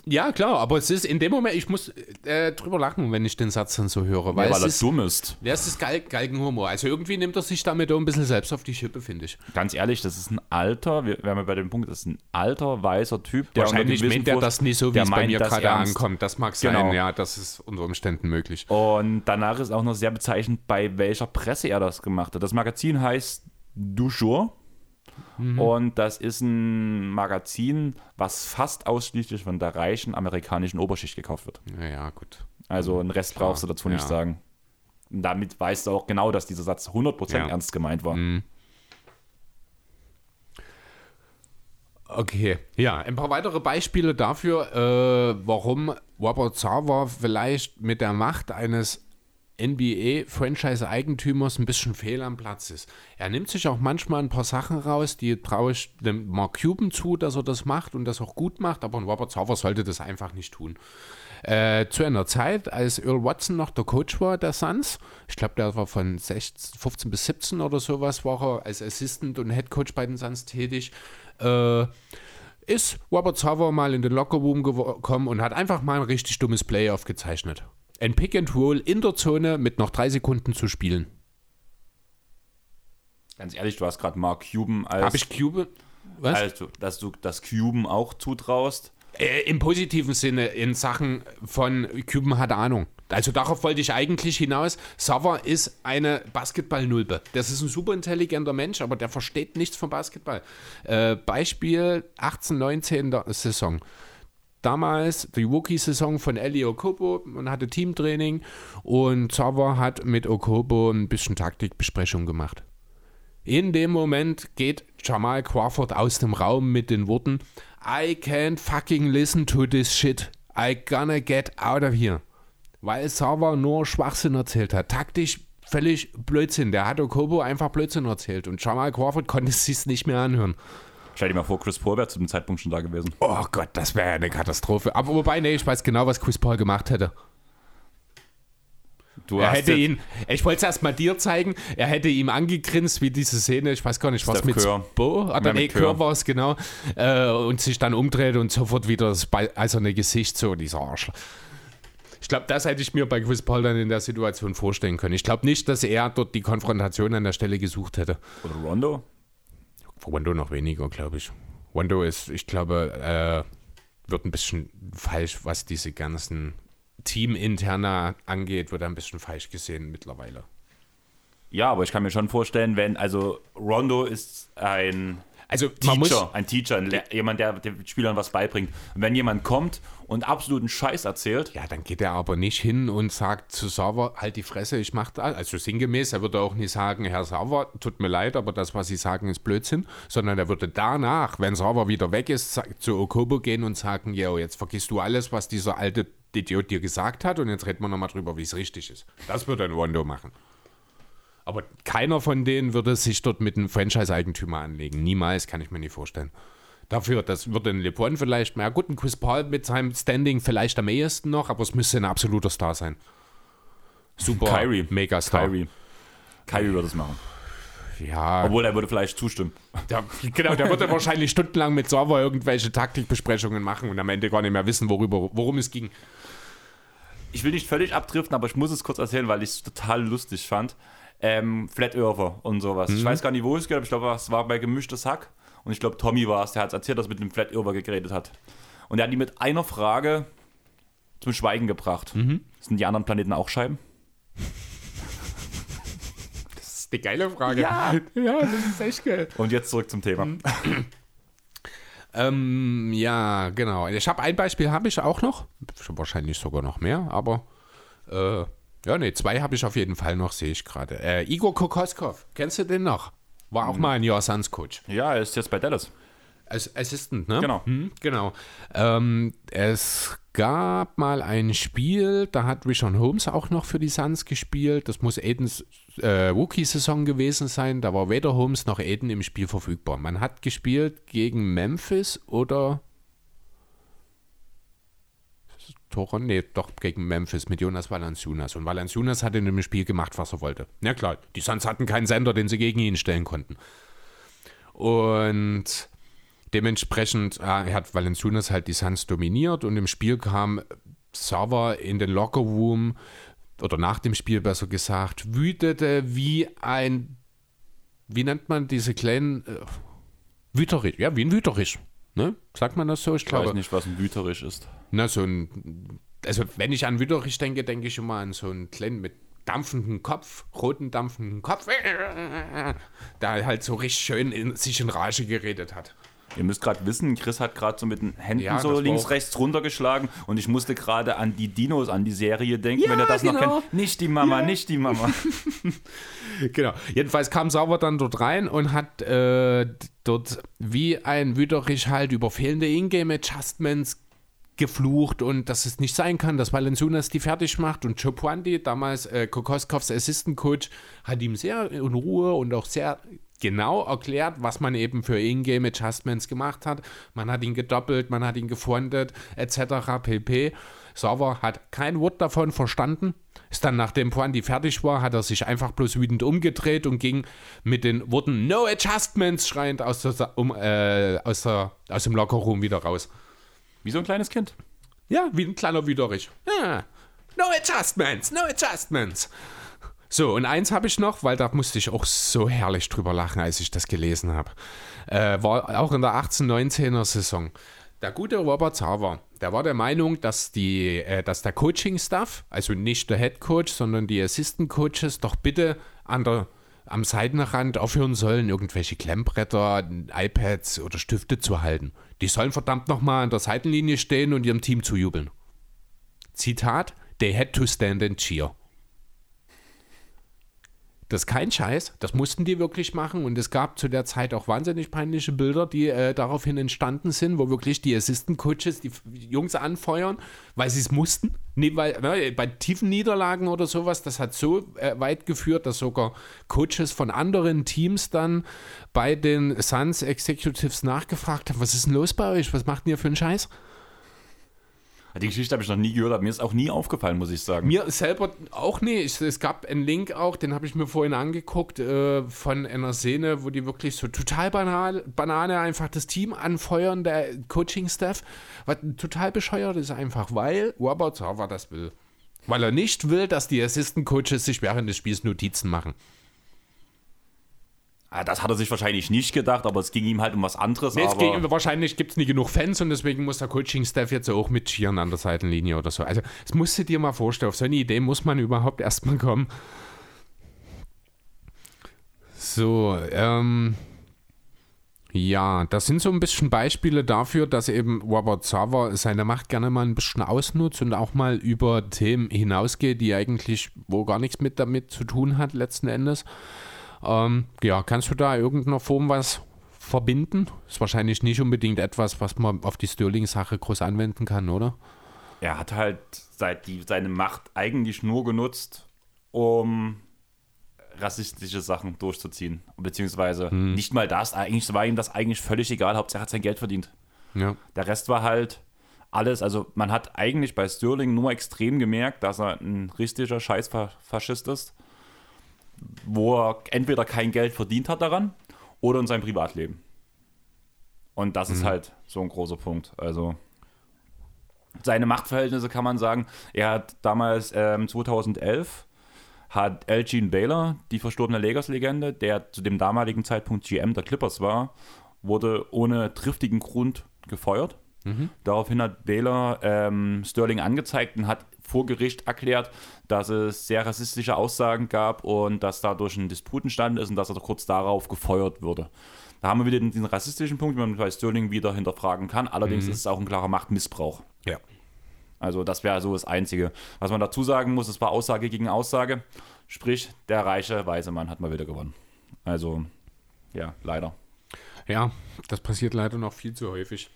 [0.06, 1.94] Ja, klar, aber es ist in dem Moment, ich muss
[2.26, 4.36] äh, drüber lachen, wenn ich den Satz dann so höre.
[4.36, 5.38] Weil, Ja, weil er ist, dumm ist.
[5.42, 6.68] Ja, es ist Gal Galgenhumor.
[6.68, 9.38] Also irgendwie nimmt er sich damit auch ein bisschen selbst auf die Schippe, finde ich.
[9.54, 12.84] Ganz ehrlich, das ist ein alter, wir wir bei dem Punkt, das ist ein alter,
[12.84, 15.50] weißer Typ, der Wahrscheinlich meint er das nicht so, wie der es bei mir das
[15.50, 16.22] gerade ankommt.
[16.22, 16.92] Das mag sein, Genau.
[16.92, 18.66] ja, das ist unter Umständen möglich.
[18.70, 22.44] Und danach ist auch noch sehr bezeichnend, bei welcher Presse er das gemacht hat.
[22.44, 24.54] Das Magazin heißt Du Jour.
[25.38, 25.60] Mhm.
[25.60, 31.62] Und das ist ein Magazin, was fast ausschließlich von der reichen amerikanischen Oberschicht gekauft wird.
[31.78, 32.46] Naja, gut.
[32.68, 34.08] Also einen Rest brauchst du dazu nicht ja.
[34.08, 34.42] sagen.
[35.10, 37.44] Und damit weißt du auch genau, dass dieser Satz 100% Ja.
[37.46, 37.50] Mhm.
[37.50, 38.18] ernst gemeint war.
[42.08, 48.52] Okay, ja, ein paar weitere Beispiele dafür, äh, warum Robert Sarver vielleicht mit der Macht
[48.52, 49.06] eines
[49.60, 52.90] NBA-Franchise-Eigentümers ein bisschen fehl am Platz ist.
[53.18, 56.92] Er nimmt sich auch manchmal ein paar Sachen raus, die traue ich dem Mark Cuban
[56.92, 59.84] zu, dass er das macht und das auch gut macht, aber ein Robert Sarver sollte
[59.84, 60.78] das einfach nicht tun.
[61.44, 65.54] Äh, zu einer Zeit, als Earl Watson noch der Coach war der Suns, ich glaube,
[65.56, 69.70] der war von 16, 15 bis 17 oder sowas, war er als Assistant und Head
[69.70, 70.92] Coach bei den Suns tätig,
[71.40, 71.86] äh,
[72.66, 76.64] ist Robert Sauer mal in den Lockerroom gekommen und hat einfach mal ein richtig dummes
[76.64, 77.64] Play aufgezeichnet.
[78.00, 81.08] Ein Pick and Roll in der Zone mit noch drei Sekunden zu spielen.
[83.38, 85.68] Ganz ehrlich, du hast gerade Mark Cuban als, Habe ich Cube?
[86.20, 86.40] Was?
[86.40, 88.92] also, dass du das Cuban auch zutraust.
[89.18, 92.88] Äh, Im positiven Sinne in Sachen von Cuban hat Ahnung.
[93.10, 94.78] Also darauf wollte ich eigentlich hinaus.
[94.98, 97.22] Sauer ist eine Basketball-Nulpe.
[97.34, 100.42] Das ist ein super intelligenter Mensch, aber der versteht nichts vom Basketball.
[100.84, 103.80] Äh, Beispiel 18, 19 der Saison.
[104.62, 107.22] Damals die Rookie-Saison von Eli Okobo.
[107.26, 108.42] Man hatte Teamtraining
[108.84, 112.64] und Sauer hat mit Okobo ein bisschen Taktikbesprechung gemacht.
[113.44, 117.40] In dem Moment geht Jamal Crawford aus dem Raum mit den Worten
[117.86, 120.30] I can't fucking listen to this shit.
[120.58, 122.22] I gonna get out of here.
[122.82, 124.90] Weil Sava nur Schwachsinn erzählt hat.
[124.90, 126.72] Taktisch völlig Blödsinn.
[126.72, 130.56] Der hat Okobo einfach Blödsinn erzählt und Jamal Crawford konnte es sich nicht mehr anhören.
[131.20, 133.14] Stell dir mal vor, Chris Paul wäre zu dem Zeitpunkt schon da gewesen.
[133.20, 134.96] Oh Gott, das wäre eine Katastrophe.
[134.96, 137.12] Aber wobei, nee, ich weiß genau, was Chris Paul gemacht hätte.
[139.28, 140.00] Du Er hast hätte ihn,
[140.30, 143.84] ich wollte es erst mal dir zeigen, er hätte ihm angegrinst, wie diese Szene, ich
[143.84, 144.86] weiß gar nicht, was mit Curr.
[144.96, 146.00] Bo, oder Ja, nee, Curr.
[146.00, 146.56] war es, genau,
[146.96, 151.12] äh, und sich dann umdreht und sofort wieder das bei- eiserne Gesicht, so dieser Arsch.
[152.22, 155.16] Ich glaube, das hätte ich mir bei Chris Paul dann in der Situation vorstellen können.
[155.16, 158.20] Ich glaube nicht, dass er dort die Konfrontation an der Stelle gesucht hätte.
[158.46, 159.04] Oder Rondo?
[160.06, 161.32] Wando noch weniger, glaube ich.
[161.74, 166.54] Wando ist, ich glaube, äh, wird ein bisschen falsch, was diese ganzen
[167.04, 170.44] Teaminterner angeht, wird ein bisschen falsch gesehen mittlerweile.
[171.52, 175.18] Ja, aber ich kann mir schon vorstellen, wenn, also Rondo ist ein
[175.50, 178.70] Also man muss, Teacher, ein Teacher, ein jemand, der den Spielern was beibringt.
[178.94, 182.88] Und wenn jemand kommt und absoluten Scheiß erzählt, ja, dann geht er aber nicht hin
[182.88, 185.36] und sagt zu Server, halt die Fresse, ich mach das.
[185.36, 188.88] Also sinngemäß, er würde auch nicht sagen, Herr Server, tut mir leid, aber das, was
[188.88, 193.40] Sie sagen, ist Blödsinn, sondern er würde danach, wenn Server wieder weg ist, zu Okobo
[193.40, 197.40] gehen und sagen, yo, jetzt vergisst du alles, was dieser alte Idiot dir gesagt hat
[197.40, 199.08] und jetzt reden wir nochmal drüber, wie es richtig ist.
[199.28, 200.32] Das würde ein Rondo machen.
[201.50, 205.02] Aber keiner von denen würde sich dort mit einem Franchise-Eigentümer anlegen.
[205.02, 206.30] Niemals, kann ich mir nicht vorstellen.
[206.90, 210.78] Dafür, das würde ein LeBron vielleicht, na gut, ein Chris Paul mit seinem Standing vielleicht
[210.78, 212.98] am ehesten noch, aber es müsste ein absoluter Star sein.
[214.16, 214.86] Super, Kyrie.
[214.92, 215.48] Megastar.
[215.48, 215.68] Kyrie.
[216.46, 217.18] Kyrie würde es machen.
[218.00, 219.52] Ja, Obwohl er würde vielleicht zustimmen.
[219.90, 220.04] der,
[220.36, 224.52] genau, der würde wahrscheinlich stundenlang mit Server irgendwelche Taktikbesprechungen machen und am Ende gar nicht
[224.52, 225.90] mehr wissen, worüber, worum es ging.
[227.32, 230.04] Ich will nicht völlig abdriften, aber ich muss es kurz erzählen, weil ich es total
[230.04, 230.76] lustig fand.
[231.22, 232.90] Ähm, Flat Earther und sowas.
[232.90, 233.86] Ich weiß gar nicht, wo ich es gehört habe.
[233.86, 235.30] Ich glaube, es war bei Gemischtes Hack.
[235.66, 237.54] Und ich glaube, Tommy war es, der hat es erzählt, dass er mit einem Flat
[237.54, 238.32] Earther geredet hat.
[238.88, 240.26] Und er hat ihn mit einer Frage
[241.20, 242.14] zum Schweigen gebracht.
[242.60, 243.78] Sind die anderen Planeten auch Scheiben?
[246.56, 247.62] Das ist eine geile Frage.
[247.62, 247.94] Ja.
[248.16, 249.28] ja das ist echt geil.
[249.38, 250.28] Und jetzt zurück zum Thema.
[252.14, 253.88] Ähm, ja, genau.
[253.88, 255.46] Ich habe ein Beispiel, habe ich auch noch.
[255.90, 257.46] Wahrscheinlich sogar noch mehr, aber
[258.10, 258.46] äh,
[258.86, 261.00] ja, nee, zwei habe ich auf jeden Fall noch, sehe ich gerade.
[261.00, 263.12] Äh, Igor Kokoskov, kennst du den noch?
[263.52, 264.84] War auch mal ein Jahr Suns Coach.
[264.88, 265.92] Ja, er ist jetzt bei Dallas.
[266.46, 267.42] Als Assistant, ne?
[267.42, 267.66] Genau.
[267.66, 268.34] Hm, genau.
[268.74, 274.26] Ähm, es gab mal ein Spiel, da hat Richard Holmes auch noch für die Suns
[274.26, 274.88] gespielt.
[274.88, 275.64] Das muss Aidens
[275.98, 277.82] äh, Rookie-Saison gewesen sein.
[277.82, 279.98] Da war weder Holmes noch Aiden im Spiel verfügbar.
[279.98, 282.82] Man hat gespielt gegen Memphis oder
[285.90, 288.56] Toron, nee, doch gegen Memphis mit Jonas Valanciunas.
[288.56, 290.68] Und Valanciunas hat in dem Spiel gemacht, was er wollte.
[290.82, 293.58] Na klar, die Suns hatten keinen Sender, den sie gegen ihn stellen konnten.
[294.74, 295.90] Und
[296.54, 300.62] dementsprechend äh, hat Valanciunas halt die Suns dominiert und im Spiel kam
[301.14, 302.96] Server in den Lockerroom
[303.62, 307.18] oder nach dem Spiel besser gesagt, wütete wie ein,
[308.08, 309.60] wie nennt man diese kleinen, äh,
[310.54, 311.78] Wüterich, ja, wie ein Wüterich.
[312.16, 312.36] Ne?
[312.56, 313.16] Sagt man das so?
[313.16, 314.68] Ich Ich weiß glaube, nicht, was ein Wüterisch ist.
[314.92, 318.72] Na, so ein, also wenn ich an Wüterich denke, denke ich immer an so einen
[318.72, 319.14] kleinen mit
[319.46, 321.68] dampfenden Kopf, roten dampfenden Kopf,
[323.22, 325.96] der halt so richtig schön in, sich in Rage geredet hat.
[326.38, 329.38] Ihr müsst gerade wissen, Chris hat gerade so mit den Händen Ja, so links, rechts
[329.40, 333.08] runtergeschlagen und ich musste gerade an die Dinos, an die Serie denken, Ja, wenn ihr
[333.08, 333.60] das noch genau.
[333.62, 333.74] kennt.
[333.74, 335.10] Nicht die Mama, nicht die Mama.
[336.54, 336.74] Genau.
[336.94, 339.66] Jedenfalls kam Sauber dann dort rein und hat äh,
[340.06, 344.02] dort wie ein Wüterich halt über fehlende Ingame-Adjustments
[344.60, 348.62] geflucht und dass es nicht sein kann, dass Valanciunas die fertig macht und Joe Puanti,
[348.62, 350.70] damals äh, Kokoskovs Assistant Coach,
[351.04, 353.00] hat ihm sehr in Ruhe und auch sehr
[353.40, 356.82] genau erklärt, was man eben für Ingame Adjustments gemacht hat.
[357.14, 360.02] Man hat ihn gedoppelt, man hat ihn gefrontet, etc.
[360.04, 360.52] pp.
[360.94, 363.14] Sauber hat kein Wort davon verstanden.
[363.50, 367.26] Ist dann, nachdem Puanti fertig war, hat er sich einfach bloß wütend umgedreht und ging
[367.64, 372.62] mit den Worten No Adjustments schreiend aus, der, um, äh, aus, der, aus dem Lockerroom
[372.62, 373.10] wieder raus.
[373.84, 374.56] Wie so ein kleines Kind.
[375.08, 376.30] Ja, wie ein kleiner Wüterich.
[376.62, 376.84] Ja.
[377.38, 379.30] No adjustments, no adjustments.
[380.10, 383.40] So, und eins habe ich noch, weil da musste ich auch so herrlich drüber lachen,
[383.40, 384.52] als ich das gelesen habe.
[385.06, 387.52] Äh, war auch in der 18-19er Saison.
[388.02, 392.74] Der gute Robert Sauer, der war der Meinung, dass, die, äh, dass der Coaching-Staff, also
[392.74, 396.48] nicht der Head Coach, sondern die Assistant Coaches, doch bitte an der,
[396.86, 401.92] am Seitenrand aufhören sollen, irgendwelche Klemmbretter, iPads oder Stifte zu halten.
[402.22, 405.30] Die sollen verdammt nochmal an der Seitenlinie stehen und ihrem Team zujubeln.
[406.34, 408.56] Zitat: They had to stand and cheer.
[411.10, 411.94] Das ist kein Scheiß.
[412.00, 413.26] Das mussten die wirklich machen.
[413.26, 417.40] Und es gab zu der Zeit auch wahnsinnig peinliche Bilder, die äh, daraufhin entstanden sind,
[417.40, 418.92] wo wirklich die Assistant Coaches die
[419.28, 420.18] Jungs anfeuern,
[420.56, 421.34] weil sie es mussten.
[421.56, 425.80] Nee, weil, ne, bei tiefen Niederlagen oder sowas, das hat so äh, weit geführt, dass
[425.80, 426.14] sogar
[426.48, 428.46] Coaches von anderen Teams dann
[428.94, 432.54] bei den Suns Executives nachgefragt haben: Was ist denn los bei euch?
[432.54, 433.50] Was macht denn ihr für einen Scheiß?
[435.18, 437.42] Die Geschichte habe ich noch nie gehört, aber mir ist auch nie aufgefallen, muss ich
[437.42, 437.68] sagen.
[437.68, 439.22] Mir selber auch nicht.
[439.22, 443.44] Es gab einen Link auch, den habe ich mir vorhin angeguckt, äh, von einer Szene,
[443.44, 448.24] wo die wirklich so total banal, Banane einfach das Team anfeuern, der Coaching-Staff,
[448.66, 451.92] was total bescheuert ist einfach, weil Robert Sauer das will.
[452.46, 455.96] Weil er nicht will, dass die Assistant-Coaches sich während des Spiels Notizen machen.
[458.12, 460.56] Ah, das hat er sich wahrscheinlich nicht gedacht, aber es ging ihm halt um was
[460.56, 460.96] anderes.
[460.96, 464.50] Nee, ging, wahrscheinlich gibt es nie genug Fans und deswegen muss der Coaching-Staff jetzt auch
[464.50, 466.04] mitschieren an der Seitenlinie oder so.
[466.04, 467.50] Also, das musst du dir mal vorstellen.
[467.50, 469.48] Auf so eine Idee muss man überhaupt erstmal kommen.
[472.36, 473.76] So, ähm.
[475.12, 479.72] Ja, das sind so ein bisschen Beispiele dafür, dass eben Robert Sava seine Macht gerne
[479.72, 484.40] mal ein bisschen ausnutzt und auch mal über Themen hinausgeht, die eigentlich wo gar nichts
[484.40, 486.26] mit damit zu tun hat letzten Endes.
[487.04, 489.42] Ähm, ja, kannst du da irgendeiner Form was
[489.80, 490.48] verbinden?
[490.68, 494.76] Ist wahrscheinlich nicht unbedingt etwas, was man auf die Sterling-Sache groß anwenden kann, oder?
[495.42, 498.88] er hat halt seit die, seine Macht eigentlich nur genutzt,
[499.32, 500.02] um
[501.00, 502.62] rassistische Sachen durchzuziehen.
[502.78, 503.74] Beziehungsweise Hm.
[503.74, 504.34] nicht mal das.
[504.34, 505.96] Eigentlich war ihm das eigentlich völlig egal.
[505.96, 506.92] Hauptsache er hat sein Geld verdient.
[507.36, 507.56] Ja.
[507.76, 508.62] Der Rest war halt
[509.12, 509.42] alles.
[509.42, 514.76] Also man hat eigentlich bei Sterling nur extrem gemerkt, dass er ein richtiger Scheißfaschist ist,
[516.06, 518.34] wo er entweder kein Geld verdient hat daran
[518.82, 519.82] oder in seinem Privatleben.
[521.16, 522.94] Und das ist halt so ein großer Punkt.
[522.98, 523.36] Also
[524.84, 526.28] seine Machtverhältnisse kann man sagen.
[526.54, 528.86] Er hat damals ähm, 2011
[529.50, 534.76] hat Elgin Baylor, die verstorbene Lakers-Legende, der zu dem damaligen Zeitpunkt GM der Clippers war,
[535.22, 537.78] wurde ohne triftigen Grund gefeuert.
[538.44, 542.72] Daraufhin hat Baylor ähm, Sterling angezeigt und hat vor Gericht erklärt,
[543.08, 547.30] dass es sehr rassistische Aussagen gab und dass dadurch ein Disput entstanden ist und dass
[547.30, 548.90] er kurz darauf gefeuert würde.
[549.42, 552.48] Da haben wir wieder diesen rassistischen Punkt, den man bei Sterling wieder hinterfragen kann.
[552.48, 554.24] Allerdings ist es auch ein klarer Machtmissbrauch.
[554.46, 554.58] Ja.
[555.40, 556.74] Also das wäre so das Einzige.
[557.00, 559.24] Was man dazu sagen muss, es war Aussage gegen Aussage.
[559.68, 561.94] Sprich, der reiche, weise Mann hat mal wieder gewonnen.
[562.44, 562.84] Also,
[563.54, 564.14] ja, leider.
[564.88, 565.12] Ja,
[565.48, 567.10] das passiert leider noch viel zu häufig.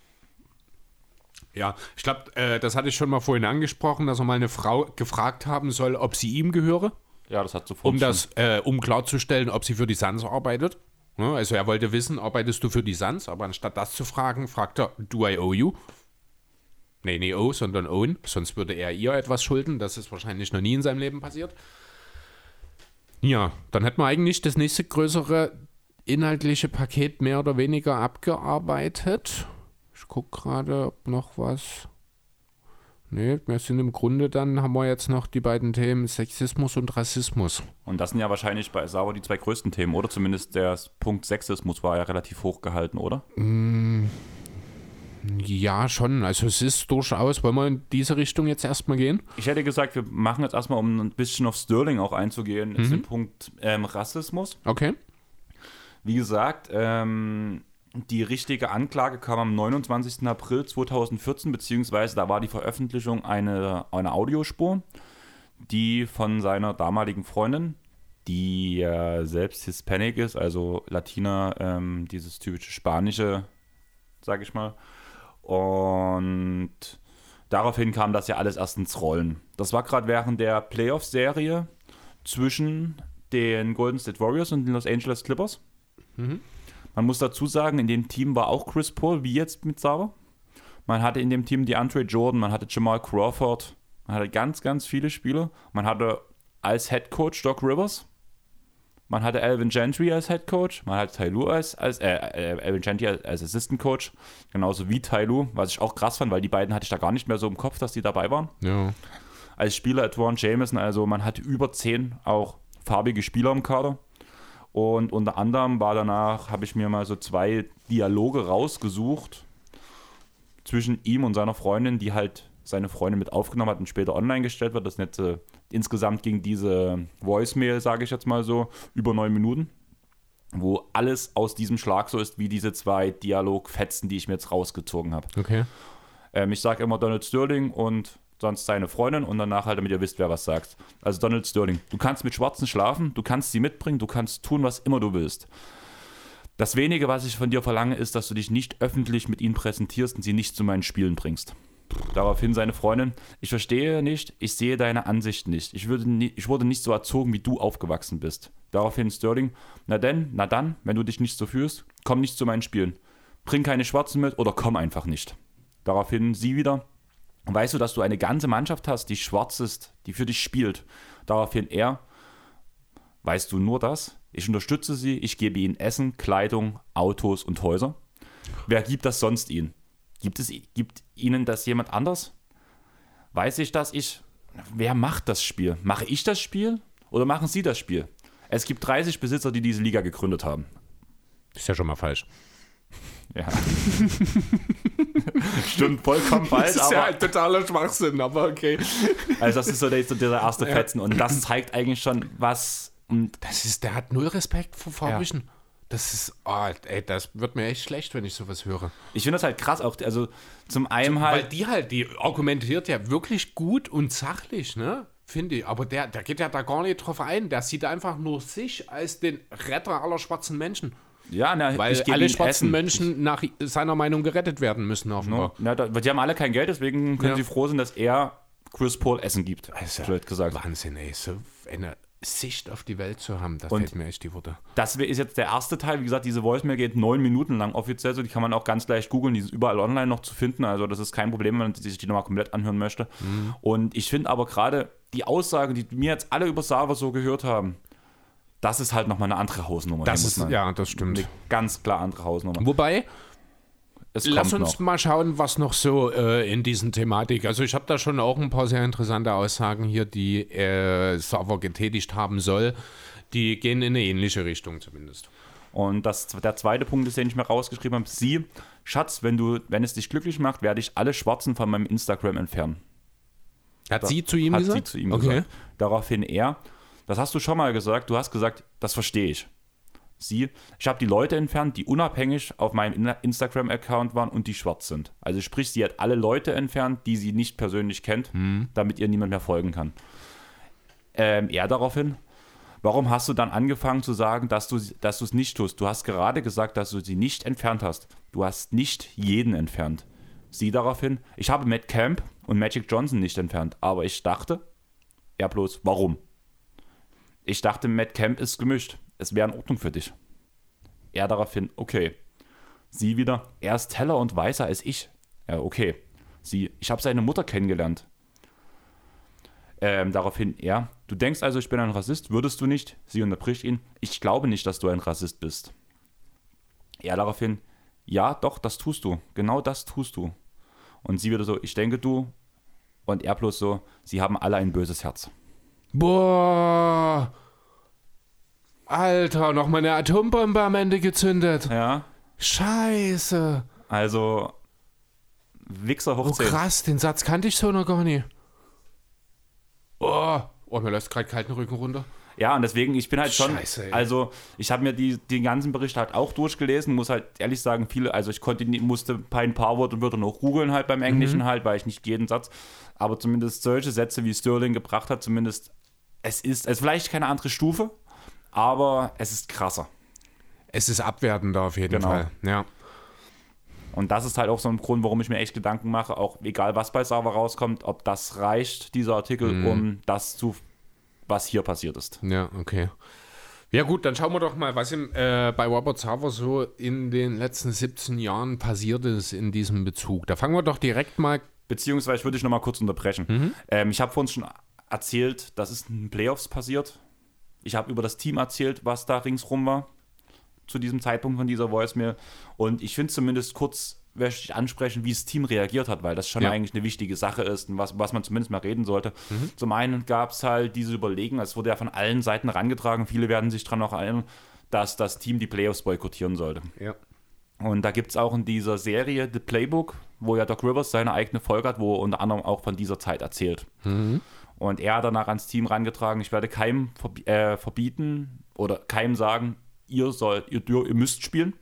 [1.53, 4.49] Ja, ich glaube, äh, das hatte ich schon mal vorhin angesprochen, dass er mal eine
[4.49, 6.93] Frau gefragt haben soll, ob sie ihm gehöre,
[7.29, 10.77] Ja, das hat sofort um das, äh, um klarzustellen, ob sie für die Suns arbeitet.
[11.17, 14.47] Ja, also er wollte wissen, arbeitest du für die Suns, aber anstatt das zu fragen,
[14.47, 15.73] fragt er, do I owe you?
[17.03, 19.77] Nee, nee, owe, sondern own, sonst würde er ihr etwas schulden.
[19.77, 21.53] Das ist wahrscheinlich noch nie in seinem Leben passiert.
[23.21, 25.51] Ja, dann hätten wir eigentlich das nächste größere
[26.05, 29.47] inhaltliche Paket mehr oder weniger abgearbeitet.
[30.03, 31.87] Ich gucke gerade, ob noch was.
[33.09, 36.97] Nee, wir sind im Grunde dann, haben wir jetzt noch die beiden Themen Sexismus und
[36.97, 37.63] Rassismus.
[37.85, 40.09] Und das sind ja wahrscheinlich bei Sauer die zwei größten Themen, oder?
[40.09, 43.23] Zumindest der Punkt Sexismus war ja relativ hoch gehalten, oder?
[45.37, 46.25] Ja, schon.
[46.25, 49.21] Also es ist durchaus, wollen wir in diese Richtung jetzt erstmal gehen?
[49.37, 52.91] Ich hätte gesagt, wir machen jetzt erstmal, um ein bisschen auf Sterling auch einzugehen, ist
[52.91, 54.59] den Punkt ähm, Rassismus.
[54.65, 54.95] Okay.
[56.03, 57.63] Wie gesagt, ähm,
[57.93, 60.27] die richtige Anklage kam am 29.
[60.27, 64.81] April 2014, beziehungsweise da war die Veröffentlichung eine, eine Audiospur,
[65.71, 67.75] die von seiner damaligen Freundin,
[68.27, 73.45] die äh, selbst Hispanic ist, also Latina, ähm, dieses typische Spanische,
[74.21, 74.73] sag ich mal.
[75.43, 76.71] Und
[77.49, 79.39] daraufhin kam das ja alles erst ins Rollen.
[79.55, 81.67] Das war gerade während der Playoff-Serie
[82.23, 83.01] zwischen
[83.33, 85.59] den Golden State Warriors und den Los Angeles Clippers.
[86.95, 90.13] Man muss dazu sagen, in dem Team war auch Chris Paul, wie jetzt mit Sauer.
[90.85, 93.75] Man hatte in dem Team DeAndre Jordan, man hatte Jamal Crawford,
[94.05, 95.49] man hatte ganz, ganz viele Spieler.
[95.71, 96.19] Man hatte
[96.61, 98.05] als Head Coach Doc Rivers.
[99.07, 100.83] Man hatte Alvin Gentry als Head Coach.
[100.85, 104.11] Man hatte Ty Lue als, als äh, äh, Alvin Gentry als, als Assistant Coach.
[104.51, 106.97] Genauso wie Ty Lue, was ich auch krass fand, weil die beiden hatte ich da
[106.97, 108.93] gar nicht mehr so im Kopf, dass die dabei waren Ja.
[109.55, 110.77] als Spieler Edward Jameson.
[110.79, 113.99] Also man hatte über zehn auch farbige Spieler im Kader.
[114.73, 119.45] Und unter anderem war danach, habe ich mir mal so zwei Dialoge rausgesucht
[120.65, 124.41] zwischen ihm und seiner Freundin, die halt seine Freundin mit aufgenommen hat und später online
[124.41, 124.87] gestellt wird.
[124.87, 125.37] Das jetzt, äh,
[125.71, 129.69] insgesamt ging diese Voicemail, sage ich jetzt mal so, über neun Minuten,
[130.51, 134.51] wo alles aus diesem Schlag so ist, wie diese zwei Dialogfetzen, die ich mir jetzt
[134.51, 135.27] rausgezogen habe.
[135.37, 135.65] Okay.
[136.33, 140.01] Ähm, ich sage immer Donald Sterling und sonst seine Freundin und danach halt, damit ihr
[140.01, 140.75] wisst, wer was sagt.
[141.01, 141.79] Also Donald Sterling.
[141.89, 145.13] Du kannst mit Schwarzen schlafen, du kannst sie mitbringen, du kannst tun, was immer du
[145.13, 145.47] willst.
[146.57, 149.55] Das wenige, was ich von dir verlange, ist, dass du dich nicht öffentlich mit ihnen
[149.55, 151.55] präsentierst und sie nicht zu meinen Spielen bringst.
[152.13, 155.73] Daraufhin seine Freundin, ich verstehe nicht, ich sehe deine Ansicht nicht.
[155.73, 158.51] Ich, würde nie, ich wurde nicht so erzogen, wie du aufgewachsen bist.
[158.71, 159.51] Daraufhin Sterling,
[159.87, 162.99] na denn, na dann, wenn du dich nicht so fühlst, komm nicht zu meinen Spielen.
[163.45, 165.37] Bring keine Schwarzen mit oder komm einfach nicht.
[165.85, 166.85] Daraufhin sie wieder,
[167.45, 170.85] weißt du, dass du eine ganze Mannschaft hast, die schwarz ist, die für dich spielt.
[171.25, 171.99] Daraufhin er,
[173.23, 174.17] weißt du nur das?
[174.31, 177.95] Ich unterstütze sie, ich gebe ihnen Essen, Kleidung, Autos und Häuser.
[178.67, 179.73] Wer gibt das sonst ihnen?
[180.23, 182.33] Gibt, es, gibt Ihnen das jemand anders?
[183.33, 184.21] Weiß ich, dass ich.
[184.73, 185.77] Wer macht das Spiel?
[185.83, 186.79] Mache ich das Spiel
[187.09, 188.07] oder machen Sie das Spiel?
[188.47, 190.65] Es gibt 30 Besitzer, die diese Liga gegründet haben.
[191.53, 192.25] Ist ja schon mal falsch.
[193.35, 193.47] Ja.
[195.67, 196.73] Stimmt vollkommen falsch.
[196.73, 198.77] Das ist ja halt totaler Schwachsinn, aber okay.
[199.39, 200.99] Also, das ist so der, so dieser erste Fetzen.
[200.99, 202.91] Und das zeigt eigentlich schon, was.
[203.07, 205.43] Und das ist, der hat null Respekt vor Farbigen.
[205.45, 205.53] Ja.
[205.89, 208.91] Das ist, oh, ey, das wird mir echt schlecht, wenn ich sowas höre.
[209.13, 210.27] Ich finde das halt krass, auch, also
[210.67, 211.43] zum einen halt.
[211.43, 215.05] Weil die halt, die argumentiert ja wirklich gut und sachlich, ne?
[215.25, 215.67] Finde ich.
[215.67, 217.49] Aber der, der geht ja da gar nicht drauf ein.
[217.49, 220.95] Der sieht einfach nur sich als den Retter aller schwarzen Menschen.
[221.29, 222.69] Ja, na, weil alle schwarzen.
[222.71, 225.53] Menschen nach seiner Meinung gerettet werden müssen, offenbar.
[225.57, 227.35] No, da, die haben alle kein Geld, deswegen können ja.
[227.37, 228.33] sie froh sein, dass er
[228.71, 229.71] Chris Paul Essen gibt.
[229.73, 230.55] Also, gesagt.
[230.55, 231.13] Wahnsinn, ey.
[231.13, 231.37] So
[231.71, 231.95] eine
[232.25, 233.57] Sicht auf die Welt zu haben.
[233.57, 234.57] Da fehlt mir echt die Worte.
[234.75, 235.99] Das ist jetzt der erste Teil.
[235.99, 238.13] Wie gesagt, diese Voicemail geht neun Minuten lang offiziell.
[238.13, 239.33] So, die kann man auch ganz leicht googeln.
[239.33, 240.65] Die ist überall online noch zu finden.
[240.65, 243.07] Also das ist kein Problem, wenn man sich die nochmal komplett anhören möchte.
[243.19, 243.55] Mhm.
[243.61, 247.43] Und ich finde aber gerade die Aussagen, die mir jetzt alle über Sava so gehört
[247.43, 247.75] haben,
[248.63, 250.05] das ist halt nochmal eine andere Hausnummer.
[250.05, 251.17] Das ist, ja, das stimmt.
[251.17, 252.65] Eine ganz klar andere Hausnummer.
[252.65, 253.05] Wobei,
[254.13, 254.79] Lass uns noch.
[254.79, 257.45] mal schauen, was noch so äh, in diesen Thematik.
[257.45, 261.59] Also ich habe da schon auch ein paar sehr interessante Aussagen hier, die äh, Server
[261.59, 262.75] getätigt haben soll.
[263.33, 265.29] Die gehen in eine ähnliche Richtung zumindest.
[265.71, 268.45] Und das, der zweite Punkt ist, den ich mir rausgeschrieben habe: Sie,
[268.83, 272.37] Schatz, wenn du, wenn es dich glücklich macht, werde ich alle Schwarzen von meinem Instagram
[272.37, 272.77] entfernen.
[273.89, 274.77] Hat da, sie zu ihm hat gesagt?
[274.77, 275.27] Hat sie zu ihm okay.
[275.27, 275.47] gesagt.
[275.79, 276.57] Daraufhin er,
[277.05, 278.09] das hast du schon mal gesagt.
[278.09, 279.47] Du hast gesagt, das verstehe ich
[280.27, 280.49] sie,
[280.79, 285.13] ich habe die Leute entfernt, die unabhängig auf meinem Instagram-Account waren und die schwarz sind.
[285.21, 288.69] Also sprich, sie hat alle Leute entfernt, die sie nicht persönlich kennt, mhm.
[288.73, 289.93] damit ihr niemand mehr folgen kann.
[291.13, 292.15] Ähm, er daraufhin,
[292.81, 295.79] warum hast du dann angefangen zu sagen, dass du dass es nicht tust?
[295.79, 298.07] Du hast gerade gesagt, dass du sie nicht entfernt hast.
[298.31, 300.05] Du hast nicht jeden entfernt.
[300.49, 304.61] Sie daraufhin, ich habe Matt Camp und Magic Johnson nicht entfernt, aber ich dachte,
[305.37, 306.17] er bloß, warum?
[307.45, 310.13] Ich dachte, Matt Camp ist gemischt es wäre in Ordnung für dich.
[311.11, 312.15] Er daraufhin, okay.
[312.89, 315.09] Sie wieder, er ist heller und weißer als ich.
[315.47, 315.95] Ja, okay.
[316.41, 318.07] Sie, ich habe seine Mutter kennengelernt.
[319.81, 322.97] Ähm, daraufhin, er, du denkst also, ich bin ein Rassist, würdest du nicht?
[323.05, 325.73] Sie unterbricht ihn, ich glaube nicht, dass du ein Rassist bist.
[326.99, 327.59] Er daraufhin,
[328.05, 329.21] ja, doch, das tust du.
[329.33, 330.33] Genau das tust du.
[331.01, 332.31] Und sie wieder so, ich denke du.
[333.05, 335.29] Und er bloß so, sie haben alle ein böses Herz.
[335.93, 337.31] Boah.
[338.85, 341.69] Alter, noch mal eine Atombombe am Ende gezündet.
[341.69, 342.05] Ja.
[342.37, 343.63] Scheiße.
[343.87, 344.53] Also,
[345.69, 348.25] Wichser hoch Oh krass, den Satz kannte ich so noch gar nicht.
[349.99, 352.05] Oh, oh mir läuft gerade kalten Rücken runter.
[352.35, 353.91] Ja, und deswegen, ich bin halt schon, Scheiße, ey.
[353.91, 357.87] also ich habe mir die, den ganzen Bericht halt auch durchgelesen, muss halt ehrlich sagen,
[357.87, 361.39] viele, also ich konnte, musste ein paar Worte und Wörter noch googeln halt beim Englischen
[361.39, 361.45] mhm.
[361.45, 362.49] halt, weil ich nicht jeden Satz,
[362.95, 365.71] aber zumindest solche Sätze, wie Sterling gebracht hat, zumindest,
[366.23, 367.91] es ist, es ist vielleicht keine andere Stufe,
[368.51, 369.87] aber es ist krasser.
[370.67, 372.07] Es ist abwertender auf jeden genau.
[372.07, 372.65] Fall, ja.
[373.91, 376.41] Und das ist halt auch so ein Grund, warum ich mir echt Gedanken mache, auch
[376.41, 379.67] egal was bei Server rauskommt, ob das reicht, dieser Artikel, mhm.
[379.67, 380.55] um das zu,
[381.27, 382.19] was hier passiert ist.
[382.23, 382.89] Ja, okay.
[383.69, 387.11] Ja gut, dann schauen wir doch mal, was im, äh, bei Robert Server so in
[387.11, 390.25] den letzten 17 Jahren passiert ist in diesem Bezug.
[390.27, 391.41] Da fangen wir doch direkt mal.
[391.67, 393.25] Beziehungsweise würde ich noch mal kurz unterbrechen.
[393.27, 393.53] Mhm.
[393.69, 394.45] Ähm, ich habe vorhin schon
[394.93, 396.99] erzählt, dass es in Playoffs passiert.
[397.63, 399.89] Ich habe über das Team erzählt, was da ringsrum war
[400.67, 402.15] zu diesem Zeitpunkt von dieser Voicemail.
[402.55, 406.43] Und ich finde zumindest kurz ich ansprechen, wie das Team reagiert hat, weil das schon
[406.43, 406.51] ja.
[406.51, 409.11] eigentlich eine wichtige Sache ist und was, was man zumindest mal reden sollte.
[409.31, 409.51] Mhm.
[409.55, 413.27] Zum einen gab es halt diese Überlegung, es wurde ja von allen Seiten herangetragen, viele
[413.27, 414.23] werden sich daran noch erinnern,
[414.69, 416.61] dass das Team die Playoffs boykottieren sollte.
[416.79, 416.93] Ja.
[417.57, 421.11] Und da gibt es auch in dieser Serie The Playbook, wo ja Doc Rivers seine
[421.11, 423.65] eigene Folge hat, wo er unter anderem auch von dieser Zeit erzählt.
[423.83, 424.21] Mhm.
[424.57, 429.15] Und er hat danach ans Team rangetragen, ich werde keinem verbi äh, verbieten oder keinem
[429.15, 431.53] sagen, ihr sollt, ihr, ihr müsst spielen,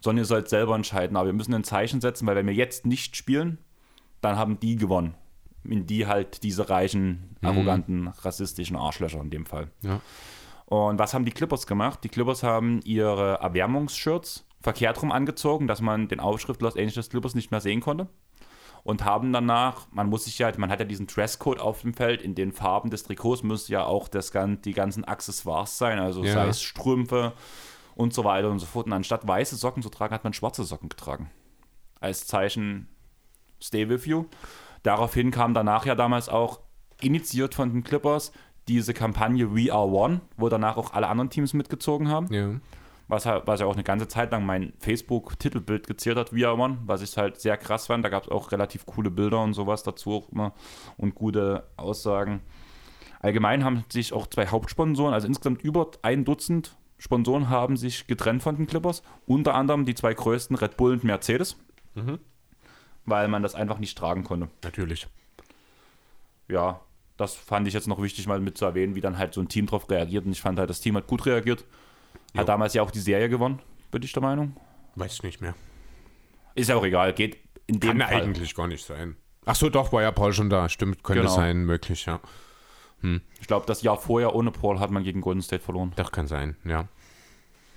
[0.00, 1.16] sondern ihr sollt selber entscheiden.
[1.16, 3.58] Aber wir müssen ein Zeichen setzen, weil wenn wir jetzt nicht spielen,
[4.20, 5.14] dann haben die gewonnen.
[5.64, 9.70] in die halt diese reichen, arroganten, rassistischen Arschlöcher in dem Fall.
[9.80, 10.00] Ja.
[10.66, 12.00] Und was haben die Clippers gemacht?
[12.04, 17.34] Die Clippers haben ihre Erwärmungsshirts verkehrt rum angezogen, dass man den Aufschrift Los Angeles Clippers
[17.34, 18.08] nicht mehr sehen konnte.
[18.84, 22.20] Und haben danach, man muss sich ja, man hat ja diesen Dresscode auf dem Feld,
[22.22, 24.30] in den Farben des Trikots müsste ja auch das,
[24.64, 26.34] die ganzen Accessoires sein, also Ja.
[26.34, 27.32] sei es Strümpfe
[27.94, 28.86] und so weiter und so fort.
[28.86, 31.30] Und anstatt weiße Socken zu tragen, hat man schwarze Socken getragen.
[32.00, 32.88] Als Zeichen
[33.62, 34.26] Stay with you.
[34.82, 36.60] Daraufhin kam danach ja damals auch
[37.00, 38.32] initiiert von den Clippers
[38.68, 42.50] diese Kampagne We Are One, wo danach auch alle anderen Teams mitgezogen haben, Ja.
[43.08, 46.78] Was, halt- was ja auch eine ganze Zeit lang mein Facebook-Titelbild geziert hat, Are One,
[46.86, 48.04] was ich halt sehr krass fand.
[48.04, 50.52] Da gab es auch relativ coole Bilder und sowas dazu auch immer
[50.96, 52.40] und gute Aussagen.
[53.20, 58.42] Allgemein haben sich auch zwei Hauptsponsoren, also insgesamt über ein Dutzend Sponsoren haben sich getrennt
[58.42, 59.02] von den Clippers.
[59.26, 61.56] Unter anderem die zwei größten Red Bull und Mercedes,
[63.04, 65.06] weil man das einfach nicht tragen konnte Natürlich.
[66.48, 66.80] ja,
[67.16, 69.48] das fand ich jetzt noch wichtig, mal mit zu erwähnen, wie dann halt so ein
[69.48, 70.24] Team drauf reagiert.
[70.24, 71.64] Und ich fand halt, das Team hat gut reagiert.
[72.34, 72.40] Jo.
[72.40, 73.60] Hat damals ja auch die Serie gewonnen,
[73.90, 74.56] bin ich der Meinung.
[74.96, 75.54] Weiß nicht mehr.
[76.54, 78.22] Ist ja auch egal, geht in dem Kann Fall.
[78.22, 79.16] eigentlich gar nicht sein.
[79.46, 80.68] Ach so, doch, war ja Paul schon da.
[80.68, 81.34] Stimmt, könnte Genau.
[81.34, 82.20] sein, möglich, ja.
[83.38, 85.92] Ich glaube, das Jahr vorher ohne Paul hat man gegen Golden State verloren.
[85.96, 86.88] Doch, kann sein, ja.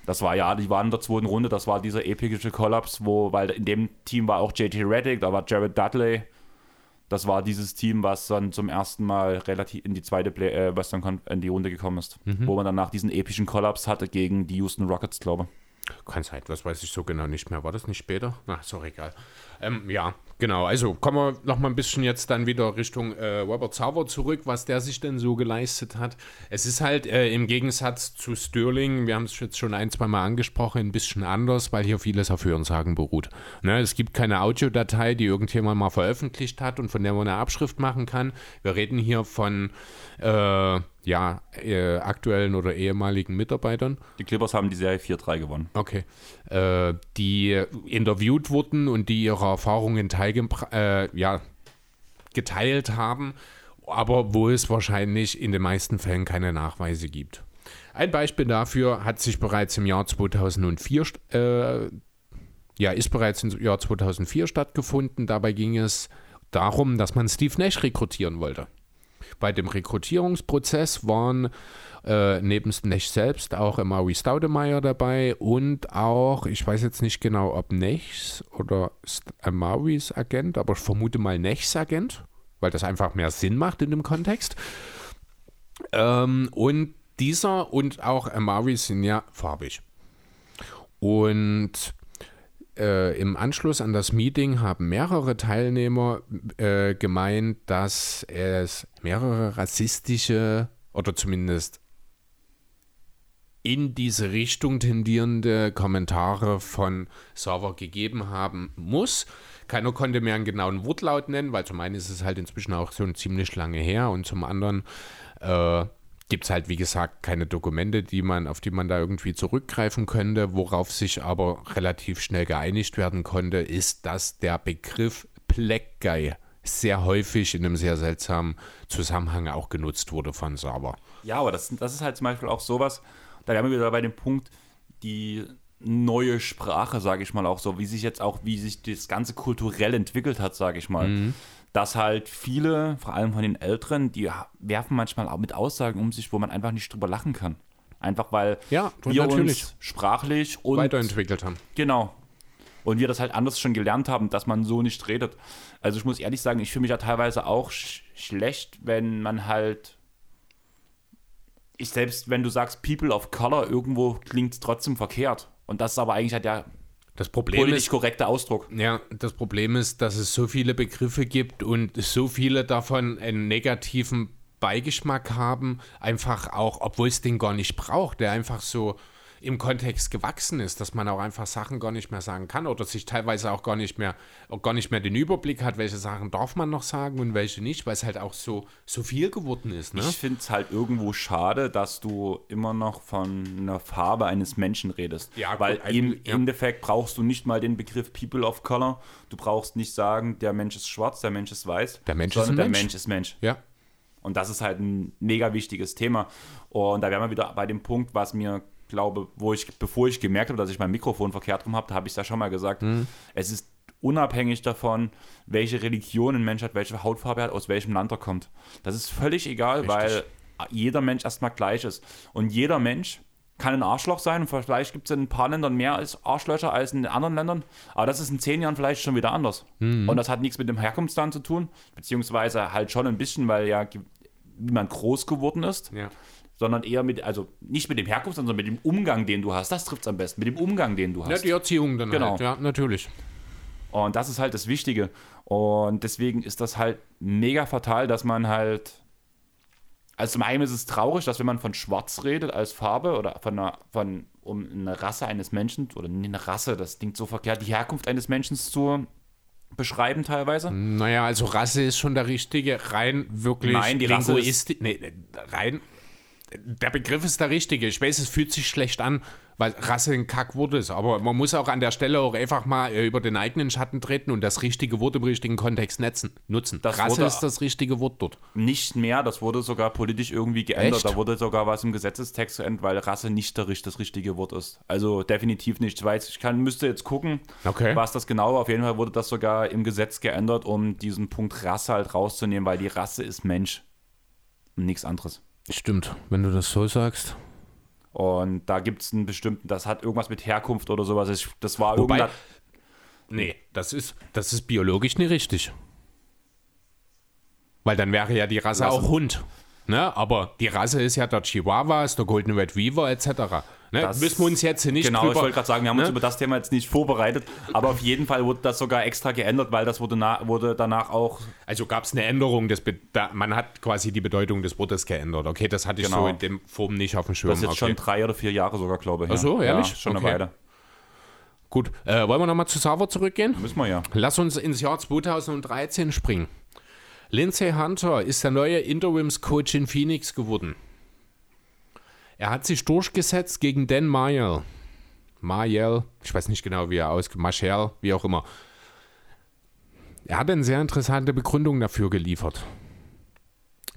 [0.05, 3.33] Das war ja, die waren in der zweiten Runde, das war dieser epische Kollaps, wo,
[3.33, 6.23] weil in dem Team war auch JT Reddick, da war Jared Dudley.
[7.09, 10.75] Das war dieses Team, was dann zum ersten Mal relativ in die zweite Play äh,
[10.75, 12.19] Western Con in die Runde gekommen ist.
[12.45, 16.05] Wo man danach diesen epischen Kollaps hatte gegen die Houston Rockets, glaube ich.
[16.05, 17.63] Kann sein, das weiß ich so genau nicht mehr.
[17.63, 18.37] War das nicht später?
[18.45, 19.13] Na, ist auch egal.
[19.61, 20.65] Ähm, ja, genau.
[20.65, 24.41] Also kommen wir noch mal ein bisschen jetzt dann wieder Richtung äh, Robert Sauber zurück,
[24.45, 26.17] was der sich denn so geleistet hat.
[26.49, 30.07] Es ist halt äh, im Gegensatz zu Sterling, wir haben es jetzt schon ein, zwei
[30.07, 33.29] Mal angesprochen, ein bisschen anders, weil hier vieles auf Hörensagen beruht.
[33.61, 37.37] Ne, es gibt keine Audiodatei, die irgendjemand mal veröffentlicht hat und von der man eine
[37.37, 38.33] Abschrift machen kann.
[38.63, 39.71] Wir reden hier von
[40.19, 43.97] äh, ja, äh, aktuellen oder ehemaligen Mitarbeitern.
[44.19, 45.69] Die Clippers haben die Serie 4-3 gewonnen.
[45.73, 46.03] Okay.
[46.49, 51.41] Äh, die interviewt wurden und die ihre Erfahrungen teilgebra- äh, ja,
[52.33, 53.33] geteilt haben,
[53.85, 57.43] aber wo es wahrscheinlich in den meisten Fällen keine Nachweise gibt.
[57.93, 61.89] Ein Beispiel dafür hat sich bereits im Jahr 2004 st- äh,
[62.77, 65.25] ja, ist bereits im Jahr 2004 stattgefunden.
[65.25, 66.09] Dabei ging es
[66.51, 68.67] darum, dass man Steve Nash rekrutieren wollte.
[69.39, 71.49] Bei dem Rekrutierungsprozess waren
[72.07, 77.53] äh, neben Nash selbst auch Maui Staudemeyer dabei und auch, ich weiß jetzt nicht genau,
[77.53, 82.23] ob Nechs oder St- äh, Mauis Agent, aber ich vermute mal Nechs Agent,
[82.61, 84.55] weil das einfach mehr Sinn macht in dem Kontext.
[85.91, 89.81] Ähm, und dieser und auch Amari sind ja farbig.
[90.99, 91.93] Und
[92.77, 96.21] äh, im Anschluss an das Meeting haben mehrere Teilnehmer
[96.57, 101.79] äh, gemeint, dass es mehrere rassistische oder zumindest
[103.67, 109.25] in diese Richtung tendierende Kommentare von Server gegeben haben muss.
[109.67, 112.93] Keiner konnte mehr einen genauen Wortlaut nennen, weil zum einen ist es halt inzwischen auch
[112.93, 114.83] schon ziemlich lange her und zum anderen
[115.41, 115.83] äh,
[116.29, 120.05] gibt es halt, wie gesagt, keine Dokumente, die man, auf die man da irgendwie zurückgreifen
[120.05, 120.53] könnte.
[120.53, 126.31] Worauf sich aber relativ schnell geeinigt werden konnte, ist, dass der Begriff Black Guy
[126.63, 128.55] sehr häufig in einem sehr seltsamen
[128.87, 130.95] Zusammenhang auch genutzt wurde von Server.
[131.23, 133.01] Ja, aber das, das ist halt zum Beispiel auch sowas,
[133.47, 134.51] da wären wir wieder bei dem Punkt,
[135.01, 135.43] die
[135.79, 139.33] neue Sprache, sage ich mal auch so, wie sich jetzt auch, wie sich das Ganze
[139.33, 141.33] kulturell entwickelt hat, sage ich mal.
[141.73, 144.29] Dass halt viele, vor allem von den Älteren, die
[144.59, 147.55] werfen manchmal auch mit Aussagen um sich, wo man einfach nicht drüber lachen kann.
[147.99, 149.63] Einfach weil Ja, wir natürlich.
[149.63, 151.57] uns sprachlich und weiterentwickelt haben.
[151.75, 152.13] Genau.
[152.83, 155.35] Und wir das halt anders schon gelernt haben, dass man so nicht redet.
[155.81, 159.45] Also ich muss ehrlich sagen, ich fühle mich ja teilweise auch sch schlecht, wenn man
[159.45, 159.96] halt.
[161.77, 165.49] Ich selbst, wenn du sagst People of Color, irgendwo klingt es trotzdem verkehrt.
[165.65, 166.65] Und das ist aber eigentlich halt der
[167.15, 168.67] Das Problem politisch ist, korrekte Ausdruck.
[168.71, 173.47] ja, das Problem ist, dass es so viele Begriffe gibt und so viele davon einen
[173.47, 178.97] negativen Beigeschmack haben, einfach auch, obwohl es den gar nicht braucht, der einfach so
[179.41, 182.85] im Kontext gewachsen ist, dass man auch einfach Sachen gar nicht mehr sagen kann oder
[182.85, 184.15] sich teilweise auch gar nicht mehr,
[184.61, 187.85] gar nicht mehr den Überblick hat, welche Sachen darf man noch sagen und welche nicht,
[187.85, 189.93] weil es halt auch so, so viel geworden ist.
[189.93, 190.01] Ne?
[190.01, 194.91] Ich finde es halt irgendwo schade, dass du immer noch von einer Farbe eines Menschen
[194.91, 195.31] redest.
[195.35, 196.33] Ja, gut, Weil im ja.
[196.35, 199.01] Endeffekt brauchst du nicht mal den Begriff People of Color.
[199.29, 202.01] Du brauchst nicht sagen, der Mensch ist schwarz, der Mensch ist weiß.
[202.07, 202.79] Der Mensch ist sondern der Mensch.
[202.79, 203.37] Mensch ist Mensch.
[203.41, 203.57] Ja,
[204.21, 206.27] Und das ist halt ein mega wichtiges Thema.
[206.69, 210.19] Und da wären wir wieder bei dem Punkt, was mir, glaube, wo ich, bevor ich
[210.19, 212.49] gemerkt habe, dass ich mein Mikrofon verkehrt rum habe, habe ich es ja schon mal
[212.49, 213.07] gesagt, Mhm.
[213.33, 213.69] es ist
[214.01, 215.09] unabhängig davon,
[215.47, 218.49] welche Religion ein Mensch hat, welche Hautfarbe er hat, aus welchem Land er kommt.
[218.83, 219.95] Das ist völlig egal, Richtig.
[219.95, 220.23] weil
[220.69, 222.03] jeder Mensch erstmal gleich ist.
[222.33, 223.21] Und jeder Mensch
[223.57, 226.71] kann ein Arschloch sein und vielleicht gibt es in ein paar Ländern mehr als Arschlöcher
[226.73, 227.63] als in anderen Ländern,
[227.95, 229.65] aber das ist in zehn Jahren vielleicht schon wieder anders.
[229.79, 233.67] Und das hat nichts mit dem Herkunftsland zu tun, beziehungsweise halt schon ein bisschen, weil
[233.67, 233.87] ja
[234.59, 236.09] wie man groß geworden ist, Ja.
[236.57, 239.71] Sondern eher mit, also nicht mit dem Herkunftsland, sondern mit dem Umgang, den du hast.
[239.71, 241.29] Das trifft es am besten, mit dem Umgang, den du hast.
[241.29, 242.31] Ja, die Erziehung dann Genau.
[242.31, 242.41] halt.
[242.41, 243.09] Ja, natürlich.
[243.91, 245.09] Und das ist halt das Wichtige.
[245.45, 248.93] Und deswegen ist das halt mega fatal, dass man halt.
[250.17, 253.39] Also zum einen ist es traurig, dass wenn man von Schwarz redet als Farbe oder
[253.41, 257.61] von einer, von, um eine Rasse eines Menschen, oder eine Rasse, das klingt so verkehrt,
[257.61, 259.05] die Herkunft eines Menschen zu
[259.75, 260.71] beschreiben teilweise.
[260.71, 265.13] Naja, also Rasse ist schon der richtige, rein wirklich Nein, die Rasse nee, nee,
[265.51, 265.81] rein,
[266.55, 267.87] der Begriff ist der richtige.
[267.87, 269.21] Ich weiß, es fühlt sich schlecht an,
[269.57, 272.91] weil Rasse ein Kackwort ist, aber man muss auch an der Stelle auch einfach mal
[272.91, 276.79] äh, über den eigenen Schatten treten und das richtige Wort im richtigen Kontext netzen, nutzen.
[276.83, 278.37] Das Rasse ist das richtige Wort dort.
[278.53, 281.03] Nicht mehr, das wurde sogar politisch irgendwie geändert.
[281.03, 281.05] Echt?
[281.05, 283.67] Da wurde sogar was im Gesetzestext geändert, weil Rasse nicht das
[283.99, 284.79] richtige Wort ist.
[284.87, 285.97] Also definitiv nicht.
[285.99, 287.95] Ich weiß, ich kann, müsste jetzt gucken, Okay.
[287.95, 288.61] was das genau war.
[288.61, 292.65] Auf jeden Fall wurde das sogar im Gesetz geändert, um diesen Punkt Rasse halt rauszunehmen,
[292.65, 293.83] weil die Rasse ist Mensch
[294.77, 295.41] und nichts anderes.
[295.69, 297.35] Stimmt, wenn du das so sagst.
[298.13, 301.47] Und da gibt es einen bestimmten, das hat irgendwas mit Herkunft oder sowas.
[301.59, 302.29] Das war Wobei-.
[303.29, 305.73] Nee, das ist, das ist biologisch nicht richtig.
[307.83, 308.97] Weil dann wäre ja die Rasse Rasse.
[308.97, 309.43] auch Hund.
[309.85, 310.15] Ne?
[310.17, 313.63] Aber die Rasse ist ja der Chihuahuas, der Golden Retriever etc.
[313.91, 314.01] Ne?
[314.01, 315.41] Das- Müssen wir uns jetzt nicht Genau, ich drüber...
[315.41, 316.11] wollte gerade sagen, wir haben uns ne?
[316.11, 319.71] über das Thema jetzt nicht vorbereitet, aber auf jeden Fall wurde das sogar extra geändert,
[319.71, 323.55] weil das wurde, wurde danach auch Also gab es eine Änderung, des Be da, man
[323.55, 325.47] hat quasi die Bedeutung des Wortes geändert.
[325.47, 326.23] Okay, das hatte ich Genau.
[326.23, 327.49] so in dem Form nicht auf dem Schirm.
[327.51, 327.93] Das ist jetzt okay.
[327.93, 329.31] schon drei oder vier Jahre sogar, glaube ich.
[329.31, 329.67] Ach so, ja.
[329.73, 329.89] ehrlich?
[329.89, 330.25] Ja, schon Okay.
[330.25, 330.51] eine Weile.
[331.69, 333.55] Gut, äh, wollen wir nochmal zu Sava zurückgehen?
[333.61, 334.03] Müssen wir ja.
[334.13, 336.47] Lass uns ins Jahr 2013 springen.
[337.29, 340.75] Lindsay Hunter ist der neue Interims-Coach in Phoenix geworden.
[342.37, 344.61] Er hat sich durchgesetzt gegen Dan Mayel.
[345.41, 348.43] Mayel, ich weiß nicht genau, wie er ausgeht, Marshall, wie auch immer.
[350.25, 352.63] Er hat eine sehr interessante Begründung dafür geliefert.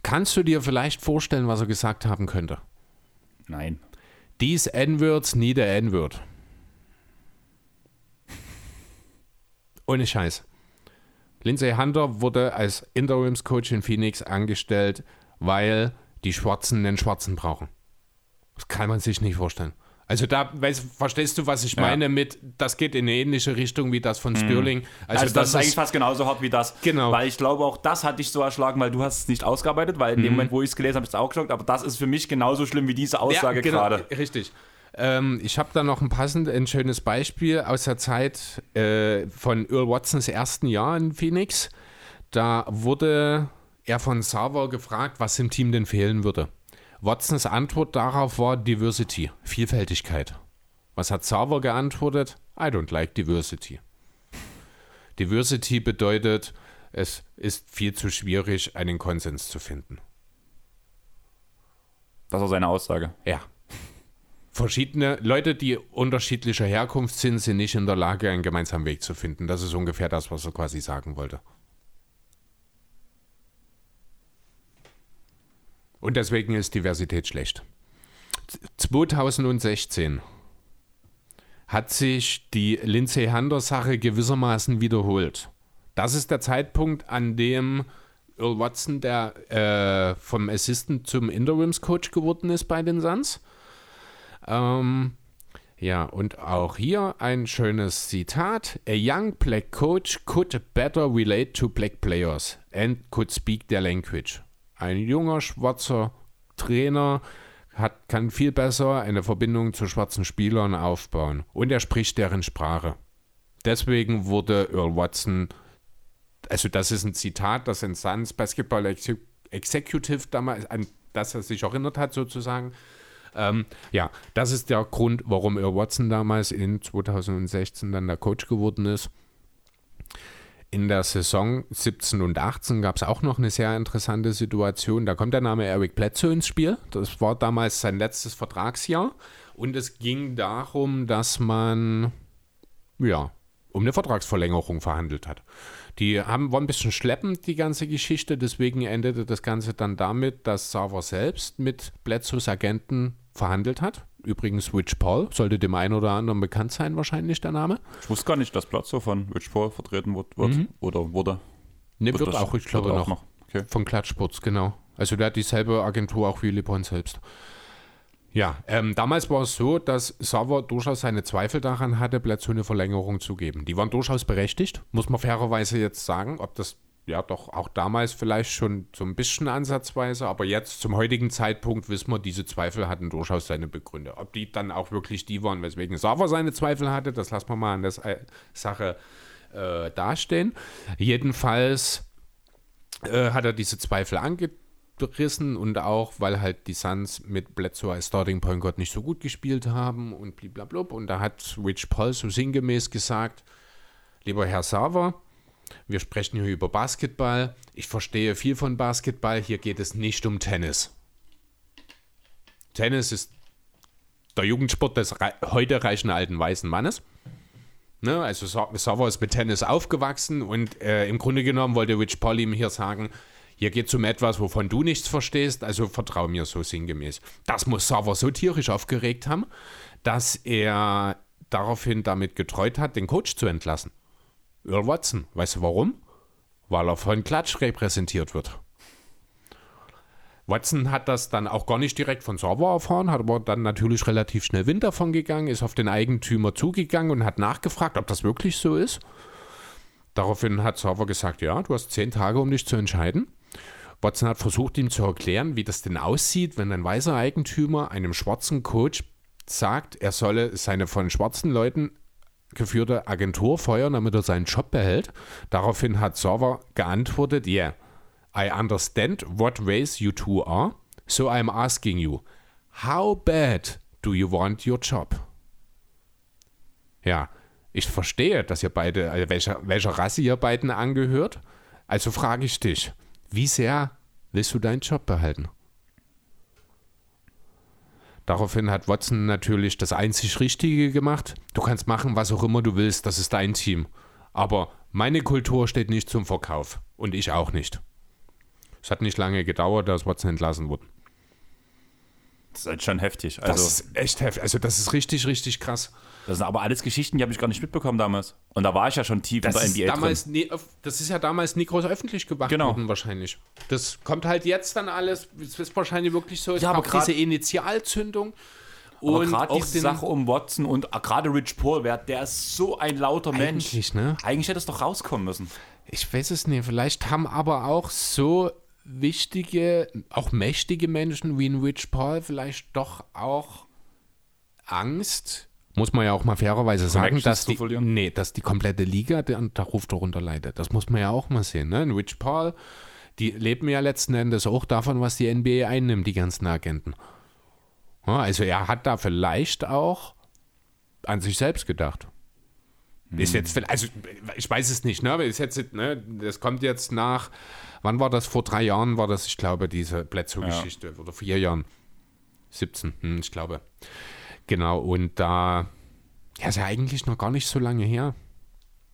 [0.02, 2.58] Kannst du dir vielleicht vorstellen, was er gesagt haben könnte?
[3.48, 3.80] Nein.
[4.38, 6.22] These N-Words need a N-Word.
[9.86, 10.44] Ohne Scheiß.
[11.42, 15.04] Lindsay Hunter wurde als Interimscoach in Phoenix angestellt,
[15.40, 17.68] weil die Schwarzen einen Schwarzen brauchen.
[18.68, 19.72] Das kann man sich nicht vorstellen.
[20.06, 21.82] Also da, weißt, verstehst du, was ich Ja.
[21.82, 24.82] meine mit, das geht in eine ähnliche Richtung wie das von Sterling.
[25.06, 26.74] Also, das, ist eigentlich fast genauso hart wie das.
[26.82, 27.12] Genau.
[27.12, 30.00] Weil ich glaube, auch das hat dich so erschlagen, weil du hast es nicht ausgearbeitet,
[30.00, 30.24] weil in Mhm.
[30.24, 31.52] dem Moment, wo ich es gelesen habe, ist es auch geschockt.
[31.52, 34.04] Aber das ist für mich genauso schlimm wie diese Aussage genau, gerade.
[34.10, 34.50] Richtig.
[34.94, 39.64] Ähm, ich habe da noch ein passend, ein schönes Beispiel aus der Zeit äh, von
[39.70, 41.68] Earl Watsons ersten Jahr in Phoenix.
[42.32, 43.48] Da wurde
[43.84, 46.48] er von Sarver gefragt, was im Team denn fehlen würde.
[47.02, 50.34] Watsons Antwort darauf war Diversity, Vielfältigkeit.
[50.94, 52.36] Was hat Sarver geantwortet?
[52.58, 53.80] I don't like Diversity.
[55.18, 56.52] Diversity bedeutet,
[56.92, 59.98] es ist viel zu schwierig, einen Konsens zu finden.
[62.28, 63.14] Das war seine Aussage.
[63.24, 63.40] Ja.
[64.50, 69.14] Verschiedene Leute, die unterschiedlicher Herkunft sind, sind nicht in der Lage, einen gemeinsamen Weg zu
[69.14, 69.46] finden.
[69.46, 71.40] Das ist ungefähr das, was er quasi sagen wollte.
[76.00, 77.62] Und deswegen ist Diversität schlecht.
[78.78, 80.20] 2016
[81.68, 85.50] hat sich die Lindsay Hunter-Sache gewissermaßen wiederholt.
[85.94, 87.84] Das ist der Zeitpunkt, an dem
[88.38, 93.40] Earl Watson, der äh, vom Assistant zum Interims-Coach geworden ist bei den Suns.
[94.48, 95.12] Ähm,
[95.78, 98.80] ja, und auch hier ein schönes Zitat.
[98.88, 104.40] A young black coach could better relate to black players and could speak their language.
[104.80, 106.12] Ein junger schwarzer
[106.56, 107.20] Trainer
[107.74, 112.96] hat, kann viel besser eine Verbindung zu schwarzen Spielern aufbauen und er spricht deren Sprache.
[113.64, 115.48] Deswegen wurde Earl Watson,
[116.48, 119.18] also das ist ein Zitat, das ein Suns Basketball Exe-
[119.50, 122.72] Executive damals, an das er sich erinnert hat sozusagen,
[123.34, 128.46] ähm, ja, das ist der Grund, warum Earl Watson damals in 2016 dann der Coach
[128.48, 129.10] geworden ist.
[130.72, 135.04] In der Saison 17 und 18 gab es auch noch eine sehr interessante Situation.
[135.04, 136.78] Da kommt der Name Eric Bledsoe ins Spiel.
[136.92, 139.16] Das war damals sein letztes Vertragsjahr.
[139.54, 142.12] Und es ging darum, dass man,
[142.98, 143.32] ja,
[143.72, 145.42] um eine Vertragsverlängerung verhandelt hat.
[145.98, 148.38] Die haben, war ein bisschen schleppend, die ganze Geschichte.
[148.38, 154.06] Deswegen endete das Ganze dann damit, dass Sava selbst mit Bledsoes Agenten verhandelt hat.
[154.24, 157.78] Übrigens Rich Paul, sollte dem einen oder anderen bekannt sein, wahrscheinlich der Name.
[158.02, 160.68] Ich wusste gar nicht, dass Platzo von Rich Paul vertreten wird, wird Mhm.
[160.80, 161.38] oder wurde.
[161.98, 163.24] Ne, wird das- auch, ich glaube wird auch noch.
[163.48, 163.64] Okay.
[163.68, 164.74] Von Klatschsports, genau.
[164.96, 167.20] Also der hat dieselbe Agentur auch wie LeBron selbst.
[168.32, 172.62] Ja, ähm, damals war es so, dass Sauer durchaus seine Zweifel daran hatte, Bledsoe eine
[172.64, 173.64] Verlängerung zu geben.
[173.64, 176.76] Die waren durchaus berechtigt, muss man fairerweise jetzt sagen, ob das
[177.06, 181.88] ja doch auch damals vielleicht schon so ein bisschen ansatzweise, aber jetzt zum heutigen Zeitpunkt
[181.88, 184.16] wissen wir, diese Zweifel hatten durchaus seine Begründe.
[184.16, 187.56] Ob die dann auch wirklich die waren, weswegen Sauer seine Zweifel hatte, das lassen wir
[187.56, 188.16] mal an der Sa-
[188.52, 188.96] Sache
[189.52, 190.54] äh, dastehen.
[190.98, 192.04] Jedenfalls
[193.02, 198.06] äh, hat er diese Zweifel angerissen und auch, weil halt die Suns mit Bledsoe als
[198.06, 200.94] Starting Point Guard nicht so gut gespielt haben und blablabla.
[200.96, 203.42] Und da hat Rich Paul so sinngemäß gesagt,
[204.24, 205.14] lieber Herr Sava,
[205.88, 207.54] wir sprechen hier über Basketball.
[207.74, 209.40] Ich verstehe viel von Basketball.
[209.40, 210.94] Hier geht es nicht um Tennis.
[212.74, 213.32] Tennis ist
[214.36, 215.14] der Jugendsport des
[215.44, 217.02] heute reichen alten weißen Mannes.
[218.00, 222.18] Ne, also Sa- Sauer ist mit Tennis aufgewachsen und äh, im Grunde genommen wollte Rich
[222.18, 223.10] Paul ihm hier sagen,
[223.56, 227.20] hier geht es um etwas, wovon du nichts verstehst, also vertrau mir so sinngemäß.
[227.44, 229.44] Das muss Sauer so tierisch aufgeregt haben,
[230.02, 231.18] dass er
[231.50, 233.90] daraufhin damit getreut hat, den Coach zu entlassen.
[234.70, 235.26] Earl Watson.
[235.34, 235.94] Weißt du warum?
[236.68, 238.58] Weil er von Klatsch repräsentiert wird.
[240.46, 244.06] Watson hat das dann auch gar nicht direkt von Sauer erfahren, hat aber dann natürlich
[244.06, 248.24] relativ schnell Wind davon gegangen, ist auf den Eigentümer zugegangen und hat nachgefragt, ob das
[248.24, 249.00] wirklich so ist.
[250.14, 253.28] Daraufhin hat Sauer gesagt, ja, du hast zehn Tage, um dich zu entscheiden.
[254.02, 258.12] Watson hat versucht, ihm zu erklären, wie das denn aussieht, wenn ein weißer Eigentümer einem
[258.12, 259.04] schwarzen Coach
[259.46, 261.92] sagt, er solle seine von schwarzen Leuten
[262.54, 265.12] geführte Agentur feuern, damit er seinen Job behält.
[265.50, 267.74] Daraufhin hat Sauer geantwortet, yeah,
[268.36, 270.74] I understand what race you two are,
[271.06, 272.20] so I'm asking you,
[272.84, 275.14] how bad do you want your job?
[277.04, 277.28] Ja,
[277.72, 281.40] ich verstehe, dass ihr beide, äh, welcher, welcher Rasse ihr beiden angehört.
[281.86, 282.92] Also frage ich dich,
[283.30, 283.92] wie sehr
[284.32, 285.48] willst du deinen Job behalten?
[288.30, 291.34] Daraufhin hat Watson natürlich das einzig Richtige gemacht.
[291.52, 293.88] Du kannst machen, was auch immer du willst, das ist dein Team.
[294.32, 296.80] Aber meine Kultur steht nicht zum Verkauf.
[296.96, 297.82] Und ich auch nicht.
[298.80, 300.86] Es hat nicht lange gedauert, dass Watson entlassen wurde.
[302.52, 303.36] Das ist halt schon heftig.
[303.36, 304.42] Das Also, ist echt heftig.
[304.42, 305.92] Also, das ist richtig, richtig krass.
[306.26, 308.34] das sind aber alles Geschichten, die habe ich gar nicht mitbekommen damals.
[308.54, 310.32] Und da war ich ja schon tief Das in der ist, NBA damals drin.
[310.32, 310.50] nie,
[310.82, 312.68] das ist ja damals nie groß öffentlich gemacht Genau.
[312.68, 313.38] worden, wahrscheinlich.
[313.68, 317.06] Das kommt halt jetzt dann alles, es ist wahrscheinlich wirklich so, es Ja, aber grad-
[317.06, 318.32] diese Initialzündung.
[319.02, 322.78] Aber Und gerade diese den, Sache um Watson und gerade Rich Paul, der ist so
[322.78, 323.66] ein lauter Mensch.
[323.72, 324.16] Eigentlich, ne?
[324.22, 325.50] Eigentlich hätte es doch rauskommen müssen.
[325.86, 326.66] Ich weiß es nicht.
[326.66, 328.50] Vielleicht haben aber auch so
[328.92, 333.66] wichtige, auch mächtige Menschen wie ein Rich Paul vielleicht doch auch
[334.66, 335.48] Angst.
[335.74, 339.40] Muss man ja auch mal fairerweise sagen, dass die, nee, dass die komplette Liga der,
[339.40, 340.58] der Ruf darunter leidet.
[340.58, 341.68] Das muss man ja auch mal sehen.
[341.68, 341.78] Ne?
[341.82, 342.54] Ein Rich Paul,
[343.18, 346.94] die leben ja letzten Endes auch davon, was die NBA einnimmt, die ganzen Agenten.
[348.06, 350.14] Ja, also er hat da vielleicht auch
[351.06, 352.08] an sich selbst gedacht.
[353.16, 353.88] Ist jetzt, vielleicht- also
[354.36, 355.12] ich weiß es nicht, ne?
[355.12, 355.96] aber Ist jetzt, ne?
[356.20, 357.30] Das kommt jetzt nach,
[357.82, 358.26] wann war das?
[358.26, 360.94] Vor drei Jahren war das, ich glaube, diese Bledsoe-Geschichte.
[360.98, 361.64] Oder vier Jahren.
[362.50, 363.60] 17, hm, ich glaube.
[364.46, 365.66] Genau, und da,
[366.38, 368.14] ja, ist ja eigentlich noch gar nicht so lange her.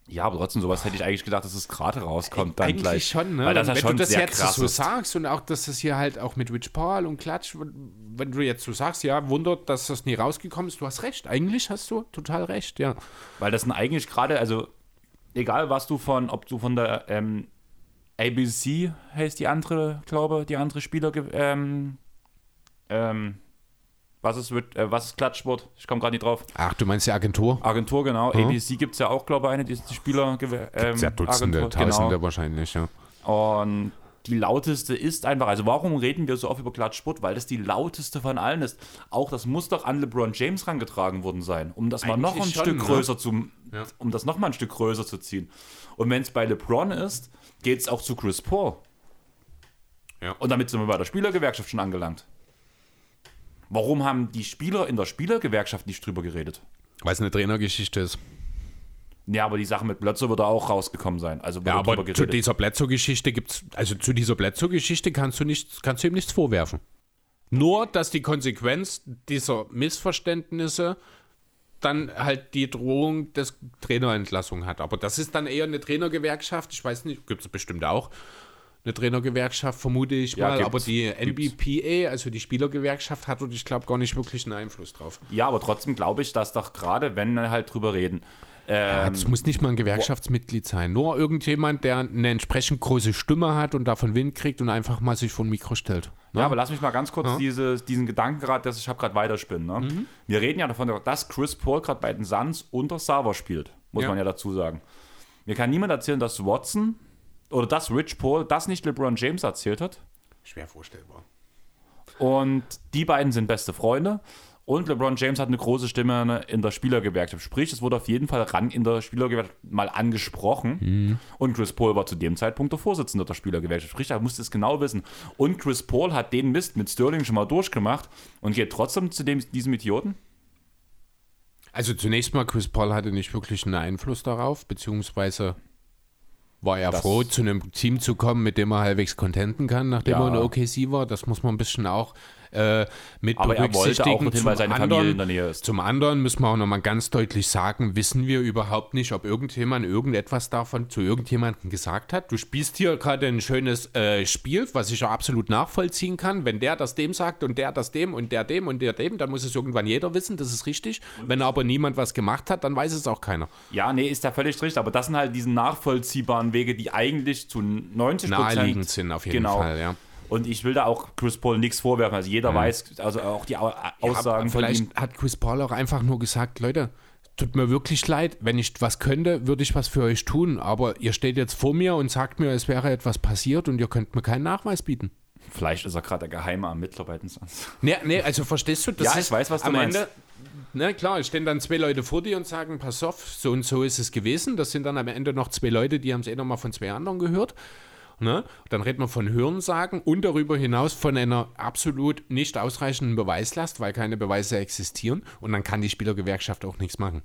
[0.09, 3.09] Ja, aber trotzdem, sowas hätte ich eigentlich gedacht, dass es gerade rauskommt dann eigentlich gleich.
[3.09, 3.47] schon, ne?
[3.47, 4.77] Weil das ja wenn schon du das jetzt so ist.
[4.77, 8.41] sagst und auch, dass das hier halt auch mit Rich Paul und Klatsch, wenn du
[8.41, 11.27] jetzt so sagst, ja, wundert, dass das nie rausgekommen ist, du hast recht.
[11.27, 12.95] Eigentlich hast du total recht, ja.
[13.41, 14.69] Weil das sind eigentlich gerade, also
[15.35, 17.49] egal was du von, ob du von der ähm,
[18.19, 21.99] ABC heißt die andere, glaube die andere Spieler, ähm,
[22.89, 23.39] ähm,
[24.23, 25.69] was ist, äh, was ist Klatschsport?
[25.77, 26.45] Ich komme gerade nicht drauf.
[26.55, 27.59] Ach, du meinst die Agentur?
[27.63, 28.33] Agentur, genau.
[28.33, 30.39] ABC gibt es ja auch, glaube ich, eine, die ist die Spieler.
[30.73, 32.23] Ähm, Sehr Dutzende, Agentur, Tausende Genau.
[32.23, 32.89] wahrscheinlich, ja.
[33.25, 33.93] Und
[34.27, 37.23] die lauteste ist einfach, also warum reden wir so oft über Klatschsport?
[37.23, 38.79] Weil das die lauteste von allen ist.
[39.11, 42.43] Auch das muss doch an LeBron James rangetragen worden sein, um das mal noch ein
[42.43, 42.83] Eigentlich schon, Stück ne?
[42.85, 43.33] größer zu,
[43.73, 43.85] Ja.
[43.99, 45.51] um das noch mal ein Stück größer zu ziehen.
[45.97, 47.31] Und wenn es bei LeBron ist,
[47.63, 48.77] geht es auch zu Chris Paul.
[50.23, 50.33] Ja.
[50.33, 52.27] Und damit sind wir bei der Spielergewerkschaft schon angelangt.
[53.69, 56.63] Warum haben die Spieler in der Spielergewerkschaft nicht drüber geredet?
[57.03, 58.19] Weil es eine Trainergeschichte ist.
[59.27, 61.41] Ja, aber die Sache mit Blötze wird da auch rausgekommen sein.
[61.41, 66.05] Also Ja, aber zu dieser Bledsoe-Geschichte gibt's, also zu dieser Bledsoe-Geschichte kannst du nichts, kannst
[66.05, 66.79] du ihm nichts vorwerfen.
[67.51, 70.97] Nur, dass die Konsequenz dieser Missverständnisse
[71.81, 74.81] dann halt die Drohung des Trainerentlassung hat.
[74.81, 78.11] Aber das ist dann eher eine Trainergewerkschaft, ich weiß nicht, gibt es bestimmt auch.
[78.85, 80.63] eine Trainergewerkschaft, vermute ich Ja, mal.
[80.63, 81.07] aber die.
[81.13, 85.19] NBPA, also die Spielergewerkschaft, hat dort, ich glaube, gar nicht wirklich einen Einfluss drauf.
[85.31, 88.21] Ja, aber trotzdem glaube ich, dass doch gerade, wenn wir halt drüber reden,
[88.69, 90.93] ähm, Es muss nicht mal ein Gewerkschaftsmitglied sein.
[90.93, 95.17] Nur irgendjemand, der eine entsprechend große Stimme hat und davon Wind kriegt und einfach mal
[95.17, 96.11] sich vor ein Mikro stellt.
[96.33, 96.41] Ne?
[96.41, 99.15] Ja, aber lass mich mal ganz kurz diese, diesen Gedanken gerade, dass ich habe gerade
[99.15, 99.67] weiterspinnen.
[99.67, 99.81] Ne?
[99.81, 100.07] Mhm.
[100.27, 104.03] Wir reden ja davon, dass Chris Paul gerade bei den Suns unter Sava spielt, muss
[104.03, 104.09] Ja.
[104.09, 104.83] man ja dazu sagen.
[105.45, 106.97] Mir kann niemand erzählen, dass Watson
[107.51, 110.01] oder dass Rich Paul das nicht LeBron James erzählt hat.
[110.43, 111.23] Schwer vorstellbar.
[112.19, 112.65] Und
[112.95, 114.21] die beiden sind beste Freunde.
[114.67, 117.41] Und LeBron James hat eine große Stimme in der Spielergewerkschaft.
[117.43, 121.21] Sprich, es wurde auf jeden Fall ran in der Spielergewerkschaft mal angesprochen.
[121.39, 123.93] Und Chris Paul war zu dem Zeitpunkt der Vorsitzende der Spielergewerkschaft.
[123.93, 125.05] Sprich, er musste es genau wissen.
[125.37, 128.11] Und Chris Paul hat den Mist mit Sterling schon mal durchgemacht
[128.41, 130.17] und geht trotzdem zu dem, diesem Idioten.
[131.73, 135.55] Also zunächst mal, Chris Paul hatte nicht wirklich einen Einfluss darauf, beziehungsweise
[136.61, 139.91] war er Das- froh, zu einem Team zu kommen, mit dem er halbwegs contenten kann,
[139.91, 140.21] nachdem Ja.
[140.25, 141.07] er eine OKC war.
[141.07, 142.15] Das muss man ein bisschen auch
[142.57, 142.87] äh,
[143.21, 144.11] mit Aber er wollte berücksichtigen.
[144.17, 145.65] auch dorthin, Zum weil seine anderen- Familie in der Nähe ist.
[145.65, 149.85] Zum anderen müssen wir auch nochmal ganz deutlich sagen, wissen wir überhaupt nicht, ob irgendjemand
[149.87, 152.33] irgendetwas davon zu irgendjemandem gesagt hat.
[152.33, 156.45] Du spielst hier gerade ein schönes äh, Spiel, was ich ja absolut nachvollziehen kann.
[156.45, 159.19] Wenn der das dem sagt und der das dem und der dem und der dem,
[159.19, 161.01] dann muss es irgendwann jeder wissen, das ist richtig.
[161.27, 163.49] Wenn aber niemand was gemacht hat, dann weiß es auch keiner.
[163.71, 164.79] Ja, nee, ist ja völlig richtig.
[164.79, 169.39] Aber das sind halt diese nachvollziehbaren Wege, die eigentlich zu 90 Naheliegend sind auf jeden
[169.39, 169.59] genau.
[169.59, 169.95] Fall, ja.
[170.29, 172.15] Und ich will da auch Chris Paul nichts vorwerfen.
[172.17, 174.91] Also jeder weiß, also auch die Au- Aussagen Aber von vielleicht ihm.
[174.97, 176.91] hat Chris Paul auch einfach nur gesagt, Leute,
[177.37, 181.01] tut mir wirklich leid, wenn ich was könnte, würde ich was für euch tun, aber
[181.01, 184.15] ihr steht jetzt vor mir und sagt mir, es wäre etwas passiert und ihr könnt
[184.15, 185.11] mir keinen Nachweis bieten.
[185.53, 187.69] Vielleicht ist er gerade der geheime Ermittler bei den Suns.
[187.83, 189.97] Nee, nee, also verstehst du, das Ja, ich weiß, was du am meinst.
[189.97, 190.09] Ende,
[190.73, 193.65] ne, klar, es stehen dann zwei Leute vor dir und sagen, pass auf, so und
[193.65, 194.57] so ist es gewesen.
[194.57, 196.91] Das sind dann am Ende noch zwei Leute, die haben es eh nochmal von zwei
[196.91, 197.55] anderen gehört.
[198.19, 198.45] Ne?
[198.71, 203.93] Dann redet man von Hörensagen und darüber hinaus von einer absolut nicht ausreichenden Beweislast, weil
[203.93, 205.23] keine Beweise existieren.
[205.41, 207.23] Und dann kann die Spielergewerkschaft auch nichts machen.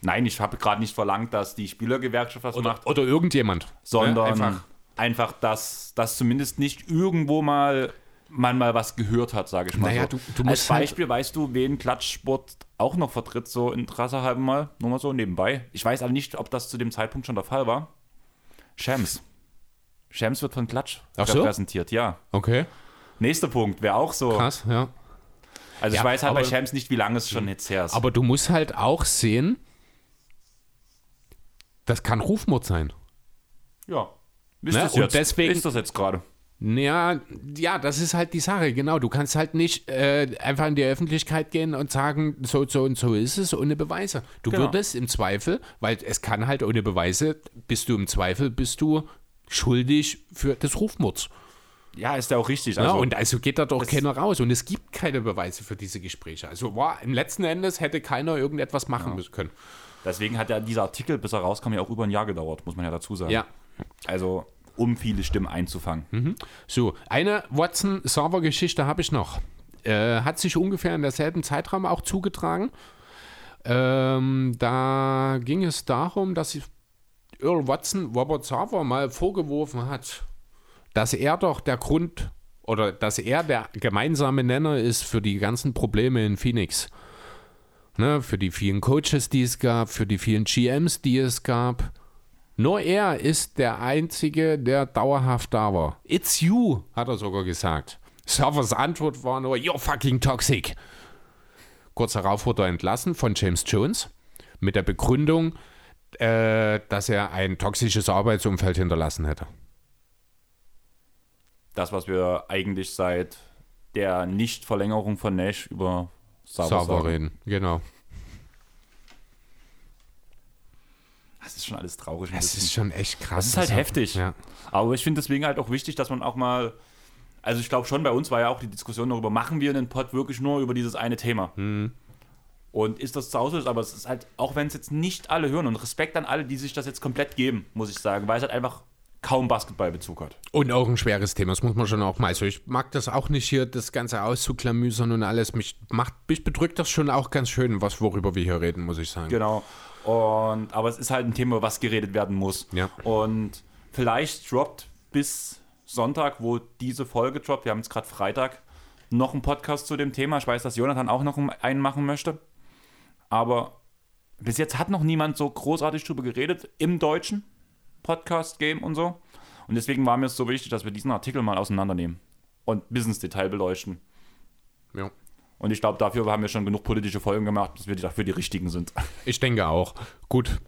[0.00, 3.66] Nein, ich habe gerade nicht verlangt, dass die Spielergewerkschaft was macht, Oder irgendjemand.
[3.82, 4.44] sondern ne?
[4.46, 4.64] einfach,
[4.96, 5.32] einfach.
[5.32, 7.92] dass, dass zumindest nicht irgendwo mal
[8.30, 9.88] man mal was gehört hat, sage ich mal.
[9.88, 10.18] Naja, so.
[10.36, 14.40] du- du Als halt- Beispiel weißt du, wen Klatschsport auch noch vertritt, so Interesse halber
[14.40, 15.64] mal, nur mal so nebenbei.
[15.72, 17.94] Ich weiß aber nicht, ob das zu dem Zeitpunkt schon der Fall war.
[18.76, 19.22] Shams.
[20.10, 21.40] Shams wird von Klatsch Ach so?
[21.40, 22.18] repräsentiert, ja.
[22.32, 22.66] Okay,
[23.20, 24.30] Nächster Punkt wäre auch so.
[24.36, 24.88] krass, ja.
[25.80, 27.84] Also ich Ja, weiß halt bei aber- Shams nicht, wie lange es schon jetzt her
[27.84, 27.94] ist.
[27.94, 29.58] Aber du musst halt auch sehen,
[31.84, 32.92] das kann Rufmord sein.
[33.86, 34.08] ja.
[34.60, 34.80] Ist Ne?
[34.80, 35.14] das Und jetzt?
[35.14, 36.20] deswegen- ist das jetzt gerade?
[36.58, 37.20] Ja,
[37.56, 38.98] ja, das ist halt die Sache, genau.
[38.98, 42.98] Du kannst halt nicht äh, einfach in die Öffentlichkeit gehen und sagen, so, so und
[42.98, 44.24] so ist es, ohne Beweise.
[44.42, 44.64] Du Genau.
[44.64, 49.08] würdest im Zweifel, weil es kann halt ohne Beweise, bist du im Zweifel, bist du
[49.48, 51.28] schuldig für des Rufmords.
[51.96, 52.76] Ja, ist ja auch richtig.
[52.76, 54.40] Ja, Also, und also geht da doch keiner raus.
[54.40, 56.48] Und es gibt keine Beweise für diese Gespräche.
[56.48, 59.50] Also wow, im letzten Endes hätte keiner irgendetwas machen müssen können.
[60.04, 62.76] deswegen hat ja dieser Artikel, bis er rauskam, ja auch über ein Jahr gedauert, muss
[62.76, 63.32] man ja dazu sagen.
[63.32, 63.46] Ja.
[64.06, 64.46] Also,
[64.76, 66.36] um viele Stimmen einzufangen.
[66.68, 69.40] So, eine Watson-Server-Geschichte habe ich noch.
[69.82, 72.70] Äh, hat sich ungefähr in derselben Zeitraum auch zugetragen.
[73.64, 76.54] Ähm, da ging es darum, dass
[77.40, 80.24] Earl Watson Robert Server mal vorgeworfen hat,
[80.94, 82.30] dass er doch der Grund
[82.62, 86.88] oder dass er der gemeinsame Nenner ist für die ganzen Probleme in Phoenix.
[87.96, 91.92] Ne, für die vielen Coaches, die es gab, für die vielen GMs, die es gab.
[92.56, 96.00] Nur er ist der Einzige, der dauerhaft da war.
[96.04, 97.98] It's you, hat er sogar gesagt.
[98.26, 100.76] Servers Antwort war nur, you're fucking toxic.
[101.94, 104.10] Kurz darauf wurde er entlassen von James Jones
[104.60, 105.54] mit der Begründung,
[106.18, 109.46] äh, dass er ein toxisches Arbeitsumfeld hinterlassen hätte.
[111.74, 113.36] Das, was wir eigentlich seit
[113.94, 116.10] der Nichtverlängerung von Nash über
[116.44, 117.80] Sauber Sauber reden, genau.
[121.42, 122.30] Das ist schon alles traurig.
[122.30, 122.62] Das bisschen.
[122.62, 123.36] ist schon echt krass.
[123.36, 124.14] Das ist halt Das heftig.
[124.14, 124.34] Ja.
[124.70, 126.74] Aber ich finde deswegen halt auch wichtig, dass man auch mal.
[127.40, 129.88] Also ich glaube schon, bei uns war ja auch die Diskussion darüber, machen wir einen
[129.88, 131.52] Pod wirklich nur über dieses eine Thema?
[131.54, 131.92] Hm.
[132.70, 133.62] Und ist das zu Hause?
[133.66, 136.44] Aber es ist halt, auch wenn es jetzt nicht alle hören und Respekt an alle,
[136.44, 138.82] die sich das jetzt komplett geben, muss ich sagen, weil es halt einfach
[139.22, 140.36] kaum Basketballbezug hat.
[140.52, 142.28] Und auch ein schweres Thema, das muss man schon auch mal.
[142.28, 145.54] Also ich mag das auch nicht hier, das Ganze auszuklamüsern und alles.
[145.54, 148.98] Mich macht, mich bedrückt das schon auch ganz schön, was worüber wir hier reden, muss
[148.98, 149.28] ich sagen.
[149.28, 149.64] Genau.
[150.04, 152.68] Und, aber es ist halt ein Thema, was geredet werden muss.
[152.72, 152.90] Ja.
[153.02, 153.62] Und
[153.92, 158.62] vielleicht droppt bis Sonntag, wo diese Folge droppt, wir haben jetzt gerade Freitag,
[159.10, 160.38] noch ein Podcast zu dem Thema.
[160.38, 162.38] Ich weiß, dass Jonathan auch noch einen machen möchte.
[163.30, 163.80] Aber
[164.38, 167.44] bis jetzt hat noch niemand so großartig drüber geredet im deutschen
[168.02, 169.20] Podcast-Game und so.
[169.66, 172.20] Und deswegen war mir es so wichtig, dass wir diesen Artikel mal auseinandernehmen
[172.64, 174.00] und bis ins Detail beleuchten.
[174.94, 175.10] Ja.
[175.58, 178.30] Und ich glaube, dafür haben wir schon genug politische Folgen gemacht, dass wir dafür die
[178.30, 178.92] richtigen sind.
[179.24, 179.94] Ich denke auch.
[180.28, 180.60] Gut.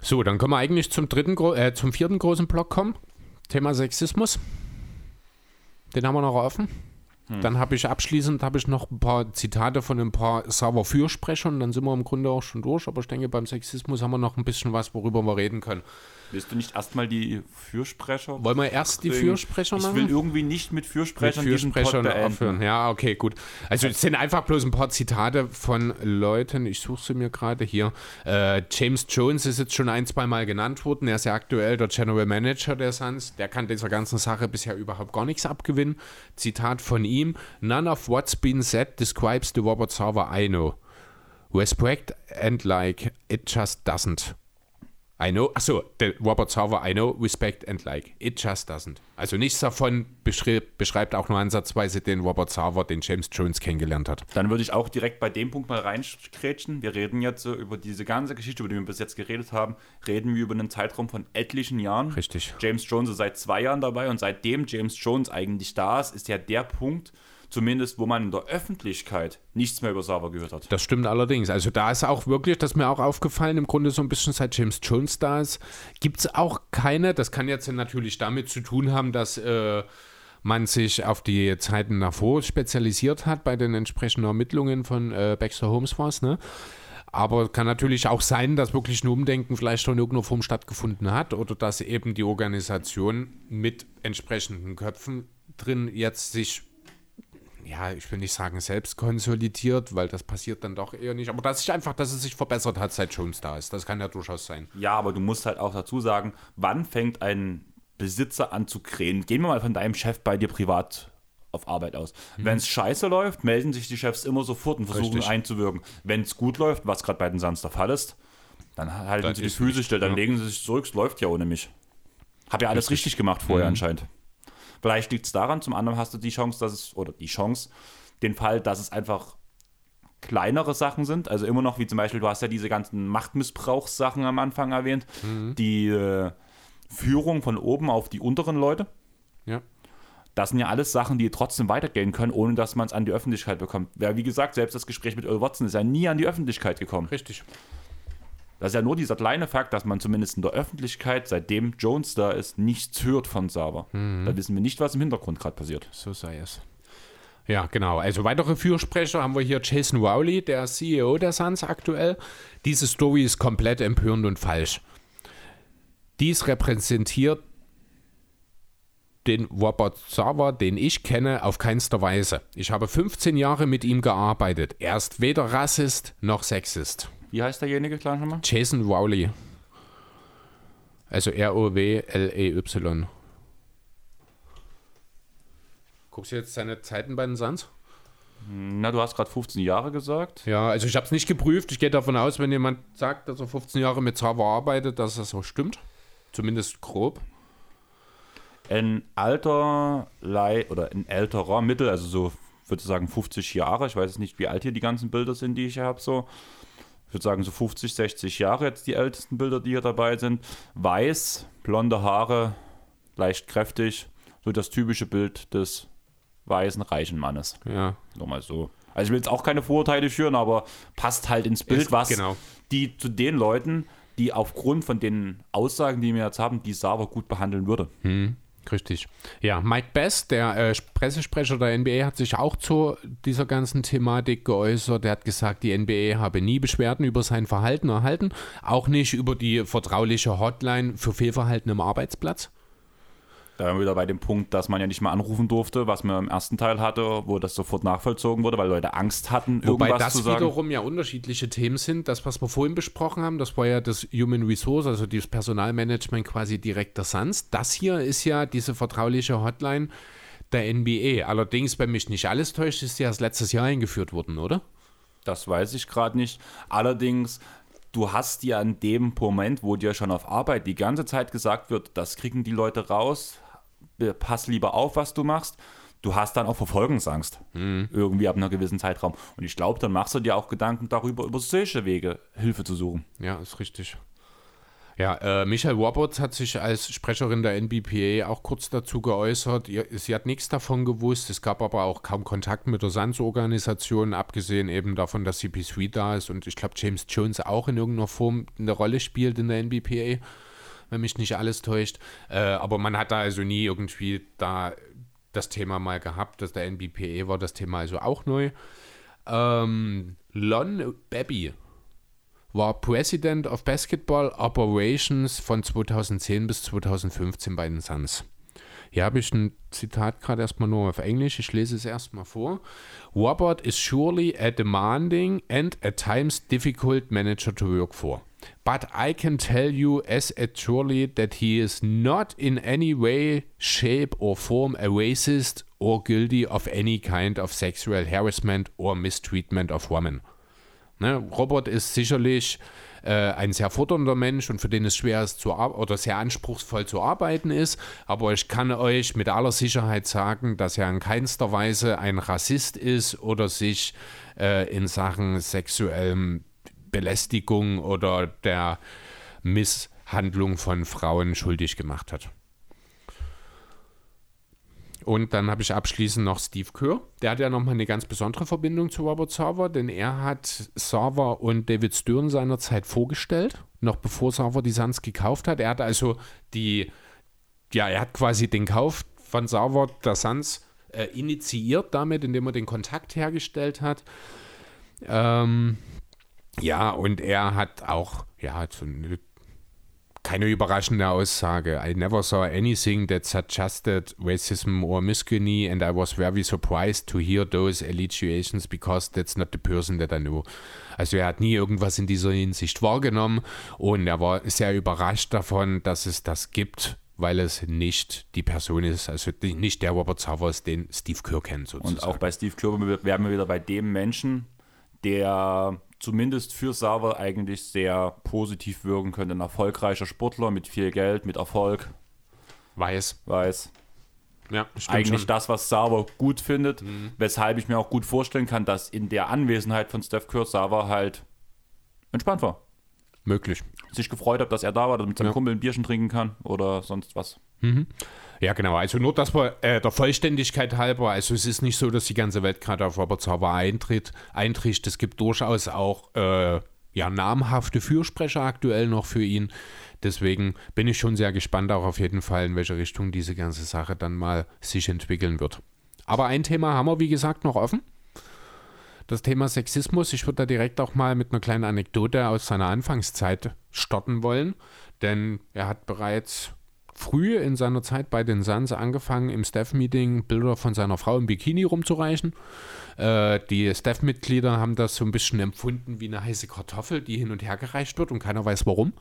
[0.00, 2.94] So, dann können wir eigentlich zum dritten, äh, zum vierten großen Block kommen.
[3.48, 4.38] Thema Sexismus.
[5.94, 6.68] Den haben wir noch offen.
[7.28, 11.60] Dann habe ich abschließend habe ich noch ein paar Zitate von ein paar Server-Fürsprechern.
[11.60, 12.88] Dann sind wir im Grunde auch schon durch.
[12.88, 15.82] Aber ich denke, beim Sexismus haben wir noch ein bisschen was, worüber wir reden können.
[16.32, 18.42] Willst du nicht erstmal die Fürsprecher?
[18.42, 19.22] Wollen wir erst die bringen?
[19.22, 19.96] Fürsprecher Ich machen?
[19.96, 22.62] will irgendwie nicht mit mit Fürsprechern Pod Fürsprechern aufhören.
[22.62, 23.34] Ja, okay, gut.
[23.68, 27.64] Also es sind einfach bloß ein paar Zitate von Leuten, ich suche sie mir gerade
[27.64, 27.92] hier.
[28.24, 31.08] Äh, James Jones ist jetzt schon ein, zwei Mal genannt worden.
[31.08, 33.34] Er ist ja aktuell der General Manager der Suns.
[33.34, 35.96] Der kann dieser ganzen Sache bisher überhaupt gar nichts abgewinnen.
[36.36, 40.74] Zitat von ihm: None of what's been said describes the Robert Sarver I know.
[41.52, 44.36] Respect and like, it just doesn't.
[45.20, 48.14] I know, achso, der Robert Sarver, I know, respect and like.
[48.20, 48.98] It just doesn't.
[49.16, 54.08] Also nichts davon beschreibt, beschreibt auch nur ansatzweise den Robert Sarver, den James Jones kennengelernt
[54.08, 54.24] hat.
[54.34, 56.82] Dann würde ich auch direkt bei dem Punkt mal reinkrätschen.
[56.82, 59.74] Wir reden jetzt so über diese ganze Geschichte, über die wir bis jetzt geredet haben,
[60.06, 62.12] reden wir über einen Zeitraum von etlichen Jahren.
[62.12, 62.54] Richtig.
[62.60, 66.28] James Jones ist seit zwei Jahren dabei und seitdem James Jones eigentlich da ist, ist
[66.28, 67.12] ja der Punkt,
[67.50, 70.70] zumindest wo man in der Öffentlichkeit nichts mehr über Server gehört hat.
[70.70, 71.50] Das stimmt allerdings.
[71.50, 74.32] Also da ist auch wirklich, das ist mir auch aufgefallen, im Grunde so ein bisschen
[74.32, 75.58] seit James Jones da ist,
[76.00, 79.82] gibt es auch keine, das kann jetzt natürlich damit zu tun haben, dass äh,
[80.42, 85.68] man sich auf die Zeiten davor spezialisiert hat bei den entsprechenden Ermittlungen von äh, Baxter
[85.68, 86.38] Holmes war es, ne?
[87.10, 91.10] Aber kann natürlich auch sein, dass wirklich ein Umdenken vielleicht schon in irgendeiner Form stattgefunden
[91.10, 95.26] hat oder dass eben die Organisation mit entsprechenden Köpfen
[95.56, 96.67] drin jetzt sich
[97.68, 101.28] ja, ich will nicht sagen selbst konsolidiert, weil das passiert dann doch eher nicht.
[101.28, 103.72] Aber dass sich einfach, dass es sich verbessert hat, seit Jones da ist.
[103.72, 104.68] Das kann ja durchaus sein.
[104.74, 107.64] Ja, aber du musst halt auch dazu sagen, wann fängt ein
[107.98, 109.26] Besitzer an zu krähen?
[109.26, 111.10] Gehen wir mal von deinem Chef bei dir privat
[111.52, 112.12] auf Arbeit aus.
[112.36, 115.28] Wenn es scheiße läuft, melden sich die Chefs immer sofort und versuchen Richtig.
[115.28, 115.80] einzuwirken.
[116.04, 118.16] Wenn es gut läuft, was gerade bei den Suns der Fall ist,
[118.76, 120.16] dann halten Dann sie die ist Füße still, dann ja.
[120.16, 121.70] legen sie sich zurück, es läuft ja ohne mich.
[122.50, 123.70] Hab ja alles richtig gemacht vorher Mhm.
[123.72, 124.04] anscheinend.
[124.80, 127.70] Vielleicht liegt es daran, zum anderen hast du die Chance, dass es, oder die Chance,
[128.22, 129.36] den Fall, dass es einfach
[130.20, 131.28] kleinere Sachen sind.
[131.28, 135.06] Also immer noch, wie zum Beispiel, du hast ja diese ganzen Machtmissbrauchssachen am Anfang erwähnt.
[135.54, 136.30] Die äh,
[136.88, 138.86] Führung von oben auf die unteren Leute.
[139.46, 139.62] Ja.
[140.34, 143.12] Das sind ja alles Sachen, die trotzdem weitergehen können, ohne dass man es an die
[143.12, 143.90] Öffentlichkeit bekommt.
[143.98, 146.78] Ja, wie gesagt, selbst das Gespräch mit Earl Watson ist ja nie an die Öffentlichkeit
[146.78, 147.08] gekommen.
[147.08, 147.42] Richtig.
[148.58, 152.14] Das ist ja nur dieser kleine Fakt, dass man zumindest in der Öffentlichkeit, seitdem Jones
[152.14, 153.86] da ist, nichts hört von Sava.
[153.92, 155.88] Da wissen wir nicht, was im Hintergrund gerade passiert.
[155.92, 156.60] So sei es.
[157.46, 157.98] Ja, genau.
[157.98, 162.16] Also weitere Fürsprecher haben wir hier Jason Rowley, der CEO der Suns aktuell.
[162.64, 164.80] Diese Story ist komplett empörend und falsch.
[166.20, 167.42] Dies repräsentiert
[169.26, 172.42] den Robert Sava, den ich kenne, auf keinster Weise.
[172.54, 174.76] Ich habe 15 Jahre mit ihm gearbeitet.
[174.78, 177.10] Er ist weder Rassist noch Sexist.
[177.30, 178.40] Wie heißt derjenige, klar schon mal?
[178.42, 179.30] Jason Rowley.
[181.10, 183.06] Also R-O-W-L-E-Y.
[186.10, 187.68] Guckst du jetzt seine Zeiten bei den Suns?
[188.50, 190.46] Na, du hast gerade 15 Jahre gesagt.
[190.46, 191.70] Ja, also ich habe es nicht geprüft.
[191.72, 195.16] Ich gehe davon aus, wenn jemand sagt, dass er 15 Jahre mit Java arbeitet, dass
[195.16, 195.78] das so stimmt.
[196.32, 197.20] Zumindest grob.
[198.70, 202.32] Ein alter Lei oder ein älterer Mittel, also so
[202.66, 203.86] würde ich sagen 50 Jahre.
[203.86, 206.00] Ich weiß jetzt nicht, wie alt hier die ganzen Bilder sind, die ich hier habe.
[206.00, 206.28] So.
[207.08, 210.44] Ich würde sagen so 50, 60 Jahre jetzt die ältesten Bilder, die hier dabei sind.
[210.74, 212.54] Weiß, blonde Haare,
[213.16, 214.08] leicht kräftig.
[214.44, 215.88] So das typische Bild des
[216.44, 217.58] weißen, reichen Mannes.
[217.66, 218.70] Ja, Nur mal so.
[218.94, 220.64] Also ich will jetzt auch keine Vorurteile führen, aber
[220.96, 222.36] passt halt ins Bild, Ist- was genau.
[222.72, 223.86] die zu den Leuten,
[224.18, 227.88] die aufgrund von den Aussagen, die wir jetzt haben, die Sava gut behandeln würde.
[228.72, 229.06] Richtig.
[229.40, 234.44] Ja, Mike Best, der äh, Pressesprecher der NBA, hat sich auch zu dieser ganzen Thematik
[234.44, 235.04] geäußert.
[235.04, 238.30] Er hat gesagt, die NBA habe nie Beschwerden über sein Verhalten erhalten,
[238.62, 242.50] auch nicht über die vertrauliche Hotline für Fehlverhalten im Arbeitsplatz.
[243.58, 246.04] Da waren wir wieder bei dem Punkt, dass man ja nicht mehr anrufen durfte, was
[246.04, 249.88] man im ersten Teil hatte, wo das sofort nachvollzogen wurde, weil Leute Angst hatten, Wobei
[249.88, 250.36] irgendwas das zu sagen.
[250.36, 252.06] wiederum ja unterschiedliche Themen sind.
[252.06, 256.24] Das, was wir vorhin besprochen haben, das war ja das Human Resource, also das Personalmanagement
[256.24, 257.50] quasi direkt der Suns.
[257.50, 259.88] Das hier ist ja diese vertrauliche Hotline
[260.52, 261.26] der NBA.
[261.26, 264.62] Allerdings, wenn mich nicht alles täuscht, ist die erst letztes Jahr eingeführt worden, oder?
[265.24, 266.40] Das weiß ich gerade nicht.
[266.68, 267.40] Allerdings,
[267.90, 271.70] du hast ja in dem Moment, wo dir schon auf Arbeit die ganze Zeit gesagt
[271.70, 273.40] wird, das kriegen die Leute raus,
[274.18, 275.56] pass lieber auf, was du machst.
[276.00, 277.40] Du hast dann auch Verfolgungsangst.
[277.92, 279.14] Irgendwie ab einem gewissen Zeitraum.
[279.36, 282.76] Und ich glaube, dann machst du dir auch Gedanken darüber, über solche Wege Hilfe zu
[282.76, 283.04] suchen.
[283.18, 283.96] Ja, ist richtig.
[284.98, 289.68] Ja, äh, Michael Roberts hat sich als Sprecherin der NBPA auch kurz dazu geäußert.
[289.68, 291.30] Ihr, sie hat nichts davon gewusst.
[291.30, 296.16] Es gab aber auch kaum Kontakt mit der Sans-Organisation, abgesehen eben davon, dass CP3 da
[296.16, 299.62] ist und ich glaube, James Jones auch in irgendeiner Form eine Rolle spielt in der
[299.62, 300.20] NBPA,
[300.90, 301.98] wenn mich nicht alles täuscht.
[302.28, 304.72] Äh, aber man hat da also nie irgendwie da
[305.32, 308.50] das Thema mal gehabt, dass der NBPA war das Thema also auch neu.
[309.26, 311.52] Ähm, Lon Babby
[312.52, 318.24] war President of Basketball Operations von 2010 bis 2015 bei den Suns.
[318.90, 321.38] Hier habe ich ein Zitat gerade erstmal nur auf Englisch.
[321.38, 322.60] Ich lese es erstmal vor.
[323.14, 328.22] Robert is surely a demanding and at times difficult manager to work for.
[328.64, 334.14] But I can tell you as surely that he is not in any way, shape
[334.18, 339.90] or form a racist or guilty of any kind of sexual harassment or mistreatment of
[339.90, 340.20] women.
[340.98, 341.16] Ne?
[341.30, 342.58] Robert ist sicherlich
[343.02, 346.86] äh, ein sehr fordernder Mensch und für den es schwer ist zu oder sehr anspruchsvoll
[346.86, 347.78] zu arbeiten ist.
[348.06, 352.76] Aber ich kann euch mit aller Sicherheit sagen, dass er in keinster Weise ein Rassist
[352.76, 353.94] ist oder sich
[354.38, 356.44] äh, in Sachen sexuellem
[356.90, 358.78] Belästigung oder der
[359.42, 362.30] Misshandlung von Frauen schuldig gemacht hat.
[365.08, 367.00] Und dann habe ich abschließend noch Steve Kerr.
[367.22, 371.40] Der hat ja nochmal eine ganz besondere Verbindung zu Robert Sarver, denn er hat Sarver
[371.40, 375.60] und David Stern seinerzeit vorgestellt, noch bevor Sarver die Suns gekauft hat.
[375.60, 376.18] Er hat also
[376.52, 376.92] die,
[377.72, 382.52] ja, er hat quasi den Kauf von Sarver der Suns äh, initiiert damit, indem er
[382.52, 384.04] den Kontakt hergestellt hat.
[385.06, 385.78] Ähm,
[386.60, 389.18] ja, und er hat auch, ja, so eine
[390.28, 391.80] keine überraschende Aussage.
[391.82, 397.18] I never saw anything that suggested racism or misogyny, and I was very surprised to
[397.18, 400.44] hear those allegations because that's not the person that I know.
[400.98, 403.40] Also er hat nie irgendwas in dieser Hinsicht wahrgenommen
[403.78, 408.84] und er war sehr überrascht davon, dass es das gibt, weil es nicht die Person
[408.84, 412.00] ist, also nicht der Robert Savers, den Steve Kerr kennt sozusagen.
[412.00, 414.46] Und auch bei Steve Kerr werden wir wieder bei dem Menschen,
[415.04, 419.34] der zumindest für Sauer eigentlich sehr positiv wirken könnte.
[419.34, 421.90] Ein erfolgreicher Sportler mit viel Geld, mit Erfolg.
[422.76, 423.22] Weiß.
[423.26, 423.72] Weiß.
[424.50, 425.26] Ja, eigentlich schon.
[425.26, 427.12] das, was Sauer gut findet, mhm.
[427.18, 430.88] weshalb ich mir auch gut vorstellen kann, dass in der Anwesenheit von Steph Curry Sauer
[430.88, 431.22] halt
[432.12, 432.62] entspannt war.
[433.24, 433.62] Möglich.
[433.92, 435.32] Sich gefreut hat, dass er da war, dass er mit seinem ja.
[435.32, 437.38] Kumpel ein Bierchen trinken kann oder sonst was.
[437.60, 437.86] Mhm.
[438.40, 438.76] Ja, genau.
[438.76, 442.14] Also nur, dass wir äh, der Vollständigkeit halber, also es ist nicht so, dass die
[442.14, 444.86] ganze Welt gerade auf Robert Sauber eintritt, eintritt.
[444.86, 446.60] Es gibt durchaus auch äh,
[446.92, 449.52] ja, namhafte Fürsprecher aktuell noch für ihn.
[450.02, 453.64] Deswegen bin ich schon sehr gespannt auch auf jeden Fall, in welche Richtung diese ganze
[453.64, 455.60] Sache dann mal sich entwickeln wird.
[456.06, 457.82] Aber ein Thema haben wir, wie gesagt, noch offen.
[459.08, 460.12] Das Thema Sexismus.
[460.12, 464.54] Ich würde da direkt auch mal mit einer kleinen Anekdote aus seiner Anfangszeit starten wollen.
[465.02, 466.52] Denn er hat bereits
[466.98, 471.26] früh in seiner Zeit bei den Suns angefangen, im Staff-Meeting Bilder von seiner Frau im
[471.26, 472.34] Bikini rumzureichen.
[472.96, 477.30] Äh, die Staff-Mitglieder haben das so ein bisschen empfunden wie eine heiße Kartoffel, die hin
[477.30, 478.92] und her gereicht wird und keiner weiß warum.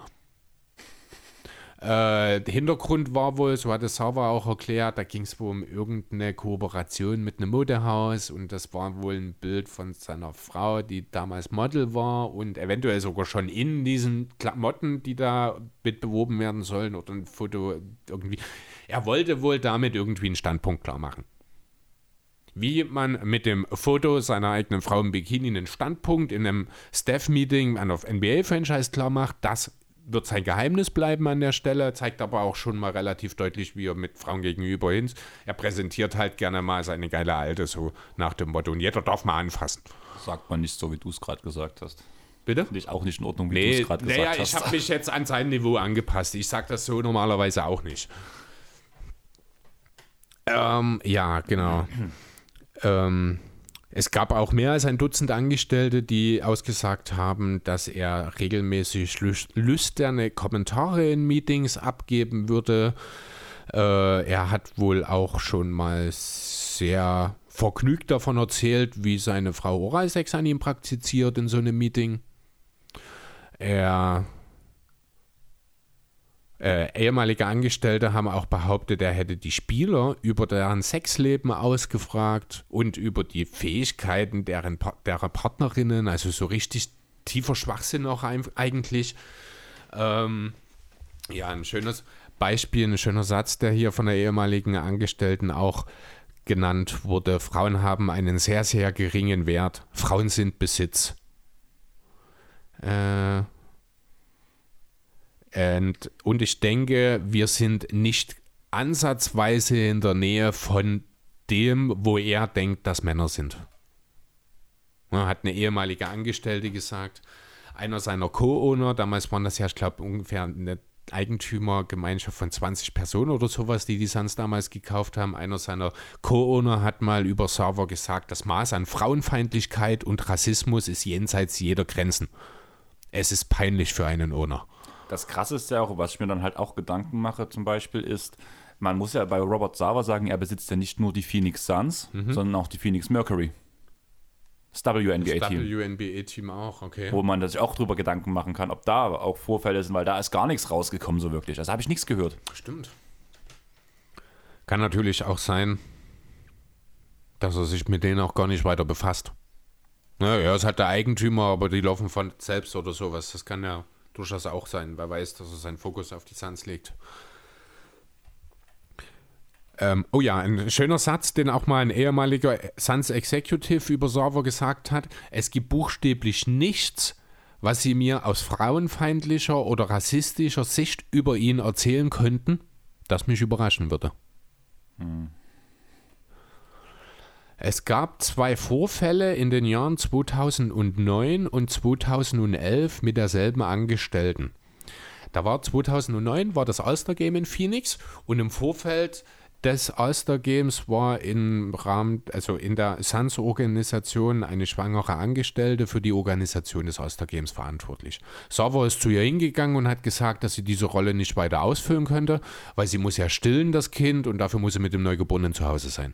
[1.80, 5.52] Äh, der Hintergrund war wohl, so hat es Sava auch erklärt, da ging es wohl
[5.52, 10.82] um irgendeine Kooperation mit einem Modehaus und das war wohl ein Bild von seiner Frau,
[10.82, 16.40] die damals Model war und eventuell sogar schon in diesen Klamotten, die da mit beworben
[16.40, 17.76] werden sollen oder ein Foto
[18.10, 18.40] irgendwie.
[18.88, 21.26] Er wollte wohl damit irgendwie einen Standpunkt klar machen
[22.60, 27.78] wie man mit dem Foto seiner eigenen Frau im Bikini einen Standpunkt in einem Staff-Meeting
[27.78, 29.77] an auf NBA-Franchise klar macht, das
[30.08, 33.88] wird sein Geheimnis bleiben an der Stelle, zeigt aber auch schon mal relativ deutlich, wie
[33.88, 35.12] er mit Frauen gegenüber hin.
[35.46, 38.72] Er präsentiert halt gerne mal seine geile Alte, so nach dem Motto.
[38.72, 39.84] Und jeder darf mal anfassen.
[40.26, 42.04] Sagt man nicht so, wie du es gerade gesagt hast.
[42.46, 42.64] Bitte?
[42.64, 44.54] Finde ich auch nicht in Ordnung, wie nee, du es gerade gesagt naja, hast.
[44.54, 46.34] ich habe mich jetzt an sein Niveau angepasst.
[46.36, 48.10] Ich sage das so normalerweise auch nicht.
[50.46, 51.86] Ähm, ja, genau.
[52.84, 53.40] ähm,
[53.90, 60.30] es gab auch mehr als ein Dutzend Angestellte, die ausgesagt haben, dass er regelmäßig lüsterne
[60.30, 62.94] Kommentare in Meetings abgeben würde.
[63.74, 70.36] Äh, er hat wohl auch schon mal sehr vergnügt davon erzählt, wie seine Frau Oralsex
[70.36, 72.20] an ihm praktiziert in so einem Meeting.
[73.58, 74.26] Er
[76.60, 82.98] äh, ehemalige Angestellte haben auch behauptet, er hätte die Spieler über deren Sexleben ausgefragt und
[82.98, 86.90] über die Fähigkeiten deren, derer Partnerinnen, also so richtig
[87.26, 89.16] tiefer Schwachsinn auch eigentlich.
[89.94, 90.54] Ähm,
[91.30, 92.04] ja, ein schönes
[92.40, 95.86] Beispiel, ein schöner Satz, der hier von der ehemaligen Angestellten auch
[96.46, 97.40] genannt wurde.
[97.40, 99.86] Frauen haben einen sehr, sehr geringen Wert.
[99.92, 101.16] Frauen sind Besitz.
[102.82, 103.44] Äh,
[105.58, 108.36] Und, und ich denke, wir sind nicht
[108.70, 111.04] ansatzweise in der Nähe von
[111.50, 113.58] dem, wo er denkt, dass Männer sind.
[115.10, 117.24] Hat eine ehemalige Angestellte gesagt,
[117.74, 120.78] einer seiner Co-Owner, damals waren das ja, ich glaube, ungefähr eine
[121.12, 125.36] Eigentümergemeinschaft von 20 Personen oder sowas, die die Suns damals gekauft haben.
[125.36, 131.06] Einer seiner Co-Owner hat mal über Server gesagt, das Maß an Frauenfeindlichkeit und Rassismus ist
[131.06, 132.28] jenseits jeder Grenzen.
[133.12, 134.68] Es ist peinlich für einen Owner.
[135.10, 138.02] Das Krasse ist ja auch, was ich mir dann halt auch Gedanken mache, zum Beispiel
[138.02, 138.38] ist,
[138.80, 142.10] man muss ja bei Robert Sava sagen, er besitzt ja nicht nur die Phoenix Suns,
[142.14, 142.34] mhm.
[142.34, 143.52] sondern auch die Phoenix Mercury.
[144.72, 145.40] Das WNBA-Team.
[145.40, 147.12] Das WNBA-Team auch, okay.
[147.12, 150.20] Wo man sich auch drüber Gedanken machen kann, ob da auch Vorfälle sind, weil da
[150.20, 151.58] ist gar nichts rausgekommen so wirklich.
[151.58, 152.38] Also habe ich nichts gehört.
[152.54, 152.90] Stimmt.
[154.68, 155.80] Kann natürlich auch sein,
[157.40, 159.32] dass er sich mit denen auch gar nicht weiter befasst.
[160.22, 163.32] Ja, er ist halt der Eigentümer, aber die laufen von selbst oder sowas.
[163.32, 163.86] Das kann ja
[164.18, 164.98] durchaus auch sein.
[164.98, 166.94] Wer weiß, dass er seinen Fokus auf die Suns legt.
[169.80, 174.44] Ähm, oh ja, ein schöner Satz, den auch mal ein ehemaliger Suns Executive über Server
[174.44, 175.08] gesagt hat.
[175.30, 177.16] Es gibt buchstäblich nichts,
[177.62, 182.60] was sie mir aus frauenfeindlicher oder rassistischer Sicht über ihn erzählen könnten,
[183.08, 184.12] das mich überraschen würde.
[184.98, 185.30] Hm.
[187.60, 194.52] Es gab zwei Vorfälle in den Jahren 2009 und 2011 mit derselben Angestellten.
[195.32, 197.98] Da war 2009 war das Ulster Game in Phoenix
[198.28, 199.24] und im Vorfeld
[199.64, 206.14] des Ulster Games war im Rahmen, also in der Suns-Organisation eine schwangere Angestellte für die
[206.14, 208.20] Organisation des Ulster Games verantwortlich.
[208.50, 212.06] Sava ist zu ihr hingegangen und hat gesagt, dass sie diese Rolle nicht weiter ausfüllen
[212.06, 212.40] könnte,
[212.76, 215.66] weil sie muss ja stillen, das Kind, und dafür muss sie mit dem Neugeborenen zu
[215.66, 216.14] Hause sein.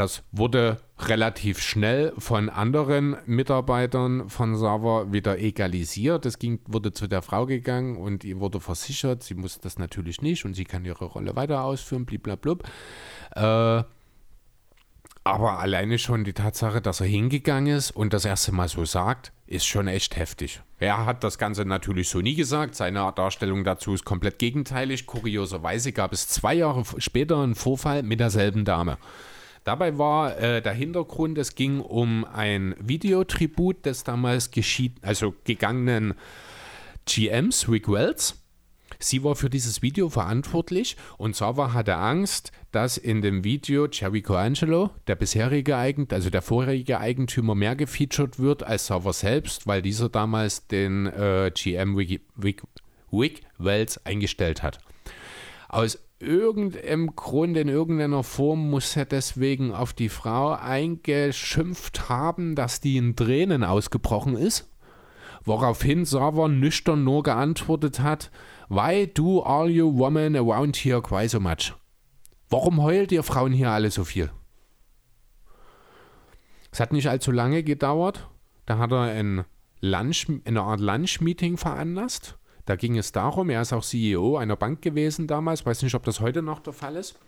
[0.00, 6.24] Das wurde relativ schnell von anderen Mitarbeitern von Sava wieder egalisiert.
[6.24, 10.22] Es ging, wurde zu der Frau gegangen und ihr wurde versichert, sie muss das natürlich
[10.22, 12.66] nicht und sie kann ihre Rolle weiter ausführen, bliblablub.
[13.36, 13.82] Äh,
[15.22, 19.32] aber alleine schon die Tatsache, dass er hingegangen ist und das erste Mal so sagt,
[19.46, 20.62] ist schon echt heftig.
[20.78, 22.74] Er hat das Ganze natürlich so nie gesagt.
[22.74, 25.04] Seine Darstellung dazu ist komplett gegenteilig.
[25.04, 28.96] Kurioserweise gab es zwei Jahre später einen Vorfall mit derselben Dame.
[29.70, 36.14] Dabei war äh, der Hintergrund, es ging um ein Videotribut des damals geschied also gegangenen
[37.06, 38.34] GMs, Rick Wells.
[38.98, 44.22] Sie war für dieses Video verantwortlich und Sava hatte Angst, dass in dem Video Jerry
[44.22, 49.82] Coangelo, der bisherige Eigentümer, also der vorherige Eigentümer, mehr gefeatured wird als Sava selbst, weil
[49.82, 52.64] dieser damals den äh, GM Rick, Rick,
[53.12, 54.80] Rick Wells eingestellt hat.
[55.68, 62.80] Aus irgendeinem Grund, in irgendeiner Form muss er deswegen auf die Frau eingeschimpft haben, dass
[62.80, 64.70] die in Tränen ausgebrochen ist.
[65.44, 68.30] Woraufhin Sava nüchtern nur geantwortet hat,
[68.68, 71.74] Why do all you women around here cry so much?
[72.50, 74.30] Warum heult ihr Frauen hier alle so viel?
[76.70, 78.28] Es hat nicht allzu lange gedauert.
[78.66, 79.44] Da hat er ein
[79.80, 84.82] Lunch, eine Art Lunch-Meeting veranlasst da ging es darum, er ist auch CEO einer Bank
[84.82, 87.18] gewesen damals, weiß nicht, ob das heute noch der Fall ist.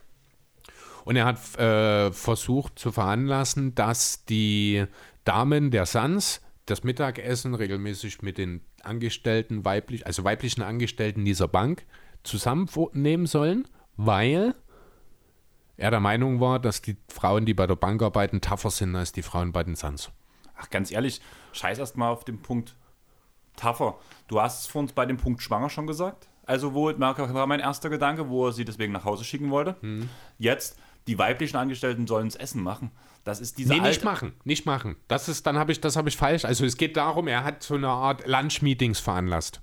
[1.04, 4.84] Und er hat äh, versucht zu veranlassen, dass die
[5.24, 11.84] Damen der Suns das Mittagessen regelmäßig mit den Angestellten, weiblich, also weiblichen Angestellten dieser Bank
[12.22, 14.54] zusammennehmen sollen, weil
[15.76, 19.12] er der Meinung war, dass die Frauen, die bei der Bank arbeiten, tougher sind als
[19.12, 20.10] die Frauen bei den Suns.
[20.56, 21.20] Ach, ganz ehrlich,
[21.52, 22.76] scheiß erst mal auf den Punkt
[23.56, 23.98] tougher.
[24.28, 26.28] Du hast es vor uns bei dem Punkt schwanger schon gesagt.
[26.44, 29.76] Also, wo war mein erster Gedanke, wo er sie deswegen nach Hause schicken wollte.
[29.80, 30.08] Mhm.
[30.38, 30.76] Jetzt,
[31.06, 32.90] die weiblichen Angestellten sollen das Essen machen.
[33.24, 34.96] Das ist diese Nee, nicht machen, nicht machen.
[35.06, 36.44] Das ist, dann habe ich, das habe ich falsch.
[36.44, 39.60] Also es geht darum, er hat so eine Art Lunch-Meetings veranlasst.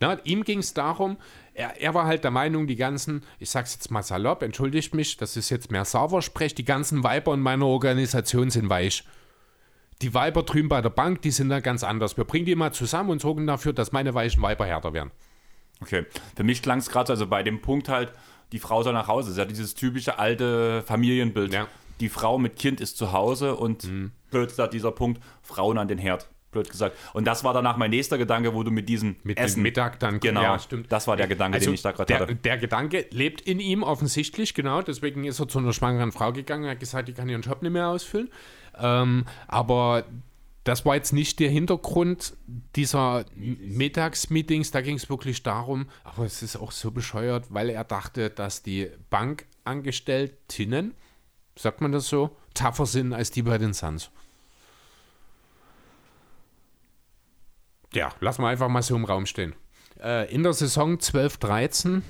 [0.00, 1.16] Na, ihm ging es darum,
[1.54, 5.16] er, er, war halt der Meinung, die ganzen, ich sag's jetzt mal salopp, entschuldigt mich,
[5.16, 9.04] das ist jetzt mehr Sauversprech, die ganzen Weiber in meiner Organisation sind weich
[10.02, 12.16] die Weiber drüben bei der Bank, die sind da ganz anders.
[12.16, 15.10] Wir bringen die mal zusammen und sorgen dafür, dass meine weichen Weiber härter werden.
[15.80, 16.06] Okay,
[16.36, 18.12] für mich klang es gerade also bei dem Punkt halt,
[18.52, 19.28] die Frau soll nach Hause.
[19.28, 21.52] Das ist ja dieses typische alte Familienbild.
[21.52, 21.66] Ja.
[22.00, 24.12] Die Frau mit Kind ist zu Hause und mhm.
[24.30, 26.28] blöd da dieser Punkt, Frauen an den Herd.
[26.50, 26.98] Blöd gesagt.
[27.14, 29.62] Und das war danach mein nächster Gedanke, wo du mit diesem mit Essen.
[29.62, 30.42] Mittag dann genau.
[30.42, 30.92] Ja, stimmt.
[30.92, 32.34] Das war der Gedanke, also den ich da gerade hatte.
[32.34, 34.82] Der Gedanke lebt in ihm offensichtlich, genau.
[34.82, 37.72] Deswegen ist er zu einer schwangeren Frau gegangen, hat gesagt, die kann ihren Job nicht
[37.72, 38.28] mehr ausfüllen.
[38.78, 40.04] Ähm, aber
[40.64, 42.34] das war jetzt nicht der Hintergrund
[42.76, 44.70] dieser Mittagsmeetings.
[44.70, 48.62] Da ging es wirklich darum, aber es ist auch so bescheuert, weil er dachte, dass
[48.62, 50.94] die Bankangestelltinnen,
[51.56, 54.10] sagt man das so, tougher sind als die bei den Suns.
[57.94, 59.54] ja, lassen wir einfach mal so im Raum stehen.
[60.00, 62.02] Äh, in der Saison 12-13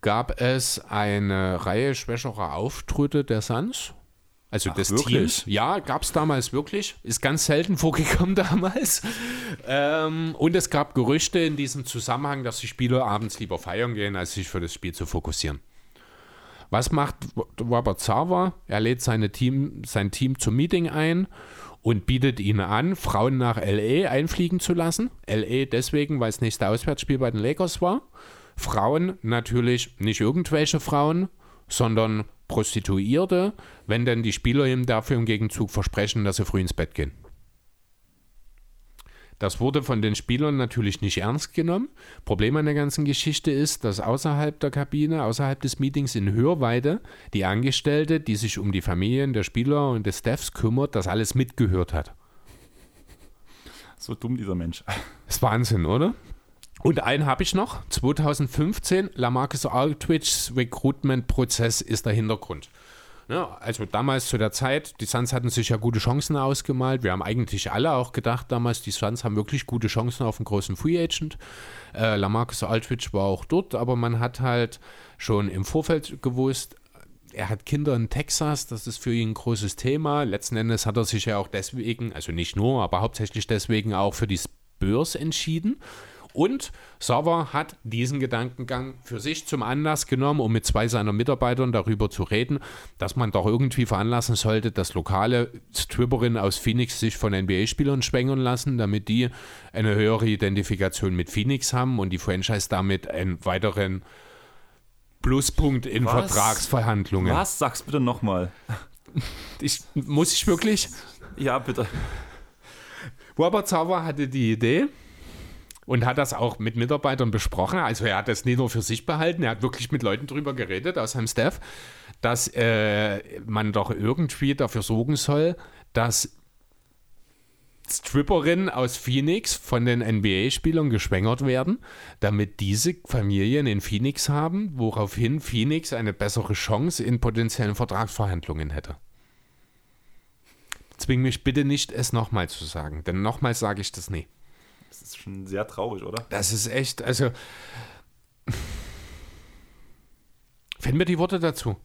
[0.00, 3.92] gab es eine Reihe schwächerer Auftritte der Suns.
[4.50, 5.06] Also Ach, des wirklich?
[5.06, 5.42] Teams.
[5.46, 6.96] Ja, gab es damals wirklich.
[7.02, 9.02] Ist ganz selten vorgekommen damals.
[9.66, 14.16] Ähm, und es gab Gerüchte in diesem Zusammenhang, dass die Spieler abends lieber feiern gehen,
[14.16, 15.60] als sich für das Spiel zu fokussieren.
[16.70, 17.16] Was macht
[17.60, 18.54] Robert Zauber?
[18.66, 21.26] Er lädt seine Team, sein Team zum Meeting ein
[21.82, 25.10] und bietet ihnen an, Frauen nach LA einfliegen zu lassen.
[25.28, 28.02] LA deswegen, weil es nächste Auswärtsspiel bei den Lakers war.
[28.56, 31.28] Frauen natürlich nicht irgendwelche Frauen,
[31.70, 33.52] sondern Prostituierte,
[33.86, 37.12] wenn denn die Spieler ihm dafür im Gegenzug versprechen, dass sie früh ins Bett gehen.
[39.40, 41.88] Das wurde von den Spielern natürlich nicht ernst genommen.
[42.26, 47.00] Problem an der ganzen Geschichte ist, dass außerhalb der Kabine, außerhalb des Meetings in Hörweite,
[47.32, 51.34] die Angestellte, die sich um die Familien der Spieler und des Staffs kümmert, das alles
[51.34, 52.14] mitgehört hat.
[53.98, 54.84] So dumm dieser Mensch.
[55.26, 56.14] ist Wahnsinn, oder?
[56.82, 57.86] Und einen habe ich noch.
[57.90, 62.70] 2015, Lamarcus Aldridge's Recruitment-Prozess ist der Hintergrund.
[63.28, 67.04] Ja, also damals zu der Zeit, die Suns hatten sich ja gute Chancen ausgemalt.
[67.04, 70.46] Wir haben eigentlich alle auch gedacht damals, die Suns haben wirklich gute Chancen auf einen
[70.46, 71.38] großen Free Agent.
[71.94, 74.80] Äh, Lamarcus Aldridge war auch dort, aber man hat halt
[75.16, 76.74] schon im Vorfeld gewusst,
[77.32, 80.24] er hat Kinder in Texas, das ist für ihn ein großes Thema.
[80.24, 84.14] Letzten Endes hat er sich ja auch deswegen, also nicht nur, aber hauptsächlich deswegen auch
[84.14, 85.80] für die Spurs entschieden.
[86.32, 91.72] Und Sauer hat diesen Gedankengang für sich zum Anlass genommen, um mit zwei seiner Mitarbeitern
[91.72, 92.60] darüber zu reden,
[92.98, 98.38] dass man doch irgendwie veranlassen sollte, dass lokale Stripperinnen aus Phoenix sich von NBA-Spielern schwängern
[98.38, 99.28] lassen, damit die
[99.72, 104.02] eine höhere Identifikation mit Phoenix haben und die Franchise damit einen weiteren
[105.22, 106.12] Pluspunkt in Was?
[106.12, 107.34] Vertragsverhandlungen.
[107.34, 107.58] Was?
[107.58, 108.52] Sag's bitte nochmal.
[109.60, 110.88] Ich, muss ich wirklich?
[111.36, 111.84] Ja, bitte.
[113.36, 114.86] Robert Sauer hatte die Idee
[115.90, 117.80] und hat das auch mit Mitarbeitern besprochen.
[117.80, 120.54] Also er hat das nicht nur für sich behalten, er hat wirklich mit Leuten drüber
[120.54, 121.58] geredet aus seinem Staff,
[122.20, 125.56] dass äh, man doch irgendwie dafür sorgen soll,
[125.92, 126.36] dass
[127.90, 131.80] Stripperinnen aus Phoenix von den NBA-Spielern geschwängert werden,
[132.20, 138.96] damit diese Familien in Phoenix haben, woraufhin Phoenix eine bessere Chance in potenziellen Vertragsverhandlungen hätte.
[140.98, 144.28] Zwing mich bitte nicht, es nochmal zu sagen, denn nochmal sage ich das nie.
[144.90, 146.24] Das ist schon sehr traurig, oder?
[146.28, 147.30] Das ist echt, also.
[150.78, 151.76] Finden wir die Worte dazu?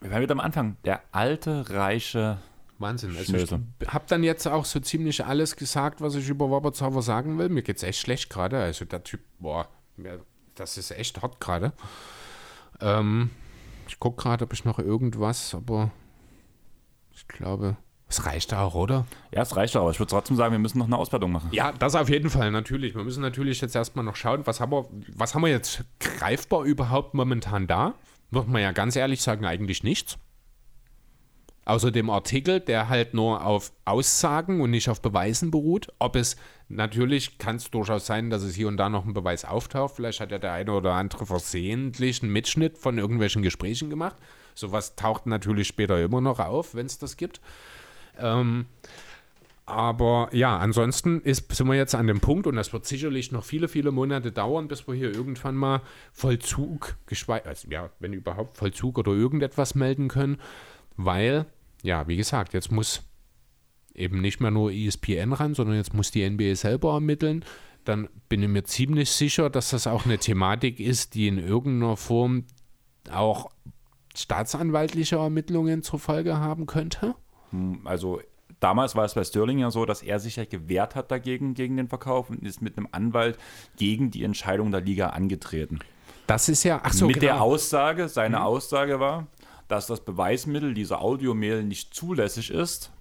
[0.00, 0.76] Wir waren wieder am Anfang.
[0.84, 2.38] Der alte, reiche.
[2.78, 3.16] Wahnsinn.
[3.16, 7.02] Also ich habe dann jetzt auch so ziemlich alles gesagt, was ich über Robert Sauer
[7.02, 7.48] sagen will.
[7.48, 8.58] Mir geht's echt schlecht gerade.
[8.60, 10.20] Also der Typ, boah, mir-
[10.54, 11.72] das ist echt hart gerade.
[12.80, 13.30] Ähm,
[13.88, 15.90] ich gucke gerade, ob ich noch irgendwas, aber
[17.12, 17.76] ich glaube,
[18.08, 19.06] es reicht auch, oder?
[19.32, 19.90] Ja, es reicht aber.
[19.90, 21.50] Ich würde trotzdem sagen, wir müssen noch eine Auswertung machen.
[21.52, 22.94] Ja, das auf jeden Fall, natürlich.
[22.94, 26.64] Wir müssen natürlich jetzt erstmal noch schauen, was haben wir, was haben wir jetzt greifbar
[26.64, 27.94] überhaupt momentan da?
[28.30, 30.16] Muss man ja ganz ehrlich sagen, eigentlich nichts.
[31.66, 35.88] Außer dem Artikel, der halt nur auf Aussagen und nicht auf Beweisen beruht.
[35.98, 36.36] Ob es
[36.68, 39.96] natürlich kann es durchaus sein, dass es hier und da noch ein Beweis auftaucht.
[39.96, 44.16] Vielleicht hat ja der eine oder andere versehentlich einen Mitschnitt von irgendwelchen Gesprächen gemacht.
[44.54, 47.42] Sowas taucht natürlich später immer noch auf, wenn es das gibt.
[48.18, 48.66] Ähm,
[49.68, 53.44] aber ja, ansonsten ist, sind wir jetzt an dem Punkt und das wird sicherlich noch
[53.44, 56.96] viele, viele Monate dauern, bis wir hier irgendwann mal Vollzug,
[57.44, 60.38] also ja, wenn überhaupt Vollzug oder irgendetwas melden können,
[60.96, 61.44] weil,
[61.82, 63.02] ja, wie gesagt, jetzt muss
[63.94, 67.44] eben nicht mehr nur ESPN ran, sondern jetzt muss die NBA selber ermitteln.
[67.84, 71.98] Dann bin ich mir ziemlich sicher, dass das auch eine Thematik ist, die in irgendeiner
[71.98, 72.44] Form
[73.10, 73.50] auch
[74.14, 77.14] staatsanwaltliche Ermittlungen zur Folge haben könnte.
[77.84, 78.20] Also
[78.60, 81.76] damals war es bei Sterling ja so, dass er sich ja gewehrt hat dagegen, gegen
[81.76, 83.38] den Verkauf und ist mit einem Anwalt
[83.76, 85.80] gegen die Entscheidung der Liga angetreten.
[86.26, 87.26] Das ist ja, ach so, mit genau.
[87.26, 89.26] der Aussage, seine Aussage war,
[89.66, 92.92] dass das Beweismittel dieser Audiomail nicht zulässig ist,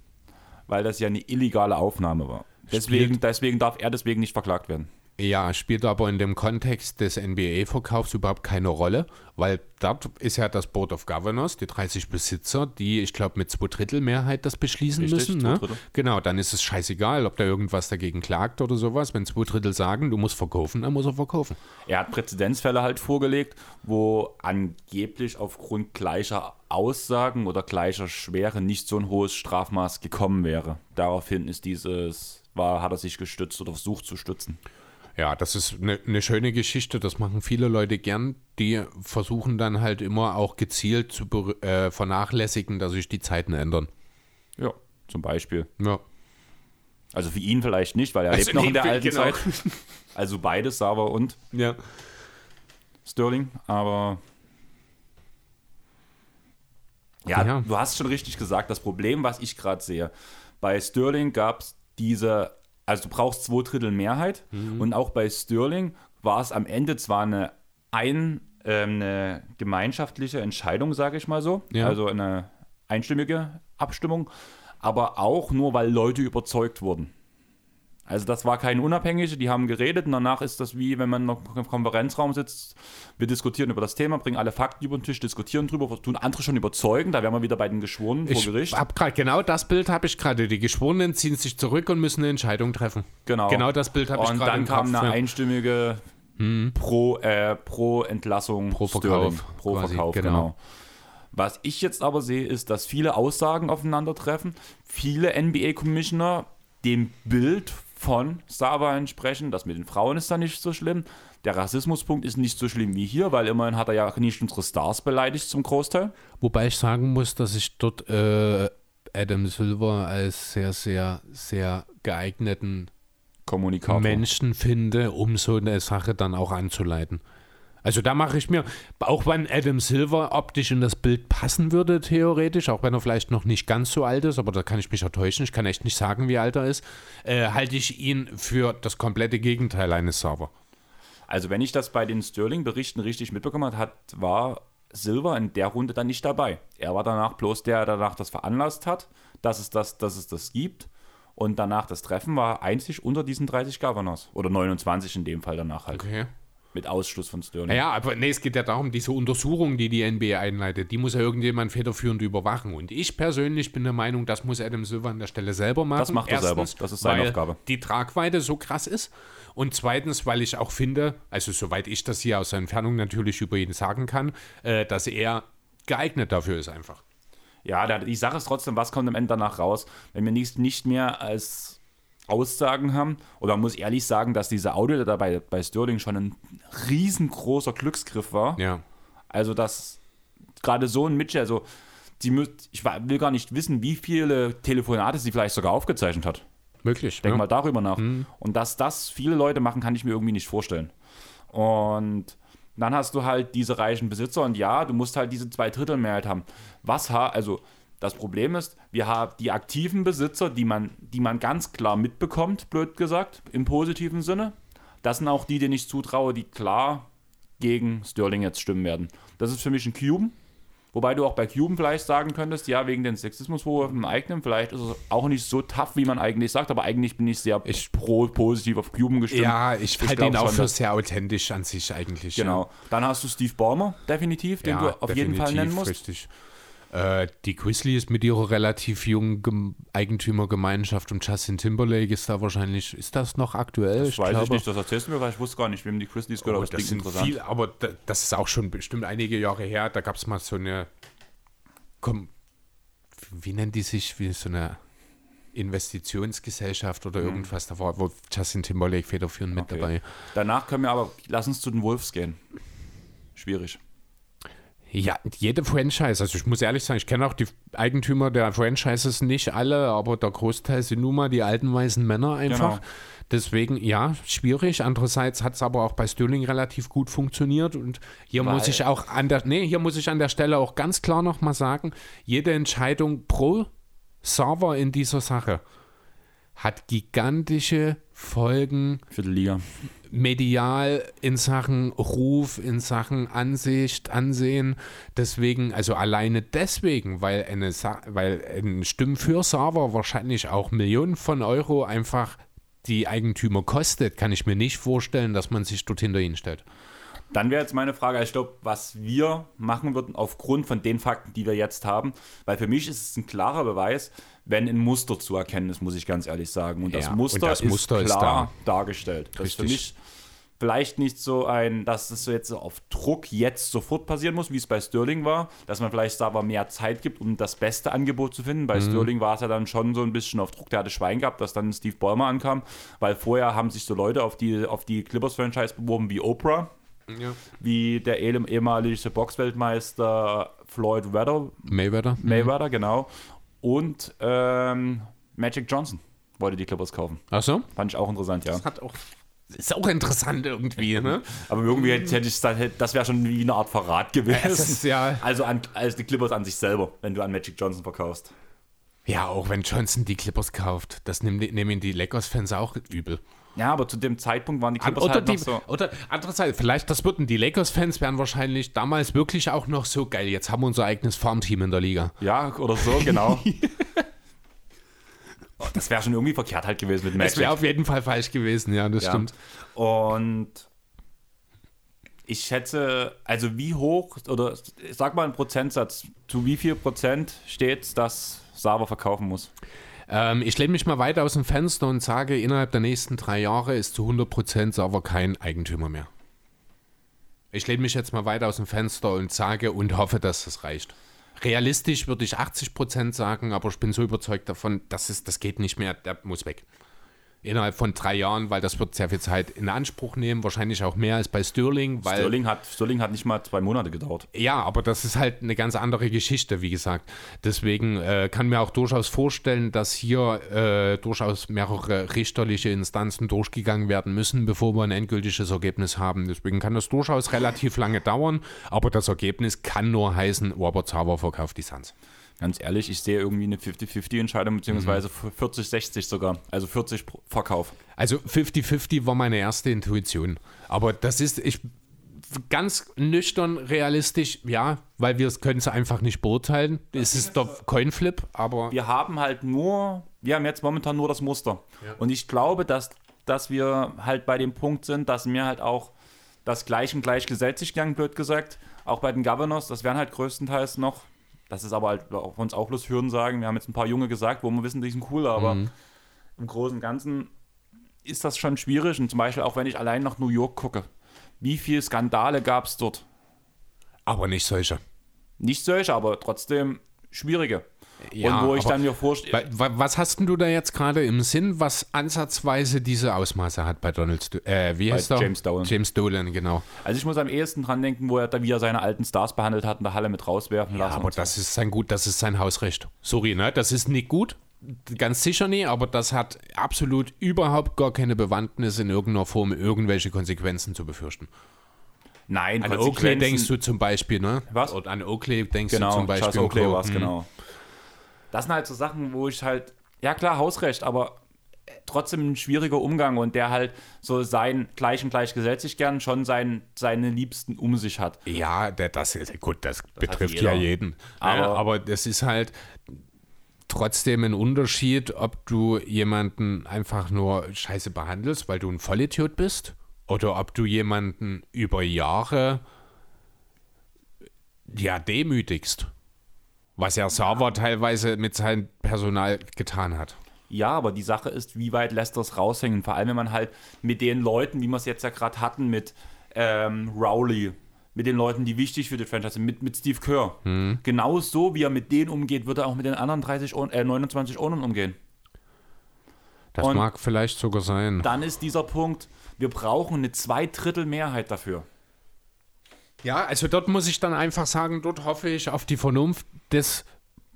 [0.68, 2.46] weil das ja eine illegale Aufnahme war.
[2.72, 4.90] Deswegen, deswegen darf er deswegen nicht verklagt werden.
[5.20, 10.48] Ja, spielt aber in dem Kontext des NBA-Verkaufs überhaupt keine Rolle, weil dort ist ja
[10.48, 14.58] das Board of Governors, die 30 Besitzer, die, ich glaube, mit zwei Drittel Mehrheit das
[14.58, 15.42] beschließen Richtig, müssen.
[15.42, 15.60] Ne?
[15.94, 19.16] Genau, dann ist es scheißegal, ob da irgendwas dagegen klagt oder sowas.
[19.16, 21.56] Wenn zwei Drittel sagen, du musst verkaufen, dann muss er verkaufen.
[21.88, 29.00] Er hat Präzedenzfälle halt vorgelegt, wo angeblich aufgrund gleicher Aussagen oder gleicher Schwere nicht so
[29.00, 30.78] ein hohes Strafmaß gekommen wäre.
[30.94, 34.60] Daraufhin ist dieses, war, hat er sich gestützt oder versucht zu stützen.
[35.18, 38.36] Ja, das ist eine ne schöne Geschichte, das machen viele Leute gern.
[38.60, 41.26] Die versuchen dann halt immer auch gezielt zu
[41.62, 43.88] äh, vernachlässigen, dass sich die Zeiten ändern.
[44.58, 44.74] Ja,
[45.08, 45.66] zum Beispiel.
[45.80, 46.00] Ja.
[47.14, 49.24] Also für ihn vielleicht nicht, weil er Also lebt noch in der alten genau.
[49.24, 49.36] Zeit.
[50.16, 51.76] Also beides, Sava und Ja.
[53.06, 54.18] Sterling, aber
[57.28, 57.62] ja, Ja.
[57.66, 60.12] du hast schon richtig gesagt, das Problem, was ich gerade sehe,
[60.60, 62.52] bei Sterling gab es diese,
[62.88, 64.82] also du brauchst zwei Drittel Mehrheit Mhm.
[64.82, 65.94] und auch bei Sterling
[66.24, 67.52] war es am Ende zwar eine,
[67.92, 71.88] ein, ähm, eine gemeinschaftliche Entscheidung, sage ich mal so, Ja.
[71.88, 72.50] also eine
[72.88, 74.30] einstimmige Abstimmung,
[74.80, 77.14] aber auch nur, weil Leute überzeugt wurden.
[78.08, 81.26] Also das war kein Unabhängige, die haben geredet und danach ist das wie, wenn man
[81.26, 82.76] noch im Konferenzraum sitzt,
[83.18, 86.42] wir diskutieren über das Thema, bringen alle Fakten über den Tisch, diskutieren drüber, tun andere
[86.42, 88.74] schon überzeugen, da wären wir wieder bei den Geschworenen vor Ich Gericht.
[88.78, 90.48] hab grad, genau das Bild habe ich gerade.
[90.48, 93.04] Die Geschworenen ziehen sich zurück und müssen eine Entscheidung treffen.
[93.26, 93.50] Genau.
[93.50, 94.96] Genau das Bild habe ich Und gerade dann im kam Kopf.
[94.96, 95.14] eine ja.
[95.14, 95.98] einstimmige
[96.76, 99.32] pro, äh, pro Entlassung, Pro Sterling.
[99.34, 100.30] Verkauf pro quasi, Verkauf, genau.
[100.30, 100.56] genau.
[101.32, 106.46] Was ich jetzt aber sehe, ist, dass viele Aussagen aufeinandertreffen, viele NBA-Commissioner
[106.86, 109.52] dem Bild von Sava entsprechen.
[109.52, 111.04] Das mit den Frauen ist da nicht so schlimm.
[111.46, 114.64] Der Rassismuspunkt ist nicht so schlimm wie hier, weil immerhin hat er ja nicht unsere
[114.64, 116.12] Stars beleidigt zum Großteil.
[116.40, 118.70] Wobei ich sagen muss, dass ich dort äh,
[119.14, 122.92] Adam Silver als sehr, sehr, sehr geeigneten
[123.46, 124.02] Kommunikator.
[124.02, 127.22] Menschen finde, um so eine Sache dann auch anzuleiten.
[127.88, 128.66] Also da mache ich mir,
[129.00, 133.32] auch wenn Adam Silver optisch in das Bild passen würde, theoretisch, auch wenn er vielleicht
[133.32, 135.86] noch nicht ganz so alt ist, aber da kann ich mich enttäuschen, ich kann echt
[135.86, 136.84] nicht sagen, wie alt er ist,
[137.24, 140.50] äh, halte ich ihn für das komplette Gegenteil eines Server.
[141.28, 145.68] Also wenn ich das bei den Sterling-Berichten richtig mitbekommen habe, hat, war Silver in der
[145.68, 146.60] Runde dann nicht dabei.
[146.78, 149.08] Er war danach bloß der, der danach das veranlasst hat,
[149.42, 150.90] dass es das, dass es das gibt.
[151.36, 154.30] Und danach das Treffen war einzig unter diesen 30 Governors.
[154.34, 156.04] Oder 29 in dem Fall danach halt.
[156.04, 156.26] Okay.
[156.74, 157.70] Mit Ausschluss von Sterling.
[157.70, 161.14] Naja, aber nee, es geht ja darum, diese Untersuchung, die die NBA einleitet, die muss
[161.14, 162.74] ja irgendjemand federführend überwachen.
[162.74, 166.00] Und ich persönlich bin der Meinung, das muss Adam Silver an der Stelle selber machen.
[166.00, 166.66] Das macht er selber.
[166.78, 167.58] Das ist seine weil Aufgabe.
[167.68, 169.12] Die Tragweite so krass ist.
[169.56, 173.42] Und zweitens, weil ich auch finde, also soweit ich das hier aus der Entfernung natürlich
[173.42, 175.46] über ihn sagen kann, äh, dass er
[175.88, 177.02] geeignet dafür ist einfach.
[177.64, 180.86] Ja, die Sache ist trotzdem, was kommt am Ende danach raus, wenn wir nicht, nicht
[180.86, 181.82] mehr als
[182.28, 183.18] Aussagen haben.
[183.40, 186.36] Oder man muss ehrlich sagen, dass diese Audio dabei bei Sterling schon ein
[186.90, 188.60] riesengroßer Glücksgriff war.
[188.60, 188.82] Ja.
[189.30, 190.00] Also, dass
[190.62, 191.64] gerade so ein Mitchell, also,
[192.22, 196.46] die, mü- ich will gar nicht wissen, wie viele Telefonate sie vielleicht sogar aufgezeichnet hat.
[196.84, 197.22] Möglich.
[197.22, 197.38] Denk ja.
[197.38, 197.98] mal darüber nach.
[197.98, 200.92] Und dass das viele Leute machen, kann ich mir irgendwie nicht vorstellen.
[201.48, 202.38] Und
[202.76, 205.98] dann hast du halt diese reichen Besitzer und ja, du musst halt diese zwei Drittel
[205.98, 206.44] Mehrheit haben.
[206.84, 207.60] Was ha also
[208.00, 212.70] das Problem ist, wir haben die aktiven Besitzer, die man, die man ganz klar mitbekommt,
[212.70, 214.54] blöd gesagt, im positiven Sinne.
[215.02, 217.10] Das sind auch die, denen ich zutraue, die klar
[217.60, 219.08] gegen Sterling jetzt stimmen werden.
[219.38, 220.32] Das ist für mich ein Cuban.
[220.94, 224.72] Wobei du auch bei Cuban vielleicht sagen könntest, ja, wegen den Sexismusvorwürfen im eigenen, vielleicht
[224.72, 227.62] ist es auch nicht so tough, wie man eigentlich sagt, aber eigentlich bin ich sehr
[227.66, 229.44] Ich- pro positiv auf Cuban gestimmt.
[229.44, 232.36] Ja, ich halte ihn auch schon, für sehr authentisch an sich eigentlich.
[232.36, 232.72] Genau.
[232.90, 235.90] Dann hast du Steve Ballmer, definitiv, den ja, du auf jeden Fall nennen musst.
[235.90, 236.28] Richtig.
[236.92, 242.94] Äh, die Grizzlies mit ihrer relativ jungen Gem Eigentümergemeinschaft und Justin Timberlake ist da wahrscheinlich,
[242.94, 244.06] ist das noch aktuell?
[244.06, 246.08] Das weiß ich nicht, das erzählst du mir, weil ich wusste gar nicht, wem die
[246.08, 247.26] Grizzlies gehört, Oh, aber das klingt sind interessant.
[247.28, 249.90] viel, aber da, das ist auch schon bestimmt einige Jahre her.
[249.90, 250.88] Da gab es mal so eine,
[252.00, 252.30] komm,
[253.32, 254.78] wie nennt die sich, wie so eine
[255.54, 257.68] Investitionsgesellschaft oder irgendwas.
[257.68, 259.78] Da war wo Justin Timberlake federführend mit Mhm.
[259.78, 259.82] Okay.
[259.82, 260.02] dabei.
[260.36, 262.36] Danach können wir aber, lass uns zu den Wolves gehen.
[263.36, 263.80] Schwierig.
[264.92, 269.22] Ja, jede Franchise, also ich muss ehrlich sagen, ich kenne auch die Eigentümer der Franchises
[269.22, 272.76] nicht alle, aber der Großteil sind nun mal die alten weißen Männer einfach.
[272.76, 272.88] Genau.
[273.30, 274.86] Deswegen, ja, schwierig.
[274.86, 278.86] Andererseits hat es aber auch bei Sterling relativ gut funktioniert und hier Weil- muss ich
[278.86, 281.92] auch an der, nee, hier muss ich an der Stelle auch ganz klar nochmal sagen,
[282.24, 283.66] jede Entscheidung pro
[284.22, 285.60] Server in dieser Sache
[286.56, 289.60] hat gigantische Folgen Für die Liga.
[290.10, 294.76] medial in Sachen Ruf, in Sachen Ansicht, Ansehen.
[295.16, 301.16] Deswegen, also alleine deswegen, weil, eine, Sa- weil ein Stimmen für Server wahrscheinlich auch Millionen
[301.16, 302.40] von Euro einfach
[302.88, 306.66] die Eigentümer kostet, kann ich mir nicht vorstellen, dass man sich dort hinter ihnen stellt.
[307.34, 311.34] Dann wäre jetzt meine Frage, ich glaube, was wir machen würden aufgrund von den Fakten,
[311.34, 312.14] die wir jetzt haben,
[312.46, 314.12] weil für mich ist es ein klarer Beweis,
[314.46, 316.84] wenn ein Muster zu erkennen ist, muss ich ganz ehrlich sagen.
[316.84, 319.30] Und das Ja, Muster, und das Muster ist ist klar dargestellt.
[319.36, 319.94] Das ist für Richtig.
[319.94, 319.96] mich
[320.60, 324.58] vielleicht nicht so ein, dass es so jetzt auf Druck jetzt sofort passieren muss, wie
[324.58, 328.34] es bei Sterling war, dass man vielleicht aber mehr Zeit gibt, um das beste Angebot
[328.34, 328.64] zu finden.
[328.64, 328.68] Mhm.
[328.68, 331.20] Bei Sterling war es ja dann schon so ein bisschen auf Druck, der hatte Schwein
[331.20, 332.64] gehabt, dass dann Steve Ballmer ankam,
[333.00, 336.72] weil vorher haben sich so Leute auf die, auf die Clippers-Franchise beworben wie Oprah,
[337.10, 337.34] Ja.
[337.62, 342.18] wie der ehem- ehemalige Boxweltmeister Floyd Weather, Mayweather?
[342.22, 343.08] Mayweather, genau,
[343.62, 345.02] und ähm,
[345.38, 346.00] Magic Johnson.
[346.40, 347.20] wollte die Clippers kaufen.
[347.32, 347.62] Ach so?
[347.76, 348.52] Fand ich auch interessant, ja.
[348.52, 348.94] Das hat auch,
[349.56, 351.22] ist auch interessant irgendwie, ne?
[351.48, 354.50] Aber irgendwie hätte ich das wäre schon wie eine Art Verrat Es gewesen.
[354.52, 357.84] ist ja, Also an, als die Clippers an sich selber, wenn du an Magic Johnson
[357.84, 358.34] verkaufst.
[359.06, 363.20] ja, auch wenn Johnson die Clippers kauft, das nehmen, die- nehmen die Lakers-Fans auch übel.
[363.58, 365.62] Ja, aber zu dem Zeitpunkt waren die Clippers oder, halt die, noch so.
[365.68, 370.28] oder andererseits, vielleicht, das würden die Lakers-Fans wären wahrscheinlich damals wirklich auch noch so geil.
[370.28, 372.12] Jetzt haben wir unser eigenes Farmteam in der Liga.
[372.20, 373.40] Ja, oder so, genau.
[375.60, 377.32] Oh, das wäre schon irgendwie verkehrt halt gewesen mit Magic.
[377.34, 379.10] Das wäre auf jeden Fall falsch gewesen, ja, das Ja.
[379.10, 379.34] stimmt.
[379.74, 380.50] Und
[382.26, 384.56] ich schätze, also wie hoch, oder
[384.92, 389.50] sag mal einen Prozentsatz, zu wie viel Prozent steht, dass Sava verkaufen muss?
[390.10, 393.40] Ähm, ich lehne mich mal weiter aus dem Fenster und sage, innerhalb der nächsten drei
[393.40, 396.08] Jahre ist zu 100% Server kein Eigentümer mehr.
[397.52, 400.64] Ich lehne mich jetzt mal weiter aus dem Fenster und sage und hoffe, dass das
[400.64, 400.94] reicht.
[401.44, 405.60] Realistisch würde ich 80% sagen, aber ich bin so überzeugt davon, dass es, das geht
[405.60, 406.66] nicht mehr, der muss weg.
[407.44, 410.96] Innerhalb von drei Jahren, weil das wird sehr viel Zeit in Anspruch nehmen, wahrscheinlich auch
[410.96, 414.28] mehr als bei Sterling, weil Sterling hat, Sterling hat nicht mal zwei Monate gedauert.
[414.34, 417.10] ja, aber das ist halt eine ganz andere Geschichte, wie gesagt.
[417.44, 423.88] Deswegen äh, kann mir auch durchaus vorstellen, dass hier äh, durchaus mehrere richterliche Instanzen durchgegangen
[423.88, 426.28] werden müssen, bevor wir ein endgültiges Ergebnis haben.
[426.28, 431.18] Deswegen kann das durchaus relativ lange dauern, aber das Ergebnis kann nur heißen, Robert Zauber
[431.18, 431.94] verkauft die Suns.
[432.40, 435.32] Ganz ehrlich, ich sehe irgendwie eine 50-50-Entscheidung, beziehungsweise Mhm.
[435.40, 436.38] 40-60 sogar.
[436.52, 437.74] Also 40 pro- Verkauf.
[437.96, 440.40] Also 50-50 war meine erste Intuition.
[440.68, 441.60] Aber das ist, ich
[442.50, 446.80] ganz nüchtern realistisch, ja, weil wir können es einfach nicht beurteilen.
[446.92, 451.22] Es ist der Coinflip, aber Wir haben halt nur, wir haben jetzt momentan nur das
[451.22, 451.64] Muster.
[452.00, 452.90] Und ich glaube, dass,
[453.26, 455.92] dass wir halt bei dem Punkt sind, dass mir halt auch
[456.46, 458.60] das Gleich und Gleich gesellt sich gegangen, blöd gesagt.
[458.86, 461.02] Auch bei den Governors, das wären halt größtenteils noch,
[461.50, 463.40] das ist aber halt auf uns auch bloß Hören sagen.
[463.40, 465.58] Wir haben jetzt ein paar Junge gesagt, wo wir wissen, die sind cool, aber
[466.38, 467.30] im Großen und Ganzen
[468.04, 469.00] ist das schon schwierig.
[469.00, 470.84] Und zum Beispiel auch wenn ich allein nach New York gucke,
[471.40, 473.06] wie viele Skandale gab es dort?
[474.08, 474.80] aber nicht solche.
[475.38, 476.80] Nicht solche, aber trotzdem
[477.12, 477.66] schwierige.
[478.14, 480.74] Ja, und wo ich dann mir vorstelle, Wa- wa- Was hast denn du da jetzt
[480.74, 485.12] gerade im Sinn, was ansatzweise diese Ausmaße hat bei Donald Sto äh, wie Bei heißt
[485.12, 485.22] er?
[485.22, 485.66] James Dolan.
[485.66, 486.62] James Dolan, genau.
[486.84, 489.66] Also ich muss am ehesten dran denken, wo er da wieder seine alten Stars behandelt
[489.66, 490.96] hat und der Halle mit rauswerfen lassen.
[490.96, 491.22] Aber und so.
[491.22, 492.88] das ist sein gut, das ist sein Hausrecht.
[493.02, 493.52] Sorry, ne?
[493.52, 494.36] Das ist nicht gut,
[494.98, 500.12] ganz sicher nie, aber das hat absolut überhaupt gar keine Bewandtnis in irgendeiner Form, irgendwelche
[500.12, 501.28] Konsequenzen zu befürchten.
[502.30, 504.42] Nein, An Oakley denkst du zum Beispiel, ne?
[504.52, 504.74] Was?
[504.74, 506.32] Und an Oakley denkst genau, du zum Beispiel.
[506.32, 507.24] Charles Oakley war es, Hm.
[508.32, 511.22] Das sind halt so Sachen, wo ich halt, ja klar, Hausrecht, aber
[511.86, 516.00] trotzdem ein schwieriger Umgang und der halt so sein gleich und gleich gesetzt sich gern
[516.00, 518.20] schon sein, seine Liebsten um sich hat.
[518.26, 520.54] Ja, der, das ist gut, das, betrifft jeder.
[520.54, 520.96] ja jeden.
[521.20, 522.52] Aber- Aber, aber das ist halt
[523.70, 529.76] trotzdem ein Unterschied, ob du jemanden einfach nur scheiße behandelst, weil du ein Vollidiot bist,
[530.08, 532.62] oder ob du jemanden über Jahre
[534.78, 535.88] ja demütigst.
[536.78, 540.16] Was ja Server teilweise mit seinem Personal getan hat.
[540.50, 542.84] Ja, aber die Sache ist, wie weit lässt das raushängen?
[542.84, 543.50] Vor allem, wenn man halt
[543.82, 545.94] mit den Leuten, wie wir es jetzt ja gerade hatten, mit
[546.36, 547.52] ähm, Rowley,
[547.96, 550.36] mit den Leuten, die wichtig für die Franchise sind, mit, mit Steve Kerr.
[550.44, 550.78] Hm.
[550.84, 553.72] Genau so, wie er mit denen umgeht, wird er auch mit den anderen 30, Own-
[553.72, 554.96] äh, 29 Ownern umgehen.
[556.54, 558.02] Das Und- mag vielleicht sogar sein.
[558.04, 559.10] Dann ist dieser Punkt,
[559.40, 561.64] wir brauchen eine Zweidrittel-Mehrheit dafür.
[563.08, 566.84] Ja, also dort muss ich dann einfach sagen, dort hoffe ich auf die Vernunft des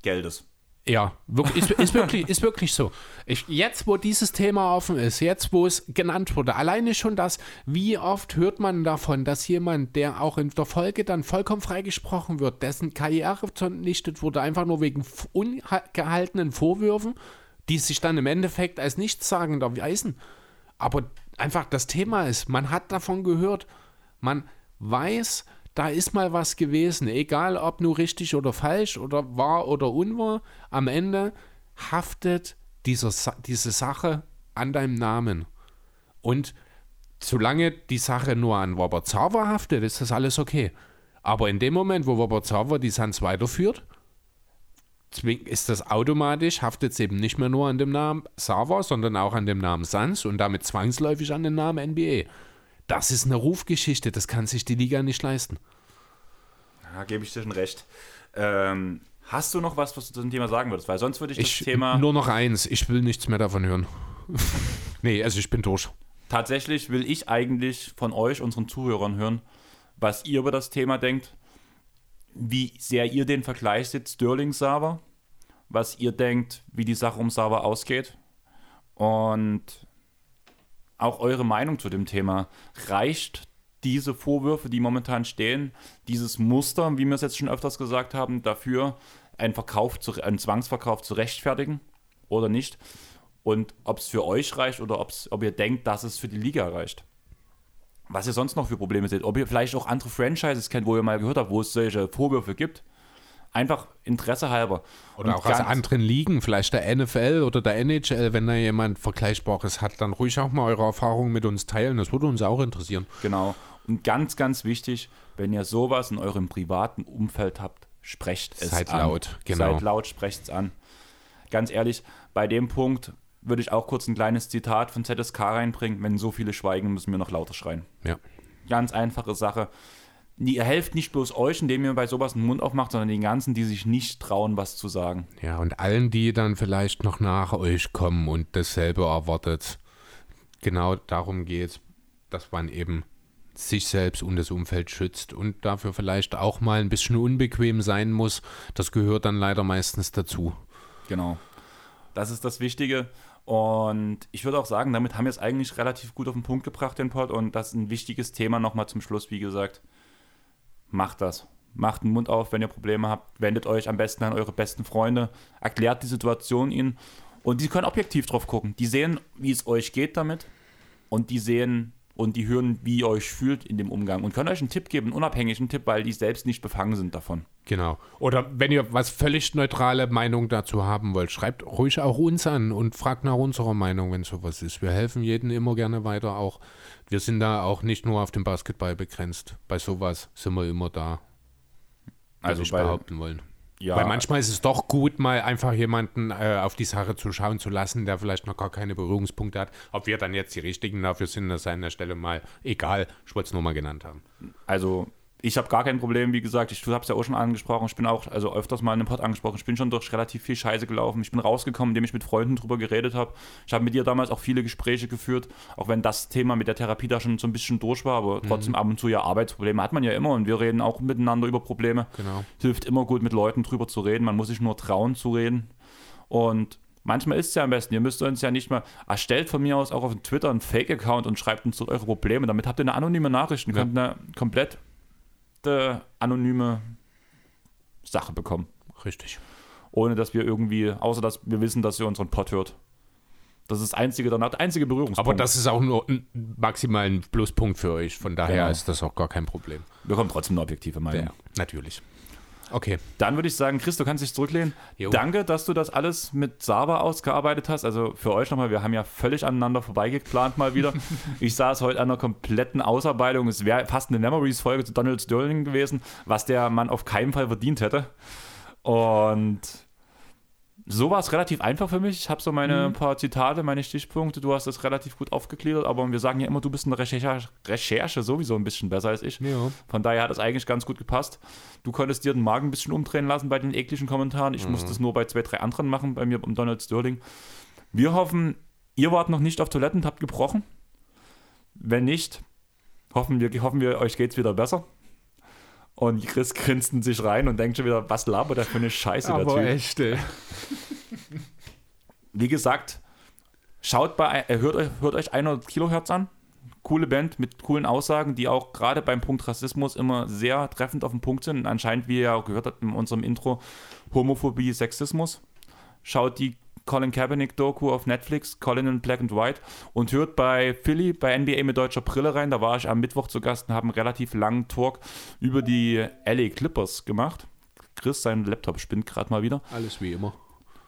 [0.02, 0.44] Geldes.
[0.86, 2.92] Ja, wirklich, ist, ist, wirklich, ist wirklich so.
[3.26, 7.38] Ich, jetzt, wo dieses Thema offen ist, jetzt, wo es genannt wurde, alleine schon das,
[7.66, 12.42] wie oft hört man davon, dass jemand, der auch in der Folge dann vollkommen freigesprochen
[12.42, 17.16] wird, dessen Karriere vernichtet wurde, einfach nur wegen ungehaltenen Vorwürfen,
[17.70, 20.18] die sich dann im Endeffekt als nichtssagend erweisen.
[20.78, 23.68] Aber einfach das Thema ist, man hat davon gehört,
[24.20, 24.50] man
[24.80, 29.92] weiß, da ist mal was gewesen, egal ob nur richtig oder falsch oder wahr oder
[29.92, 31.34] unwahr, am Ende
[31.92, 33.12] haftet dieser,
[33.46, 34.24] diese Sache
[34.54, 35.46] an deinem Namen.
[36.22, 36.54] Und
[37.24, 40.72] solange die Sache nur an Robert Zauber haftet, ist das alles okay.
[41.24, 43.84] Aber in dem Moment, wo Robert Zauber die Suns weiterführt,
[45.46, 49.34] ist das automatisch, haftet es eben nicht mehr nur an dem Namen Sava, sondern auch
[49.34, 52.24] an dem Namen Suns und damit zwangsläufig an den Namen NBA.
[52.92, 55.58] Das ist eine Rufgeschichte, das kann sich die Liga nicht leisten.
[56.94, 57.86] Ja, gebe ich dir schon recht.
[58.36, 60.90] Ähm, hast du noch was, was du zu dem Thema sagen würdest?
[60.90, 61.98] Weil sonst würde ich, Ich, das Thema.
[61.98, 63.88] nur noch eins, ich will nichts mehr davon hören.
[65.02, 65.88] nee, also ich bin durch.
[66.28, 69.42] Tatsächlich will ich eigentlich von euch, unseren Zuhörern, hören,
[69.96, 71.34] was ihr über das Thema denkt,
[72.34, 75.00] wie sehr ihr den Vergleich seht, Sterling-Server,
[75.70, 78.18] was ihr denkt, wie die Sache um Server ausgeht
[78.96, 79.88] Und
[81.02, 82.48] auch eure Meinung zu dem Thema.
[82.88, 83.48] Reicht
[83.84, 85.72] diese Vorwürfe, die momentan stehen,
[86.08, 88.98] dieses Muster, wie wir es jetzt schon öfters gesagt haben, dafür
[89.38, 91.82] einen Verkauf, zu, einen Zwangsverkauf zu rechtfertigen
[92.30, 92.78] oder nicht?
[93.44, 96.68] Und ob es für euch reicht oder ob ihr denkt, dass es für die Liga
[96.68, 97.04] reicht.
[98.08, 99.24] Was ihr sonst noch für Probleme seht.
[99.24, 102.08] Ob ihr vielleicht auch andere Franchises kennt, wo ihr mal gehört habt, wo es solche
[102.08, 102.84] Vorwürfe gibt.
[103.54, 104.82] Einfach Interesse halber.
[105.18, 108.98] Oder Und auch aus anderen Ligen, vielleicht der NFL oder der NHL, wenn da jemand
[108.98, 111.98] Vergleichbares hat, dann ruhig auch mal eure Erfahrungen mit uns teilen.
[111.98, 113.08] Das würde uns auch interessieren.
[113.22, 113.56] Genau.
[113.88, 118.90] Und ganz, ganz wichtig, wenn ihr sowas in eurem privaten Umfeld habt, sprecht es Seid
[118.90, 119.00] an.
[119.00, 119.74] laut, genau.
[119.74, 120.72] Seid laut, sprecht es an.
[121.50, 122.04] Ganz ehrlich,
[122.34, 123.12] bei dem Punkt
[123.42, 126.02] würde ich auch kurz ein kleines Zitat von ZSK reinbringen.
[126.02, 127.86] Wenn so viele schweigen, müssen wir noch lauter schreien.
[128.04, 128.18] Ja.
[128.70, 129.68] Ganz einfache Sache
[130.48, 133.54] ihr helft nicht bloß euch, indem ihr bei sowas den Mund aufmacht, sondern den ganzen,
[133.54, 135.28] die sich nicht trauen, was zu sagen.
[135.42, 139.80] Ja, und allen, die dann vielleicht noch nach euch kommen und dasselbe erwartet.
[140.62, 141.80] Genau darum geht es,
[142.30, 143.04] dass man eben
[143.54, 148.12] sich selbst und das Umfeld schützt und dafür vielleicht auch mal ein bisschen unbequem sein
[148.12, 148.42] muss.
[148.74, 150.54] Das gehört dann leider meistens dazu.
[151.08, 151.38] Genau.
[152.14, 153.10] Das ist das Wichtige.
[153.46, 156.64] Und ich würde auch sagen, damit haben wir es eigentlich relativ gut auf den Punkt
[156.64, 157.32] gebracht, den Pod.
[157.32, 159.82] Und das ist ein wichtiges Thema nochmal zum Schluss, wie gesagt
[160.92, 161.48] macht das.
[161.74, 163.40] Macht den Mund auf, wenn ihr Probleme habt.
[163.40, 165.30] Wendet euch am besten an eure besten Freunde.
[165.62, 166.98] Erklärt die Situation ihnen.
[167.44, 168.76] Und die können objektiv drauf gucken.
[168.78, 170.48] Die sehen, wie es euch geht damit.
[171.10, 174.24] Und die sehen und die hören, wie ihr euch fühlt in dem Umgang.
[174.24, 177.16] Und können euch einen Tipp geben, einen unabhängigen Tipp, weil die selbst nicht befangen sind
[177.16, 177.46] davon.
[177.66, 177.98] Genau.
[178.20, 182.72] Oder wenn ihr was völlig neutrale Meinung dazu haben wollt, schreibt ruhig auch uns an
[182.72, 184.82] und fragt nach unserer Meinung, wenn sowas ist.
[184.82, 186.60] Wir helfen jedem immer gerne weiter auch
[187.12, 189.58] wir sind da auch nicht nur auf den Basketball begrenzt.
[189.68, 191.20] Bei sowas sind wir immer da.
[192.42, 193.42] Also ich behaupten wollen.
[193.80, 193.98] Ja.
[193.98, 197.60] Weil manchmal ist es doch gut, mal einfach jemanden äh, auf die Sache zu schauen
[197.60, 199.72] zu lassen, der vielleicht noch gar keine Berührungspunkte hat.
[199.92, 203.08] Ob wir dann jetzt die richtigen dafür sind, das sei an der Stelle mal egal.
[203.26, 204.24] Ich wollte es nur mal genannt haben.
[204.66, 205.08] Also
[205.42, 207.96] ich habe gar kein Problem, wie gesagt, ich habe es ja auch schon angesprochen, ich
[207.96, 210.56] bin auch, also öfters mal in einem Pod angesprochen, ich bin schon durch relativ viel
[210.56, 211.22] Scheiße gelaufen.
[211.22, 213.34] Ich bin rausgekommen, indem ich mit Freunden drüber geredet habe.
[213.66, 215.48] Ich habe mit dir damals auch viele Gespräche geführt,
[215.78, 218.38] auch wenn das Thema mit der Therapie da schon so ein bisschen durch war, aber
[218.38, 218.48] mhm.
[218.48, 221.48] trotzdem ab und zu ja Arbeitsprobleme hat man ja immer und wir reden auch miteinander
[221.48, 222.08] über Probleme.
[222.18, 222.46] Genau.
[222.60, 225.70] Hilft immer gut, mit Leuten drüber zu reden, man muss sich nur trauen zu reden.
[226.28, 227.96] Und Manchmal ist es ja am besten.
[227.96, 231.26] Ihr müsst uns ja nicht mal, erstellt von mir aus auch auf Twitter einen Fake-Account
[231.26, 232.46] und schreibt uns eure Probleme.
[232.46, 233.82] Damit habt ihr eine anonyme Nachricht und ja.
[233.82, 234.78] könnt eine komplett
[235.66, 236.82] direkte, anonyme
[238.04, 238.68] Sache bekommen.
[239.06, 239.40] Richtig.
[239.92, 242.76] Ohne dass wir irgendwie, außer dass wir wissen, dass ihr unseren Pod hört.
[243.68, 245.20] Das ist das einzige, danach, der einzige Berührungspunkt.
[245.20, 248.18] Aber das ist auch nur ein maximalen Pluspunkt für euch.
[248.18, 248.70] Von daher genau.
[248.70, 249.84] ist das auch gar kein Problem.
[250.04, 251.26] Wir kommen trotzdem eine objektive Meinung.
[251.26, 252.02] Ja, natürlich.
[252.72, 253.00] Okay.
[253.18, 254.74] Dann würde ich sagen, Chris, du kannst dich zurücklehnen.
[254.98, 255.10] Jo.
[255.10, 257.86] Danke, dass du das alles mit Saba ausgearbeitet hast.
[257.86, 260.94] Also für euch nochmal, wir haben ja völlig aneinander vorbeigeplant mal wieder.
[261.40, 263.48] ich saß heute an einer kompletten Ausarbeitung.
[263.48, 267.48] Es wäre fast eine Memories-Folge zu Donald Sterling gewesen, was der Mann auf keinen Fall
[267.48, 268.08] verdient hätte.
[268.84, 269.60] Und
[270.86, 272.20] so war es relativ einfach für mich.
[272.20, 272.94] Ich habe so meine mhm.
[272.94, 274.42] paar Zitate, meine Stichpunkte.
[274.42, 277.00] Du hast das relativ gut aufgegliedert, aber wir sagen ja immer, du bist in der
[277.00, 279.40] Recherche, Recherche sowieso ein bisschen besser als ich.
[279.40, 279.72] Ja.
[279.88, 281.40] Von daher hat es eigentlich ganz gut gepasst.
[281.84, 284.54] Du konntest dir den Magen ein bisschen umdrehen lassen bei den ekligen Kommentaren.
[284.54, 284.72] Ich mhm.
[284.72, 287.20] musste es nur bei zwei, drei anderen machen, bei mir um Donald Sterling.
[287.92, 288.56] Wir hoffen,
[288.96, 290.64] ihr wart noch nicht auf Toiletten und habt gebrochen.
[291.74, 292.44] Wenn nicht,
[293.14, 294.86] hoffen wir, hoffen wir euch geht es wieder besser.
[295.96, 298.90] Und Chris grinst in sich rein und denkt schon wieder, was labert der für eine
[298.90, 299.76] Scheiße Aber der Typ.
[299.76, 300.18] echt, ey.
[302.34, 303.00] Wie gesagt,
[303.82, 306.30] schaut bei, äh, hört, euch, hört euch 100 Kilohertz an.
[306.82, 311.12] Coole Band mit coolen Aussagen, die auch gerade beim Punkt Rassismus immer sehr treffend auf
[311.12, 311.58] den Punkt sind.
[311.58, 313.62] Und anscheinend, wie ihr auch gehört habt in unserem Intro,
[314.14, 315.42] Homophobie, Sexismus.
[316.02, 316.56] Schaut die
[316.86, 319.62] Colin Kaepernick-Doku auf Netflix, Colin in Black and White,
[319.94, 322.52] und hört bei Philly, bei NBA mit deutscher Brille rein.
[322.52, 325.00] Da war ich am Mittwoch zu Gast und habe einen relativ langen Talk
[325.40, 327.48] über die LA Clippers gemacht.
[327.96, 329.62] Chris, sein Laptop spinnt gerade mal wieder.
[329.72, 330.34] Alles wie immer.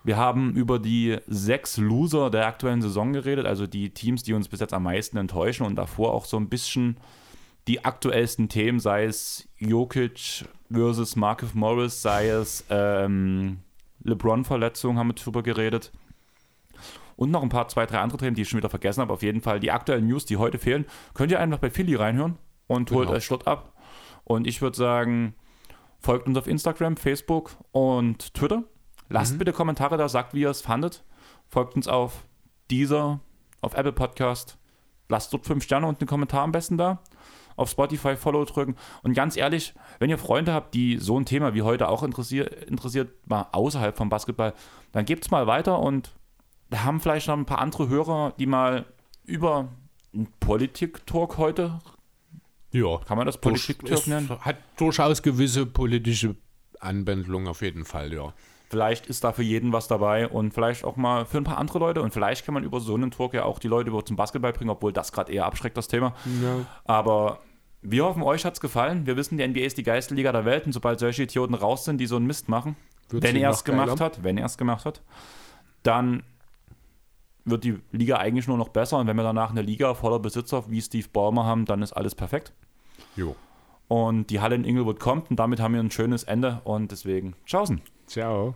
[0.03, 4.49] Wir haben über die sechs Loser der aktuellen Saison geredet, also die Teams, die uns
[4.49, 6.97] bis jetzt am meisten enttäuschen und davor auch so ein bisschen
[7.69, 13.59] die aktuellsten Themen, sei es Jokic versus Marcus Morris, sei es ähm,
[14.03, 15.91] LeBron-Verletzung haben wir drüber geredet.
[17.15, 19.13] Und noch ein paar, zwei, drei andere Themen, die ich schon wieder vergessen habe.
[19.13, 22.37] Auf jeden Fall die aktuellen News, die heute fehlen, könnt ihr einfach bei Philly reinhören
[22.67, 23.17] und holt genau.
[23.17, 23.73] euch dort ab.
[24.23, 25.35] Und ich würde sagen,
[25.99, 28.63] folgt uns auf Instagram, Facebook und Twitter.
[29.09, 29.39] Lasst mhm.
[29.39, 31.03] bitte Kommentare da, sagt, wie ihr es fandet.
[31.47, 32.25] Folgt uns auf
[32.71, 33.19] dieser,
[33.61, 34.57] auf Apple Podcast.
[35.09, 36.99] Lasst dort fünf Sterne und einen Kommentar am besten da
[37.55, 38.75] auf Spotify Follow drücken.
[39.03, 42.51] Und ganz ehrlich, wenn ihr Freunde habt, die so ein Thema wie heute auch interessiert,
[42.65, 44.53] interessiert mal außerhalb vom Basketball,
[44.91, 46.11] dann gebt es mal weiter und
[46.73, 48.85] haben vielleicht noch ein paar andere Hörer, die mal
[49.25, 49.67] über
[50.13, 51.79] einen Politik-Talk heute,
[52.71, 52.97] Ja.
[52.99, 54.29] kann man das Politik-Talk nennen?
[54.41, 56.35] hat durchaus gewisse politische
[56.79, 58.33] Anwendung auf jeden Fall, ja.
[58.73, 61.77] Vielleicht ist da für jeden was dabei und vielleicht auch mal für ein paar andere
[61.77, 62.01] Leute.
[62.01, 64.51] Und vielleicht kann man über so einen Talk ja auch die Leute über zum Basketball
[64.51, 66.15] bringen, obwohl das gerade eher abschreckt, das Thema.
[66.41, 66.65] ja.
[66.85, 67.41] Aber
[67.83, 69.05] wir hoffen, euch hat es gefallen.
[69.05, 71.85] Wir wissen, die NBA ist die geilste Liga der Welt und sobald solche Idioten raus
[71.85, 72.75] sind, die so einen Mist machen,
[73.09, 73.99] Wird wenn er es gemacht geiler.
[73.99, 75.03] hat, wenn er es gemacht hat,
[75.83, 76.23] dann
[77.45, 78.97] wird die Liga eigentlich nur noch besser.
[78.97, 82.15] Und wenn wir danach eine Liga voller Besitzer wie Steve Ballmer haben, dann ist alles
[82.15, 82.53] perfekt.
[83.15, 83.35] Jo.
[83.87, 87.35] Und die Halle in Inglewood kommt und damit haben wir ein schönes Ende und deswegen,
[87.45, 87.81] tschaußen.
[88.07, 88.55] Ciao.